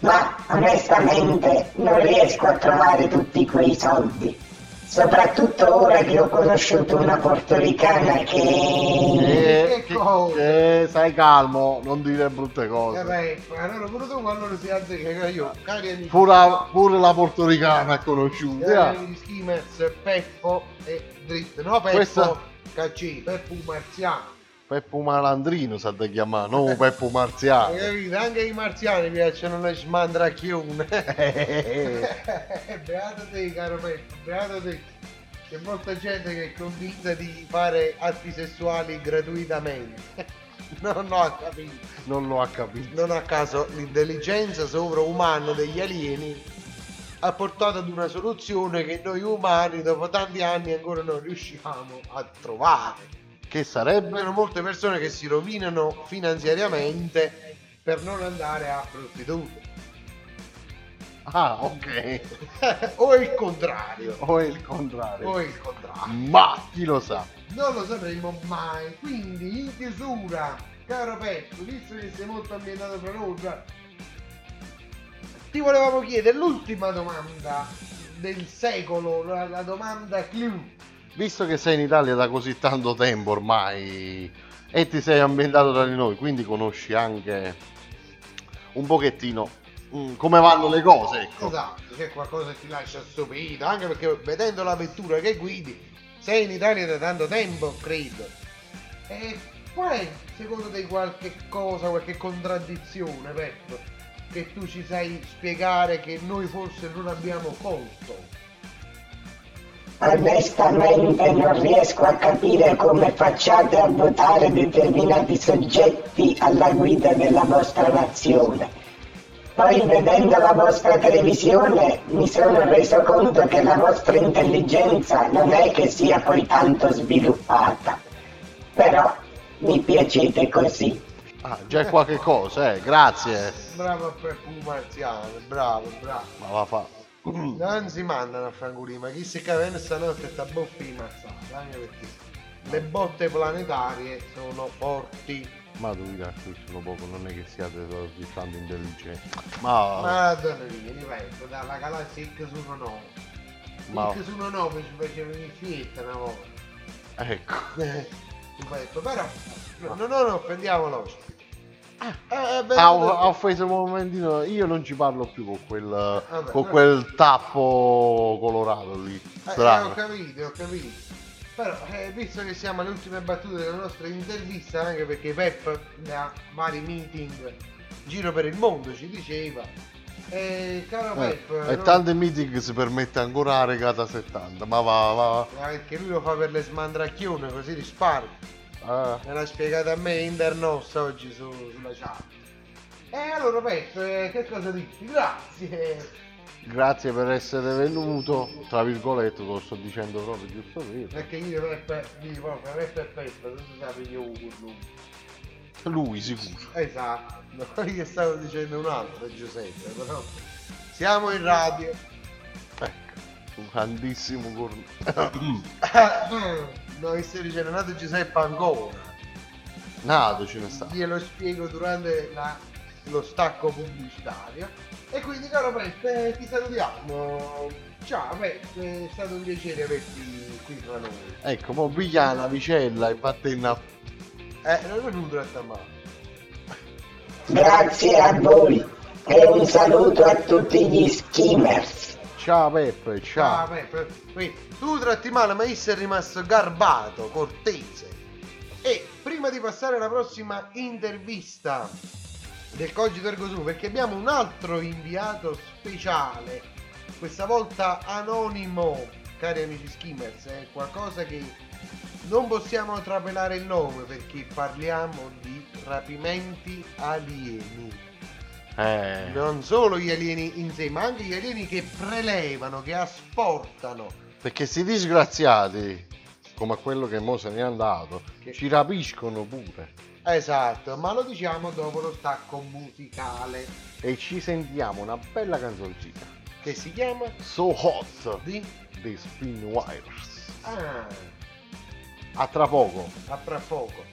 Ma 0.00 0.36
onestamente 0.48 1.70
non 1.76 1.98
riesco 2.02 2.46
a 2.46 2.58
trovare 2.58 3.08
tutti 3.08 3.46
quei 3.46 3.74
soldi, 3.74 4.44
soprattutto 4.86 5.82
ora 5.82 5.98
che 5.98 6.18
ho 6.20 6.28
conosciuto 6.28 6.96
una 6.96 7.16
portoricana 7.16 8.18
che... 8.18 8.36
Eh, 8.38 9.82
Che 9.86 9.94
cosa? 9.94 10.34
che- 10.34 10.82
eh, 10.82 10.86
stai 10.88 11.12
calmo, 11.14 11.80
non 11.84 12.02
dire 12.02 12.28
brutte 12.30 12.64
Eh 12.64 12.68
cose. 12.68 13.02
Peppo, 13.04 13.54
allora 13.56 13.86
pure 13.86 14.06
tu 14.06 14.22
quando 14.22 14.56
si 14.60 14.70
alza 14.70 14.94
che 14.94 15.30
io, 15.32 15.50
cari 15.62 15.90
amici. 15.90 16.08
Pure, 16.08 16.34
pure 16.70 16.98
la 16.98 17.12
portoricana 17.12 17.94
è 17.94 18.04
conosciuta. 18.04 18.66
Cari 18.66 18.96
eh. 18.96 18.98
amici 18.98 19.16
Schimers, 19.16 19.92
Peppo 20.02 20.62
e 20.84 21.02
Dritto, 21.26 21.62
no 21.62 21.80
Peppo 21.80 21.96
Questa- 21.96 22.40
Cacci, 22.74 23.22
Peppo 23.24 23.54
Marziano. 23.64 24.34
Peppo 24.66 24.98
Malandrino 25.00 25.78
sa 25.78 25.92
da 25.92 26.06
chiamare, 26.06 26.50
non 26.50 26.76
Peppo 26.76 27.08
Marziano. 27.08 27.76
Capito? 27.76 28.16
Anche 28.16 28.42
i 28.42 28.52
marziani 28.52 29.10
piacciono 29.10 29.60
le 29.60 29.74
smandracchione. 29.74 30.86
Eh, 31.16 32.08
beato 32.84 33.26
te, 33.30 33.52
caro 33.52 33.76
Peppo, 33.76 34.14
beato 34.24 34.60
te. 34.60 34.80
C'è 35.48 35.58
molta 35.58 35.96
gente 35.96 36.34
che 36.34 36.44
è 36.46 36.52
convinta 36.54 37.14
di 37.14 37.46
fare 37.48 37.94
atti 37.98 38.32
sessuali 38.32 39.00
gratuitamente. 39.00 40.44
Non 40.80 41.06
ho 41.12 41.36
capito. 41.36 41.72
non 42.06 42.26
lo 42.26 42.40
ha 42.40 42.48
capito. 42.48 43.00
Non 43.00 43.12
a 43.16 43.22
caso 43.22 43.68
l'intelligenza 43.76 44.66
sovraumana 44.66 45.52
degli 45.52 45.80
alieni 45.80 46.42
ha 47.20 47.32
portato 47.32 47.78
ad 47.78 47.88
una 47.88 48.08
soluzione 48.08 48.84
che 48.84 49.00
noi 49.04 49.22
umani 49.22 49.80
dopo 49.82 50.08
tanti 50.08 50.42
anni 50.42 50.72
ancora 50.72 51.04
non 51.04 51.20
riusciamo 51.20 52.00
a 52.14 52.28
trovare. 52.40 53.15
Che 53.56 53.64
sarebbe? 53.64 54.18
Sono 54.18 54.32
molte 54.32 54.60
persone 54.60 54.98
che 54.98 55.08
si 55.08 55.26
rovinano 55.26 56.04
finanziariamente 56.04 57.56
per 57.82 58.02
non 58.02 58.22
andare 58.22 58.68
a 58.68 58.86
prostitute. 58.90 59.62
Ah, 61.22 61.64
ok. 61.64 62.20
o 62.96 63.14
il 63.14 63.34
contrario. 63.34 64.14
O 64.18 64.42
il 64.42 64.60
contrario. 64.60 65.26
O 65.26 65.40
il 65.40 65.58
contrario. 65.58 66.28
Ma 66.28 66.68
chi 66.70 66.84
lo 66.84 67.00
sa? 67.00 67.26
Non 67.54 67.72
lo 67.72 67.86
sapremo 67.86 68.38
mai. 68.42 68.94
Quindi 68.98 69.60
in 69.60 69.74
chiusura, 69.74 70.54
caro 70.84 71.16
Peppo, 71.16 71.64
visto 71.64 71.94
che 71.94 72.12
sei 72.14 72.26
molto 72.26 72.52
ambientato 72.52 72.98
per 72.98 73.14
noi, 73.14 73.38
cioè, 73.40 73.62
ti 75.50 75.60
volevamo 75.60 76.00
chiedere 76.00 76.36
l'ultima 76.36 76.90
domanda 76.90 77.66
del 78.18 78.46
secolo, 78.46 79.24
la, 79.24 79.48
la 79.48 79.62
domanda 79.62 80.28
clou. 80.28 80.74
Visto 81.16 81.46
che 81.46 81.56
sei 81.56 81.74
in 81.74 81.80
Italia 81.80 82.14
da 82.14 82.28
così 82.28 82.58
tanto 82.58 82.94
tempo 82.94 83.30
ormai 83.30 84.30
e 84.70 84.88
ti 84.88 85.00
sei 85.00 85.18
ambientato 85.18 85.72
tra 85.72 85.86
di 85.86 85.94
noi, 85.94 86.14
quindi 86.14 86.44
conosci 86.44 86.92
anche 86.92 87.54
un 88.72 88.84
pochettino 88.84 89.48
mm, 89.94 90.16
come 90.16 90.40
vanno 90.40 90.68
le 90.68 90.82
cose, 90.82 91.22
ecco. 91.22 91.48
Esatto, 91.48 91.94
c'è 91.96 92.12
qualcosa 92.12 92.52
che 92.52 92.60
ti 92.60 92.68
lascia 92.68 93.00
stupito, 93.00 93.64
anche 93.64 93.86
perché 93.86 94.20
vedendo 94.24 94.62
la 94.62 94.76
vettura 94.76 95.18
che 95.20 95.36
guidi, 95.36 95.80
sei 96.18 96.44
in 96.44 96.50
Italia 96.50 96.86
da 96.86 96.98
tanto 96.98 97.26
tempo, 97.26 97.74
credo. 97.80 98.28
E 99.08 99.38
Poi, 99.72 100.08
secondo 100.36 100.70
te 100.70 100.86
qualche 100.86 101.34
cosa, 101.48 101.88
qualche 101.88 102.16
contraddizione, 102.16 103.30
Pep, 103.32 103.78
che 104.32 104.52
tu 104.54 104.66
ci 104.66 104.82
sai 104.82 105.20
spiegare 105.26 106.00
che 106.00 106.18
noi 106.26 106.46
forse 106.46 106.90
non 106.94 107.08
abbiamo 107.08 107.54
colto? 107.60 108.35
Onestamente 109.98 111.32
non 111.32 111.58
riesco 111.60 112.02
a 112.02 112.14
capire 112.14 112.76
come 112.76 113.12
facciate 113.12 113.80
a 113.80 113.86
votare 113.86 114.52
determinati 114.52 115.36
soggetti 115.38 116.36
alla 116.38 116.70
guida 116.72 117.14
della 117.14 117.44
vostra 117.44 117.88
nazione. 117.88 118.68
Poi 119.54 119.80
vedendo 119.86 120.36
la 120.36 120.52
vostra 120.52 120.98
televisione 120.98 122.00
mi 122.08 122.28
sono 122.28 122.62
reso 122.64 123.00
conto 123.04 123.46
che 123.46 123.62
la 123.62 123.76
vostra 123.76 124.16
intelligenza 124.16 125.28
non 125.28 125.50
è 125.50 125.70
che 125.70 125.88
sia 125.88 126.20
poi 126.20 126.44
tanto 126.44 126.92
sviluppata. 126.92 127.98
Però 128.74 129.14
mi 129.60 129.80
piacete 129.80 130.50
così. 130.50 131.02
Ah, 131.40 131.56
già 131.68 131.80
è 131.80 131.86
qualche 131.88 132.18
cosa, 132.18 132.74
eh, 132.74 132.80
grazie. 132.82 133.50
Bravo 133.76 134.08
a 134.08 134.12
Peppu 134.20 134.50
Marziano, 134.62 135.30
bravo, 135.48 135.90
bravo. 136.00 136.24
Ma 136.40 136.46
va 136.48 136.64
fa. 136.66 136.95
Non 137.32 137.88
si 137.88 138.02
mandano 138.02 138.46
a 138.46 138.50
fangoli, 138.52 138.98
ma 138.98 139.10
chi 139.10 139.24
si 139.24 139.42
cavena 139.42 139.78
stanotte 139.78 140.28
sta 140.28 140.44
boffi 140.44 140.92
mazzata, 140.92 141.58
anche 141.58 141.78
perché 141.78 142.06
le 142.70 142.80
botte 142.80 143.28
planetarie 143.28 144.20
sono 144.34 144.68
forti. 144.68 145.48
Ma 145.78 145.92
tu 145.92 146.04
dirà 146.04 146.32
qui 146.42 146.56
sono 146.66 146.80
poco, 146.80 147.04
non 147.06 147.26
è 147.26 147.34
che 147.34 147.44
siate 147.46 147.86
così 147.88 148.26
tanto 148.32 148.56
intelligenti. 148.56 149.28
Ma. 149.60 150.00
Madonna 150.00 150.64
mia, 150.64 150.92
ripeto, 150.92 151.46
dalla 151.46 151.76
galassia 151.78 152.24
X19. 152.24 152.90
Ma- 153.90 154.10
X19 154.10 154.82
ci 154.82 154.92
facevano 154.96 155.36
in 155.36 155.50
fietta 155.58 156.02
una 156.02 156.12
volta. 156.12 156.48
Ecco. 157.16 157.54
Eh, 157.82 158.08
ripeto, 158.58 159.00
però, 159.00 159.26
no, 159.78 159.94
no, 159.94 160.06
non 160.06 160.30
offendiamo 160.30 160.88
l'ospite. 160.88 161.25
Eh, 161.98 162.14
è 162.28 162.34
Ha, 162.34 162.62
venuto- 162.62 163.16
ha 163.18 163.26
offeso 163.26 163.64
un 163.64 163.70
momentino, 163.70 164.42
io 164.42 164.66
non 164.66 164.84
ci 164.84 164.94
parlo 164.94 165.24
più 165.26 165.44
con 165.44 165.58
quel, 165.66 165.84
Vabbè, 165.84 166.50
con 166.50 166.66
quel 166.68 167.14
tappo 167.16 168.38
colorato 168.40 168.98
lì. 169.02 169.14
Eh, 169.14 169.48
eh, 169.48 169.50
Strano. 169.52 169.86
ho 169.88 169.94
capito, 169.94 170.44
ho 170.44 170.50
capito. 170.50 170.88
Però, 171.54 171.74
eh, 171.90 172.12
visto 172.14 172.44
che 172.44 172.52
siamo 172.52 172.82
alle 172.82 172.90
ultime 172.90 173.20
battute 173.20 173.56
della 173.62 173.76
nostra 173.76 174.06
intervista, 174.08 174.82
anche 174.82 175.04
perché 175.04 175.32
Pep 175.32 175.78
da 175.96 176.30
vari 176.52 176.80
meeting 176.80 177.30
in 177.30 177.54
giro 178.04 178.30
per 178.32 178.44
il 178.44 178.56
mondo 178.56 178.94
ci 178.94 179.08
diceva, 179.08 179.62
eh, 180.28 180.84
caro 180.90 181.14
Eh, 181.22 181.28
Pep, 181.48 181.68
e 181.70 181.76
no- 181.76 181.82
tante 181.82 182.12
meeting 182.12 182.58
si 182.58 182.72
permette 182.74 183.20
ancora 183.20 183.52
la 183.60 183.64
regata 183.64 184.06
70, 184.06 184.66
ma 184.66 184.80
va, 184.82 185.12
va. 185.14 185.46
perché 185.66 185.96
lui 185.96 186.08
lo 186.08 186.20
fa 186.20 186.32
per 186.32 186.50
le 186.50 186.62
smandracchione, 186.62 187.50
così 187.50 187.72
risparmia. 187.72 188.36
Va. 188.84 189.20
Me 189.24 189.32
l'ha 189.32 189.46
spiegato 189.46 189.90
a 189.90 189.96
me 189.96 190.18
Internos 190.18 190.94
oggi 190.94 191.32
su- 191.32 191.70
sulla 191.74 191.92
chat. 191.94 192.22
E 193.10 193.16
allora 193.30 193.60
Pep, 193.62 193.96
eh, 193.96 194.30
che 194.32 194.46
cosa 194.46 194.70
dici? 194.70 195.04
Grazie. 195.06 196.24
Grazie 196.64 197.12
per 197.12 197.30
essere 197.30 197.74
venuto, 197.74 198.48
tra 198.68 198.82
virgolette, 198.82 199.36
te 199.36 199.42
lo 199.44 199.60
sto 199.60 199.76
dicendo 199.76 200.20
proprio 200.20 200.48
giusto 200.50 200.82
io. 200.92 201.06
Perché 201.06 201.36
io 201.36 201.60
Pep, 201.86 202.18
dico 202.18 202.58
proprio, 202.62 202.72
Pep 202.72 202.98
e 202.98 203.04
Pep, 203.04 203.56
tu 203.56 203.62
sai 203.78 204.10
io 204.10 204.22
con 204.22 204.52
lui. 204.60 204.76
Lui 205.84 206.20
sicuro. 206.20 206.58
Esatto, 206.72 207.42
no, 207.52 207.84
io 207.84 208.04
stavo 208.04 208.34
dicendo 208.34 208.80
un 208.80 208.86
altro 208.86 209.32
Giuseppe, 209.32 209.88
però 209.90 210.20
siamo 210.92 211.30
in 211.30 211.42
radio. 211.42 211.90
Ecco, 212.80 213.20
un 213.54 213.68
grandissimo 213.70 214.52
corno. 214.52 214.82
Noi 216.98 217.22
stai 217.22 217.42
dicendo 217.42 217.70
nato 217.70 217.94
Giuseppe 217.94 218.38
ancora. 218.38 219.14
Nato 220.02 220.46
ce 220.46 220.58
ne 220.58 220.70
sta. 220.70 220.86
Glielo 220.90 221.18
spiego 221.18 221.66
durante 221.66 222.30
la- 222.34 222.56
lo 223.04 223.22
stacco 223.22 223.70
pubblicitario. 223.70 224.68
E 225.10 225.20
quindi 225.20 225.48
caro 225.48 225.72
Peppe, 225.72 226.36
ti 226.38 226.46
salutiamo. 226.46 227.68
Ciao 228.04 228.36
Peppe, 228.36 229.06
è 229.06 229.08
stato 229.12 229.34
un 229.34 229.42
piacere 229.42 229.84
averti 229.84 230.58
qui 230.64 230.76
tra 230.84 230.98
noi. 230.98 231.10
Ecco, 231.42 231.72
mo 231.72 231.88
piglia 231.88 232.32
una 232.32 232.46
vicella 232.46 233.08
e 233.08 233.14
battenna. 233.14 233.78
Eh, 234.62 234.78
non 234.88 234.98
è 234.98 235.02
venuto 235.02 235.38
a 235.38 235.62
male. 235.62 235.94
Grazie 237.46 238.18
a 238.18 238.32
voi 238.40 238.84
e 239.26 239.44
un 239.46 239.64
saluto 239.66 240.24
a 240.24 240.34
tutti 240.34 240.88
gli 240.88 241.08
skimmers. 241.08 242.05
Ciao 242.46 242.70
Peppe, 242.70 243.20
Ciao 243.22 243.66
ciao. 243.66 243.68
Peppe. 243.70 244.06
Qui, 244.32 244.54
tu 244.78 245.00
tratti 245.00 245.30
male, 245.30 245.52
ma 245.54 245.64
io 245.64 245.74
sei 245.74 245.96
rimasto 245.96 246.46
garbato, 246.46 247.28
cortese. 247.30 248.08
E 248.82 249.04
prima 249.20 249.50
di 249.50 249.58
passare 249.58 249.96
alla 249.96 250.08
prossima 250.08 250.68
intervista 250.74 251.90
del 252.74 252.92
Cogito 252.92 253.26
Ergo 253.26 253.48
Sum, 253.48 253.64
perché 253.64 253.88
abbiamo 253.88 254.14
un 254.14 254.28
altro 254.28 254.78
inviato 254.78 255.58
speciale, 255.80 256.62
questa 257.18 257.46
volta 257.46 257.98
anonimo, 258.06 259.08
cari 259.40 259.64
amici 259.64 259.88
skimmers, 259.88 260.44
è 260.44 260.68
qualcosa 260.72 261.24
che 261.24 261.42
non 262.28 262.46
possiamo 262.46 263.00
trapelare 263.00 263.56
il 263.56 263.64
nome 263.64 264.04
perché 264.04 264.46
parliamo 264.54 265.32
di 265.40 265.66
rapimenti 265.82 266.84
alieni. 266.94 268.05
Eh, 268.78 269.30
Non 269.32 269.62
solo 269.62 269.98
gli 269.98 270.10
alieni 270.10 270.60
in 270.60 270.70
sé, 270.72 270.90
ma 270.90 271.02
anche 271.04 271.22
gli 271.24 271.32
alieni 271.32 271.66
che 271.66 271.82
prelevano, 271.82 272.82
che 272.82 272.94
asportano. 272.94 274.06
perché 274.40 274.66
sti 274.66 274.84
disgraziati, 274.84 276.06
come 276.54 276.76
quello 276.76 277.08
che 277.08 277.18
mo 277.18 277.36
se 277.36 277.48
n'è 277.50 277.60
andato, 277.62 278.22
Che- 278.40 278.52
ci 278.52 278.68
rapiscono 278.68 279.42
pure. 279.44 279.92
Esatto, 280.22 280.96
ma 280.96 281.12
lo 281.12 281.22
diciamo 281.22 281.70
dopo 281.70 282.00
lo 282.00 282.12
stacco 282.12 282.58
musicale 282.70 283.66
E 284.00 284.16
ci 284.16 284.40
sentiamo 284.40 285.02
una 285.02 285.16
bella 285.32 285.58
canzoncina. 285.58 286.34
che 286.62 286.74
si 286.74 286.92
chiama 286.92 287.26
So 287.40 287.72
Hot 287.86 288.40
di 288.42 288.60
dei 289.00 289.16
Spin 289.16 289.62
Wires. 289.64 290.46
Ah, 290.62 291.06
A 292.34 292.46
tra 292.48 292.66
poco. 292.66 293.08
a 293.28 293.36
fra 293.36 293.58
poco. 293.66 294.04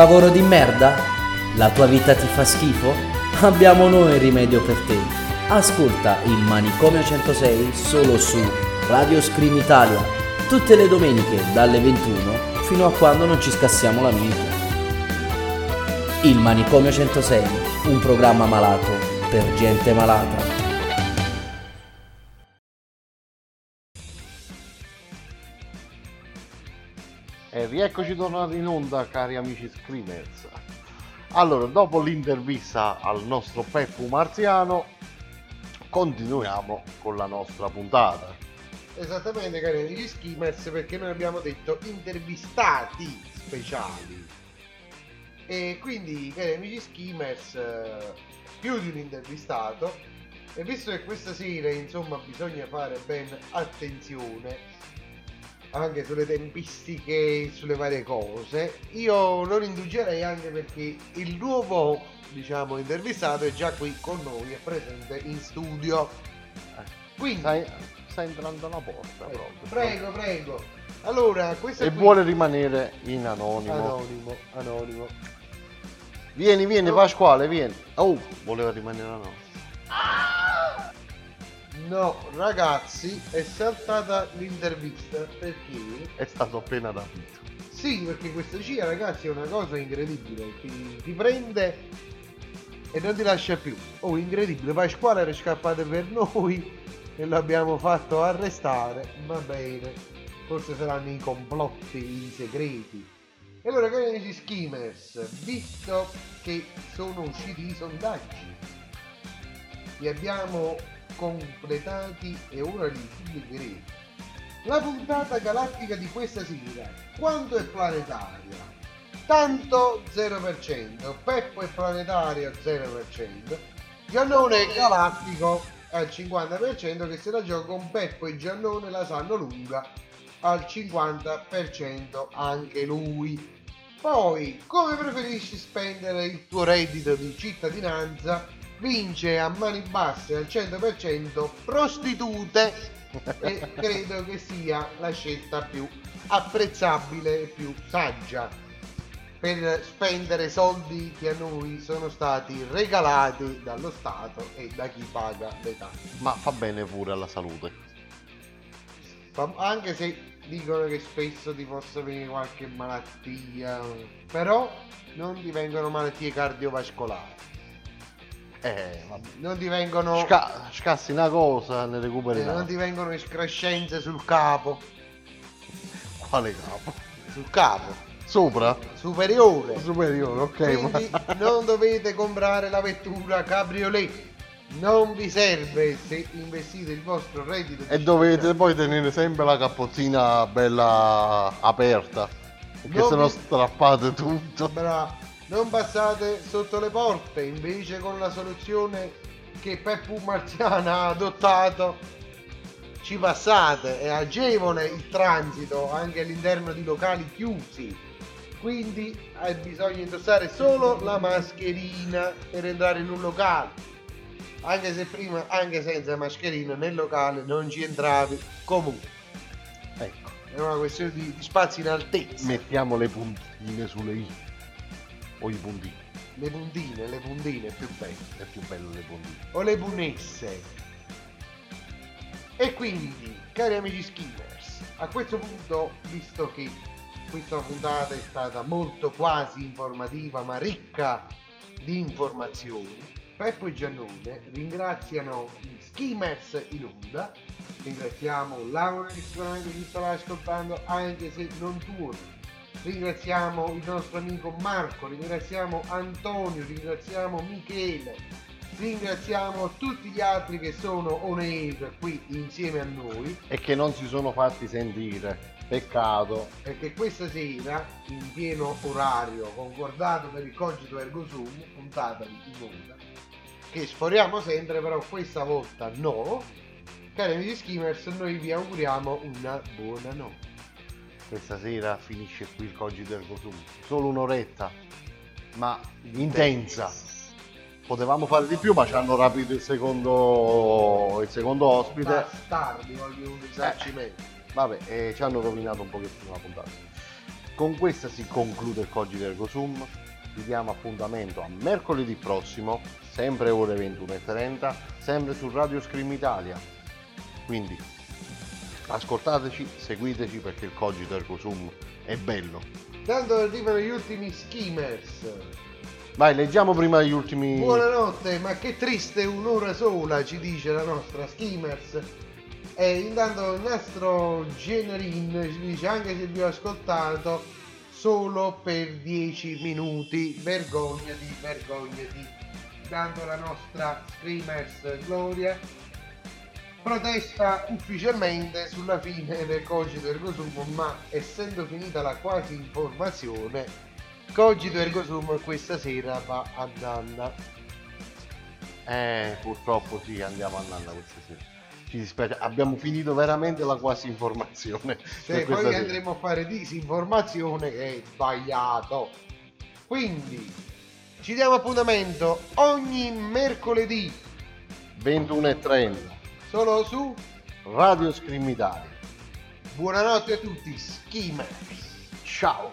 Lavoro 0.00 0.30
di 0.30 0.40
merda? 0.40 0.94
La 1.56 1.68
tua 1.68 1.84
vita 1.84 2.14
ti 2.14 2.26
fa 2.26 2.42
schifo? 2.42 2.94
Abbiamo 3.42 3.86
noi 3.86 4.14
il 4.14 4.20
rimedio 4.20 4.62
per 4.62 4.76
te. 4.86 4.96
Ascolta 5.48 6.16
il 6.24 6.38
Manicomio 6.38 7.04
106 7.04 7.70
solo 7.74 8.16
su 8.16 8.38
Radio 8.88 9.20
Scream 9.20 9.58
Italia, 9.58 10.02
tutte 10.48 10.74
le 10.74 10.88
domeniche 10.88 11.44
dalle 11.52 11.80
21 11.80 12.62
fino 12.62 12.86
a 12.86 12.92
quando 12.92 13.26
non 13.26 13.42
ci 13.42 13.50
scassiamo 13.50 14.00
la 14.00 14.10
mente. 14.10 14.48
Il 16.22 16.38
Manicomio 16.38 16.90
106, 16.90 17.42
un 17.88 17.98
programma 17.98 18.46
malato 18.46 18.88
per 19.28 19.52
gente 19.52 19.92
malata. 19.92 20.59
E 27.60 27.66
rieccoci 27.66 28.16
tornati 28.16 28.56
in 28.56 28.66
onda, 28.66 29.06
cari 29.06 29.36
amici 29.36 29.68
screamers. 29.68 30.48
Allora, 31.32 31.66
dopo 31.66 32.00
l'intervista 32.00 32.98
al 33.00 33.22
nostro 33.26 33.62
Peppu 33.70 34.06
Marziano, 34.06 34.86
continuiamo 35.90 36.82
con 37.02 37.16
la 37.16 37.26
nostra 37.26 37.68
puntata. 37.68 38.34
Esattamente, 38.94 39.60
cari 39.60 39.80
amici 39.80 40.08
skimmers, 40.08 40.70
perché 40.70 40.96
noi 40.96 41.10
abbiamo 41.10 41.40
detto 41.40 41.78
intervistati 41.82 43.20
speciali. 43.34 44.26
E 45.44 45.76
quindi, 45.82 46.32
cari 46.34 46.54
amici 46.54 46.80
skimmers, 46.80 47.56
eh, 47.56 48.14
più 48.58 48.80
di 48.80 48.88
un 48.88 48.96
intervistato. 48.96 49.94
E 50.54 50.64
visto 50.64 50.92
che 50.92 51.04
questa 51.04 51.34
sera, 51.34 51.68
insomma, 51.70 52.18
bisogna 52.24 52.66
fare 52.68 52.98
ben 53.04 53.28
attenzione 53.50 54.56
anche 55.72 56.04
sulle 56.04 56.26
tempistiche 56.26 57.50
sulle 57.54 57.74
varie 57.76 58.02
cose, 58.02 58.78
io 58.92 59.44
non 59.44 59.62
indugerei 59.62 60.22
anche 60.22 60.48
perché 60.48 60.96
il 61.14 61.36
nuovo, 61.36 62.00
diciamo, 62.30 62.76
intervistato 62.78 63.44
è 63.44 63.52
già 63.52 63.70
qui 63.72 63.94
con 64.00 64.18
noi, 64.24 64.52
è 64.52 64.58
presente 64.62 65.20
in 65.24 65.38
studio. 65.38 66.08
Quindi, 67.16 67.40
Stai, 67.40 67.64
sta 68.08 68.22
entrando 68.22 68.66
alla 68.66 68.78
porta 68.78 69.26
eh, 69.26 69.30
proprio. 69.30 69.68
prego, 69.68 70.10
prego. 70.10 70.64
Allora, 71.02 71.54
questo 71.60 71.84
E 71.84 71.88
qui- 71.90 71.98
vuole 71.98 72.22
rimanere 72.22 72.92
in 73.04 73.26
anonimo. 73.26 73.72
Anonimo, 73.72 74.36
anonimo. 74.54 75.06
Vieni, 76.34 76.64
vieni, 76.66 76.88
No. 76.88 76.94
Pasquale, 76.94 77.46
vieni. 77.48 77.74
Oh, 77.94 78.18
voleva 78.44 78.70
rimanere 78.70 79.06
anonimo. 79.06 79.32
No, 81.90 82.16
ragazzi, 82.36 83.20
è 83.32 83.42
saltata 83.42 84.28
l'intervista 84.38 85.26
perché 85.40 86.08
È 86.14 86.24
stato 86.24 86.58
appena 86.58 86.92
rapito. 86.92 87.40
Sì, 87.68 88.02
perché 88.04 88.32
questa 88.32 88.60
scia, 88.60 88.84
ragazzi, 88.84 89.26
è 89.26 89.30
una 89.30 89.46
cosa 89.46 89.76
incredibile. 89.76 90.52
Ti, 90.60 91.00
ti 91.02 91.10
prende 91.10 91.88
e 92.92 93.00
non 93.00 93.16
ti 93.16 93.24
lascia 93.24 93.56
più. 93.56 93.76
Oh, 94.00 94.16
incredibile. 94.16 94.72
Pasquale 94.72 95.22
era 95.22 95.32
scappato 95.32 95.84
per 95.84 96.04
noi 96.12 96.78
e 97.16 97.26
l'abbiamo 97.26 97.76
fatto 97.76 98.22
arrestare. 98.22 99.14
Va 99.26 99.38
bene. 99.38 99.92
Forse 100.46 100.76
saranno 100.76 101.10
i 101.10 101.18
complotti, 101.18 101.98
i 101.98 102.32
segreti. 102.36 103.04
E 103.62 103.68
allora, 103.68 103.90
cari 103.90 104.10
amici 104.10 104.32
skimmers, 104.32 105.28
visto 105.42 106.08
che 106.42 106.66
sono 106.94 107.22
usciti 107.22 107.66
i 107.66 107.74
sondaggi, 107.74 108.54
li 109.98 110.06
abbiamo 110.06 110.76
completati 111.16 112.36
e 112.50 112.60
ora 112.60 112.86
li 112.86 113.08
pubblicheremo. 113.16 113.98
La 114.64 114.80
puntata 114.80 115.38
galattica 115.38 115.96
di 115.96 116.06
questa 116.08 116.44
sera, 116.44 116.90
quanto 117.18 117.56
è 117.56 117.62
planetaria? 117.62 118.78
Tanto 119.26 120.02
0%, 120.12 121.14
Peppo 121.24 121.60
è 121.60 121.66
planetario 121.68 122.50
0%, 122.50 123.58
Giannone 124.06 124.56
è 124.56 124.74
galattico 124.74 125.64
al 125.92 126.06
50% 126.06 127.08
che 127.08 127.16
se 127.16 127.30
la 127.30 127.42
gioca 127.42 127.66
con 127.66 127.90
Peppo 127.90 128.26
e 128.26 128.36
Giannone 128.36 128.90
la 128.90 129.06
sanno 129.06 129.36
lunga 129.36 129.86
al 130.40 130.60
50% 130.60 132.28
anche 132.32 132.84
lui. 132.84 133.58
Poi, 134.00 134.62
come 134.66 134.96
preferisci 134.96 135.56
spendere 135.56 136.24
il 136.24 136.46
tuo 136.48 136.64
reddito 136.64 137.14
di 137.14 137.36
cittadinanza? 137.36 138.46
Vince 138.80 139.38
a 139.38 139.48
mani 139.48 139.82
basse 139.90 140.36
al 140.36 140.46
100% 140.48 141.50
prostitute 141.64 142.72
e 143.40 143.72
credo 143.74 144.24
che 144.24 144.38
sia 144.38 144.88
la 144.98 145.10
scelta 145.10 145.62
più 145.62 145.86
apprezzabile 146.28 147.42
e 147.42 147.46
più 147.46 147.74
saggia 147.88 148.48
per 149.38 149.82
spendere 149.82 150.48
soldi 150.50 151.12
che 151.18 151.30
a 151.30 151.34
noi 151.38 151.80
sono 151.80 152.08
stati 152.08 152.64
regalati 152.70 153.60
dallo 153.62 153.90
Stato 153.90 154.50
e 154.54 154.68
da 154.74 154.88
chi 154.88 155.02
paga 155.10 155.54
le 155.62 155.76
tasse. 155.78 155.98
Ma 156.18 156.32
fa 156.32 156.52
bene 156.52 156.84
pure 156.84 157.12
alla 157.12 157.26
salute. 157.26 157.72
Anche 159.56 159.94
se 159.94 160.36
dicono 160.46 160.86
che 160.86 161.00
spesso 161.00 161.54
ti 161.54 161.64
possa 161.64 162.02
venire 162.02 162.28
qualche 162.28 162.66
malattia, 162.66 163.80
però 164.30 164.70
non 165.14 165.40
ti 165.40 165.50
vengono 165.50 165.88
malattie 165.88 166.32
cardiovascolari. 166.32 167.38
Eh, 168.62 169.04
vabbè. 169.08 169.28
Non 169.38 169.56
ti 169.58 169.68
vengono, 169.68 170.18
Sca- 170.20 170.68
scassi 170.70 171.12
una 171.12 171.28
cosa, 171.30 171.86
ne 171.86 171.98
recuperi 171.98 172.40
eh, 172.40 172.44
non 172.44 172.66
ti 172.66 172.74
vengono 172.76 173.10
escrescenze 173.10 174.00
sul 174.00 174.22
capo, 174.24 174.78
Quale 176.28 176.54
capo? 176.54 176.92
sul 177.32 177.48
capo 177.50 177.94
Sopra? 178.26 178.76
superiore. 178.94 179.80
Superiore, 179.80 180.40
ok. 180.42 180.56
Quindi 180.78 181.08
ma- 181.10 181.34
non 181.38 181.64
dovete 181.64 182.14
comprare 182.14 182.68
la 182.68 182.80
vettura 182.80 183.42
cabriolet. 183.42 184.28
Non 184.78 185.14
vi 185.14 185.28
serve 185.28 185.98
se 186.06 186.28
investite 186.32 186.92
il 186.92 187.02
vostro 187.02 187.42
reddito. 187.44 187.82
di 187.82 187.88
E 187.88 187.98
dovete 187.98 188.54
poi 188.54 188.74
tenere 188.76 189.10
sempre 189.10 189.44
la 189.44 189.56
cappottina 189.58 190.46
bella 190.46 191.52
aperta. 191.58 192.28
Perché 192.82 192.98
Non 192.98 193.08
sennò 193.08 193.24
vi- 193.26 193.30
strappate 193.32 194.14
tutto. 194.14 194.68
Bra- 194.68 195.12
non 195.50 195.68
passate 195.68 196.40
sotto 196.46 196.78
le 196.78 196.90
porte, 196.90 197.42
invece 197.42 197.98
con 197.98 198.18
la 198.18 198.30
soluzione 198.30 199.12
che 199.60 199.76
Peppu 199.76 200.20
Marziana 200.24 200.94
ha 201.02 201.08
adottato 201.08 202.18
ci 203.02 203.16
passate, 203.16 204.00
è 204.00 204.08
agevole 204.08 204.86
il 204.86 205.08
transito 205.08 205.90
anche 205.90 206.20
all'interno 206.20 206.72
di 206.72 206.84
locali 206.84 207.28
chiusi. 207.34 207.96
Quindi 208.60 209.18
hai 209.38 209.54
bisogno 209.54 209.96
di 209.96 210.02
indossare 210.02 210.48
solo 210.48 211.00
la 211.00 211.18
mascherina 211.18 212.32
per 212.50 212.66
entrare 212.66 213.00
in 213.00 213.10
un 213.10 213.20
locale. 213.20 213.70
Anche 214.60 214.92
se 214.92 215.06
prima, 215.06 215.46
anche 215.48 215.82
senza 215.82 216.16
mascherina, 216.16 216.74
nel 216.74 216.94
locale 216.94 217.42
non 217.42 217.70
ci 217.70 217.82
entravi 217.82 218.38
comunque. 218.64 219.08
Ecco, 219.98 220.30
È 220.54 220.60
una 220.60 220.76
questione 220.76 221.10
di, 221.12 221.34
di 221.34 221.42
spazi 221.42 221.80
in 221.80 221.88
altezza. 221.88 222.46
mettiamo 222.46 222.96
le 222.96 223.08
puntine 223.08 223.88
sulle 223.88 224.12
i. 224.12 224.49
O 225.40 225.50
i 225.50 225.54
puntini. 225.54 225.94
Le 226.34 226.50
puntine, 226.50 227.06
le 227.06 227.18
puntine 227.18 227.70
più 227.72 227.88
belle. 227.98 228.16
È 228.36 228.44
più 228.44 228.60
bello 228.66 228.90
le 228.90 229.02
puntine. 229.02 229.48
o 229.52 229.62
le 229.62 229.76
punesse. 229.76 230.62
E 232.56 232.74
quindi, 232.74 233.34
cari 233.52 233.74
amici 233.74 234.02
skimmers, 234.02 234.82
a 234.96 235.08
questo 235.08 235.38
punto, 235.38 235.92
visto 236.10 236.52
che 236.52 236.70
questa 237.30 237.58
puntata 237.58 238.12
è 238.12 238.18
stata 238.18 238.60
molto 238.62 239.10
quasi 239.10 239.64
informativa 239.64 240.42
ma 240.42 240.58
ricca 240.58 241.26
di 241.84 241.98
informazioni, 241.98 242.98
Peppo 243.36 243.68
e 243.68 243.72
Giannone 243.72 244.42
ringraziano 244.52 245.48
gli 245.60 245.80
skimmers 245.80 246.62
in 246.70 246.84
onda, 246.84 247.32
ringraziamo 247.82 248.68
Laura 248.70 249.08
che 249.08 249.22
ci 249.22 249.84
starà 249.88 250.10
ascoltando 250.10 250.82
anche 250.84 251.32
se 251.32 251.48
non 251.58 251.78
tuoni. 251.78 252.39
Ringraziamo 252.82 253.72
il 253.74 253.82
nostro 253.84 254.18
amico 254.18 254.54
Marco, 254.60 255.06
ringraziamo 255.08 255.82
Antonio, 255.88 256.64
ringraziamo 256.66 257.42
Michele, 257.48 258.16
ringraziamo 258.78 259.72
tutti 259.76 260.08
gli 260.08 260.20
altri 260.20 260.58
che 260.58 260.72
sono 260.72 261.10
on 261.10 261.40
air 261.40 261.92
qui 262.00 262.22
insieme 262.28 262.80
a 262.80 262.84
noi 262.84 263.36
E 263.48 263.58
che 263.58 263.74
non 263.74 263.92
si 263.92 264.06
sono 264.06 264.32
fatti 264.32 264.66
sentire. 264.66 265.58
Peccato. 265.70 266.48
perché 266.62 266.92
questa 266.94 267.28
sera 267.28 267.86
in 268.08 268.32
pieno 268.32 268.76
orario 268.82 269.52
concordato 269.54 270.26
per 270.26 270.44
il 270.44 270.52
cogito 270.52 270.98
ergo 270.98 271.24
sum 271.28 271.48
puntata 271.76 272.24
di 272.24 272.52
onda 272.60 272.96
che 273.70 273.86
sforiamo 273.86 274.40
sempre 274.40 274.80
però 274.80 275.00
questa 275.08 275.44
volta 275.44 275.88
no 275.94 276.42
cari 277.14 277.34
amici 277.34 277.54
skimmers 277.54 278.04
noi 278.18 278.38
vi 278.38 278.50
auguriamo 278.50 279.20
una 279.22 279.62
buona 279.76 280.12
notte 280.12 280.49
Questa 281.30 281.60
sera 281.60 281.96
finisce 281.96 282.44
qui 282.56 282.64
il 282.64 282.72
cogito 282.72 283.14
ergo 283.14 283.36
sum. 283.36 283.54
Solo 283.86 284.08
un'oretta. 284.08 284.68
Ma 285.54 285.78
intensa. 286.10 286.92
potevamo 287.86 288.26
fare 288.26 288.48
di 288.48 288.56
più, 288.56 288.72
ma 288.72 288.84
ci 288.84 288.94
hanno 288.94 289.14
rapito 289.14 289.52
il 289.52 289.60
secondo, 289.60 291.20
il 291.22 291.28
secondo 291.28 291.66
ospite. 291.66 292.26
Bastardi, 292.28 292.94
voglio 292.94 293.30
un 293.30 293.38
risarcimento. 293.40 294.20
Vabbè, 294.54 294.78
eh, 294.86 295.12
ci 295.14 295.22
hanno 295.22 295.40
rovinato 295.40 295.82
un 295.82 295.90
pochettino 295.90 296.32
la 296.32 296.38
puntata. 296.38 296.70
Con 297.54 297.78
questa 297.78 298.08
si 298.08 298.26
conclude 298.26 298.80
il 298.80 298.88
Cogito 298.88 299.22
Ergo 299.22 299.46
Sum. 299.46 299.86
Vi 300.34 300.42
diamo 300.42 300.72
appuntamento 300.72 301.42
a 301.42 301.48
mercoledì 301.48 302.16
prossimo, 302.16 302.80
sempre 303.08 303.50
ore 303.50 303.76
21.30, 303.76 304.74
sempre 304.98 305.32
su 305.34 305.48
Radio 305.48 305.80
Scream 305.80 306.10
Italia. 306.10 306.58
Quindi 307.46 307.99
ascoltateci, 308.90 309.66
seguiteci 309.76 310.38
perché 310.38 310.66
il 310.66 310.74
Cogito 310.74 311.14
Ergo 311.14 311.38
Sum 311.38 311.70
è 312.04 312.16
bello. 312.16 312.60
Tanto 313.04 313.34
arrivano 313.36 313.78
gli 313.78 313.90
ultimi 313.90 314.32
skimmers. 314.32 315.32
Vai, 316.16 316.34
leggiamo 316.34 316.74
prima 316.74 317.02
gli 317.02 317.12
ultimi. 317.12 317.58
Buonanotte, 317.58 318.38
ma 318.40 318.56
che 318.56 318.76
triste 318.76 319.24
un'ora 319.24 319.72
sola, 319.72 320.24
ci 320.24 320.38
dice 320.38 320.72
la 320.72 320.82
nostra 320.82 321.26
skimmers. 321.26 321.98
E 322.74 322.98
intanto 322.98 323.54
il 323.54 323.60
nostro 323.60 324.46
Generin 324.56 325.48
ci 325.52 325.60
dice 325.60 325.86
anche 325.86 326.16
se 326.16 326.26
vi 326.26 326.40
ho 326.40 326.46
ascoltato 326.46 327.42
solo 327.90 328.60
per 328.62 328.96
10 328.96 329.60
minuti. 329.62 330.38
Vergognati, 330.42 331.34
vergognati. 331.40 332.26
Intanto 332.82 333.24
la 333.24 333.36
nostra 333.36 334.04
Screamers 334.18 335.04
Gloria 335.04 335.58
protesta 336.82 337.66
ufficialmente 337.68 338.68
sulla 338.68 338.98
fine 338.98 339.44
del 339.46 339.62
cogito 339.62 340.08
ergo 340.08 340.32
sum, 340.32 340.52
ma 340.74 340.96
essendo 341.10 341.66
finita 341.66 342.02
la 342.02 342.16
quasi 342.16 342.54
informazione, 342.54 343.66
cogito 344.32 344.78
ergo 344.78 345.04
sum 345.04 345.40
questa 345.42 345.78
sera 345.78 346.20
va 346.26 346.44
a 346.54 346.68
nanna. 346.80 347.32
Eh, 348.86 349.36
purtroppo 349.42 350.00
sì, 350.04 350.20
andiamo 350.20 350.56
a 350.56 350.62
nanna 350.68 350.92
questa 350.92 351.20
sera. 351.26 351.40
Ci 351.88 351.98
dispiace, 351.98 352.36
abbiamo 352.38 352.76
finito 352.76 353.14
veramente 353.14 353.64
la 353.64 353.76
quasi 353.76 354.06
informazione. 354.08 354.98
Cioè, 355.24 355.44
questa 355.44 355.62
poi 355.62 355.72
sera. 355.72 355.76
andremo 355.78 356.10
a 356.12 356.14
fare 356.14 356.46
disinformazione 356.46 357.70
che 357.70 357.96
è 357.96 358.02
sbagliato. 358.04 359.10
Quindi 359.86 360.52
ci 361.20 361.34
diamo 361.34 361.54
appuntamento 361.56 362.40
ogni 362.54 363.10
mercoledì 363.10 364.10
21.30 365.02 366.19
solo 366.50 366.82
su 366.82 367.14
Radio 367.62 368.12
Scream 368.12 368.48
Italia. 368.48 368.90
Buonanotte 369.76 370.32
a 370.32 370.36
tutti, 370.38 370.76
schimers. 370.76 372.08
Ciao. 372.24 372.72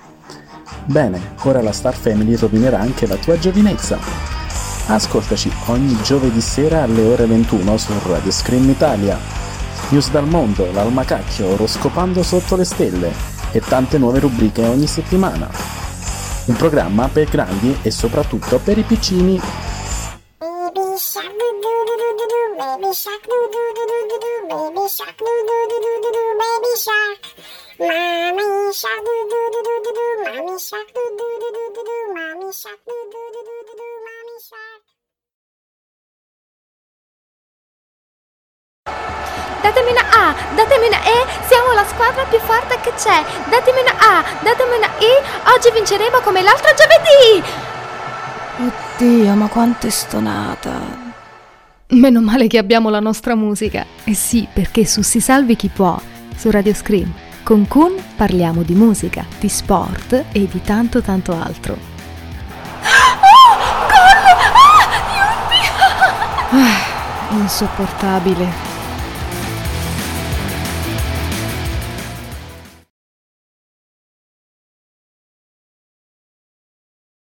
Bene, 0.85 1.35
ora 1.43 1.61
la 1.61 1.71
Star 1.71 1.93
Family 1.93 2.35
rovinerà 2.35 2.79
anche 2.79 3.05
la 3.05 3.15
tua 3.15 3.37
giovinezza. 3.37 3.99
Ascoltaci 4.87 5.51
ogni 5.67 5.95
giovedì 6.01 6.41
sera 6.41 6.83
alle 6.83 7.03
ore 7.03 7.27
21 7.27 7.77
su 7.77 7.93
Radio 8.07 8.31
Scream 8.31 8.67
Italia. 8.69 9.17
News 9.89 10.09
dal 10.09 10.27
mondo, 10.27 10.71
l'almacacchio, 10.71 11.49
oroscopando 11.49 12.23
sotto 12.23 12.55
le 12.55 12.65
stelle 12.65 13.11
e 13.51 13.61
tante 13.61 13.97
nuove 13.97 14.19
rubriche 14.19 14.65
ogni 14.65 14.87
settimana. 14.87 15.49
Un 16.45 16.55
programma 16.55 17.07
per 17.07 17.29
grandi 17.29 17.77
e 17.83 17.91
soprattutto 17.91 18.59
per 18.59 18.77
i 18.77 18.83
piccini. 18.83 19.39
Baby 20.39 20.97
shark 26.77 27.60
baby 27.87 28.45
shark 28.73 29.01
doo 29.01 29.23
doo 29.31 29.47
doo 29.53 29.61
doo 29.65 29.79
doo 29.81 29.93
doo, 29.97 30.13
baby 30.23 30.55
shark 30.59 30.89
doo 30.93 31.09
doo 31.17 31.35
doo 31.41 31.51
doo 31.55 31.69
doo 31.73 31.83
doo, 31.89 32.13
baby 32.13 32.51
shark. 32.53 32.79
Doo 32.85 33.05
doo 33.11 33.27
doo 33.33 33.41
doo 33.47 33.61
doo 33.65 33.75
doo, 33.79 33.95
mommy 34.05 34.37
shark. 34.49 34.85
Datemi 39.61 39.91
una 39.91 40.05
A, 40.09 40.35
datemi 40.55 40.87
una 40.87 41.01
E, 41.05 41.25
siamo 41.47 41.73
la 41.73 41.85
squadra 41.85 42.23
più 42.25 42.39
forte 42.39 42.79
che 42.81 42.93
c'è. 42.93 43.23
Datemi 43.49 43.81
una 43.81 43.95
A, 43.97 44.23
datemi 44.41 44.75
una 44.75 44.89
I, 44.99 45.13
oggi 45.55 45.71
vinceremo 45.71 46.19
come 46.21 46.41
l'altro 46.41 46.69
giovedì. 46.73 47.43
Oddio, 48.59 49.33
ma 49.35 49.47
quanto 49.47 49.87
è 49.87 49.89
stonata. 49.89 51.09
Meno 51.89 52.21
male 52.21 52.47
che 52.47 52.57
abbiamo 52.57 52.89
la 52.89 52.99
nostra 52.99 53.35
musica. 53.35 53.85
Eh 54.03 54.13
sì, 54.15 54.47
perché 54.51 54.85
su 54.85 55.01
Si 55.01 55.19
Salvi 55.19 55.55
Chi 55.55 55.67
Può, 55.69 55.99
su 56.35 56.49
Radio 56.49 56.73
Scream, 56.73 57.13
con 57.51 57.67
Kun 57.67 58.01
parliamo 58.15 58.61
di 58.61 58.75
musica, 58.75 59.25
di 59.37 59.49
sport 59.49 60.27
e 60.31 60.47
di 60.47 60.61
tanto 60.61 61.01
tanto 61.01 61.33
altro. 61.33 61.77
Ah, 66.51 67.31
insopportabile. 67.31 68.70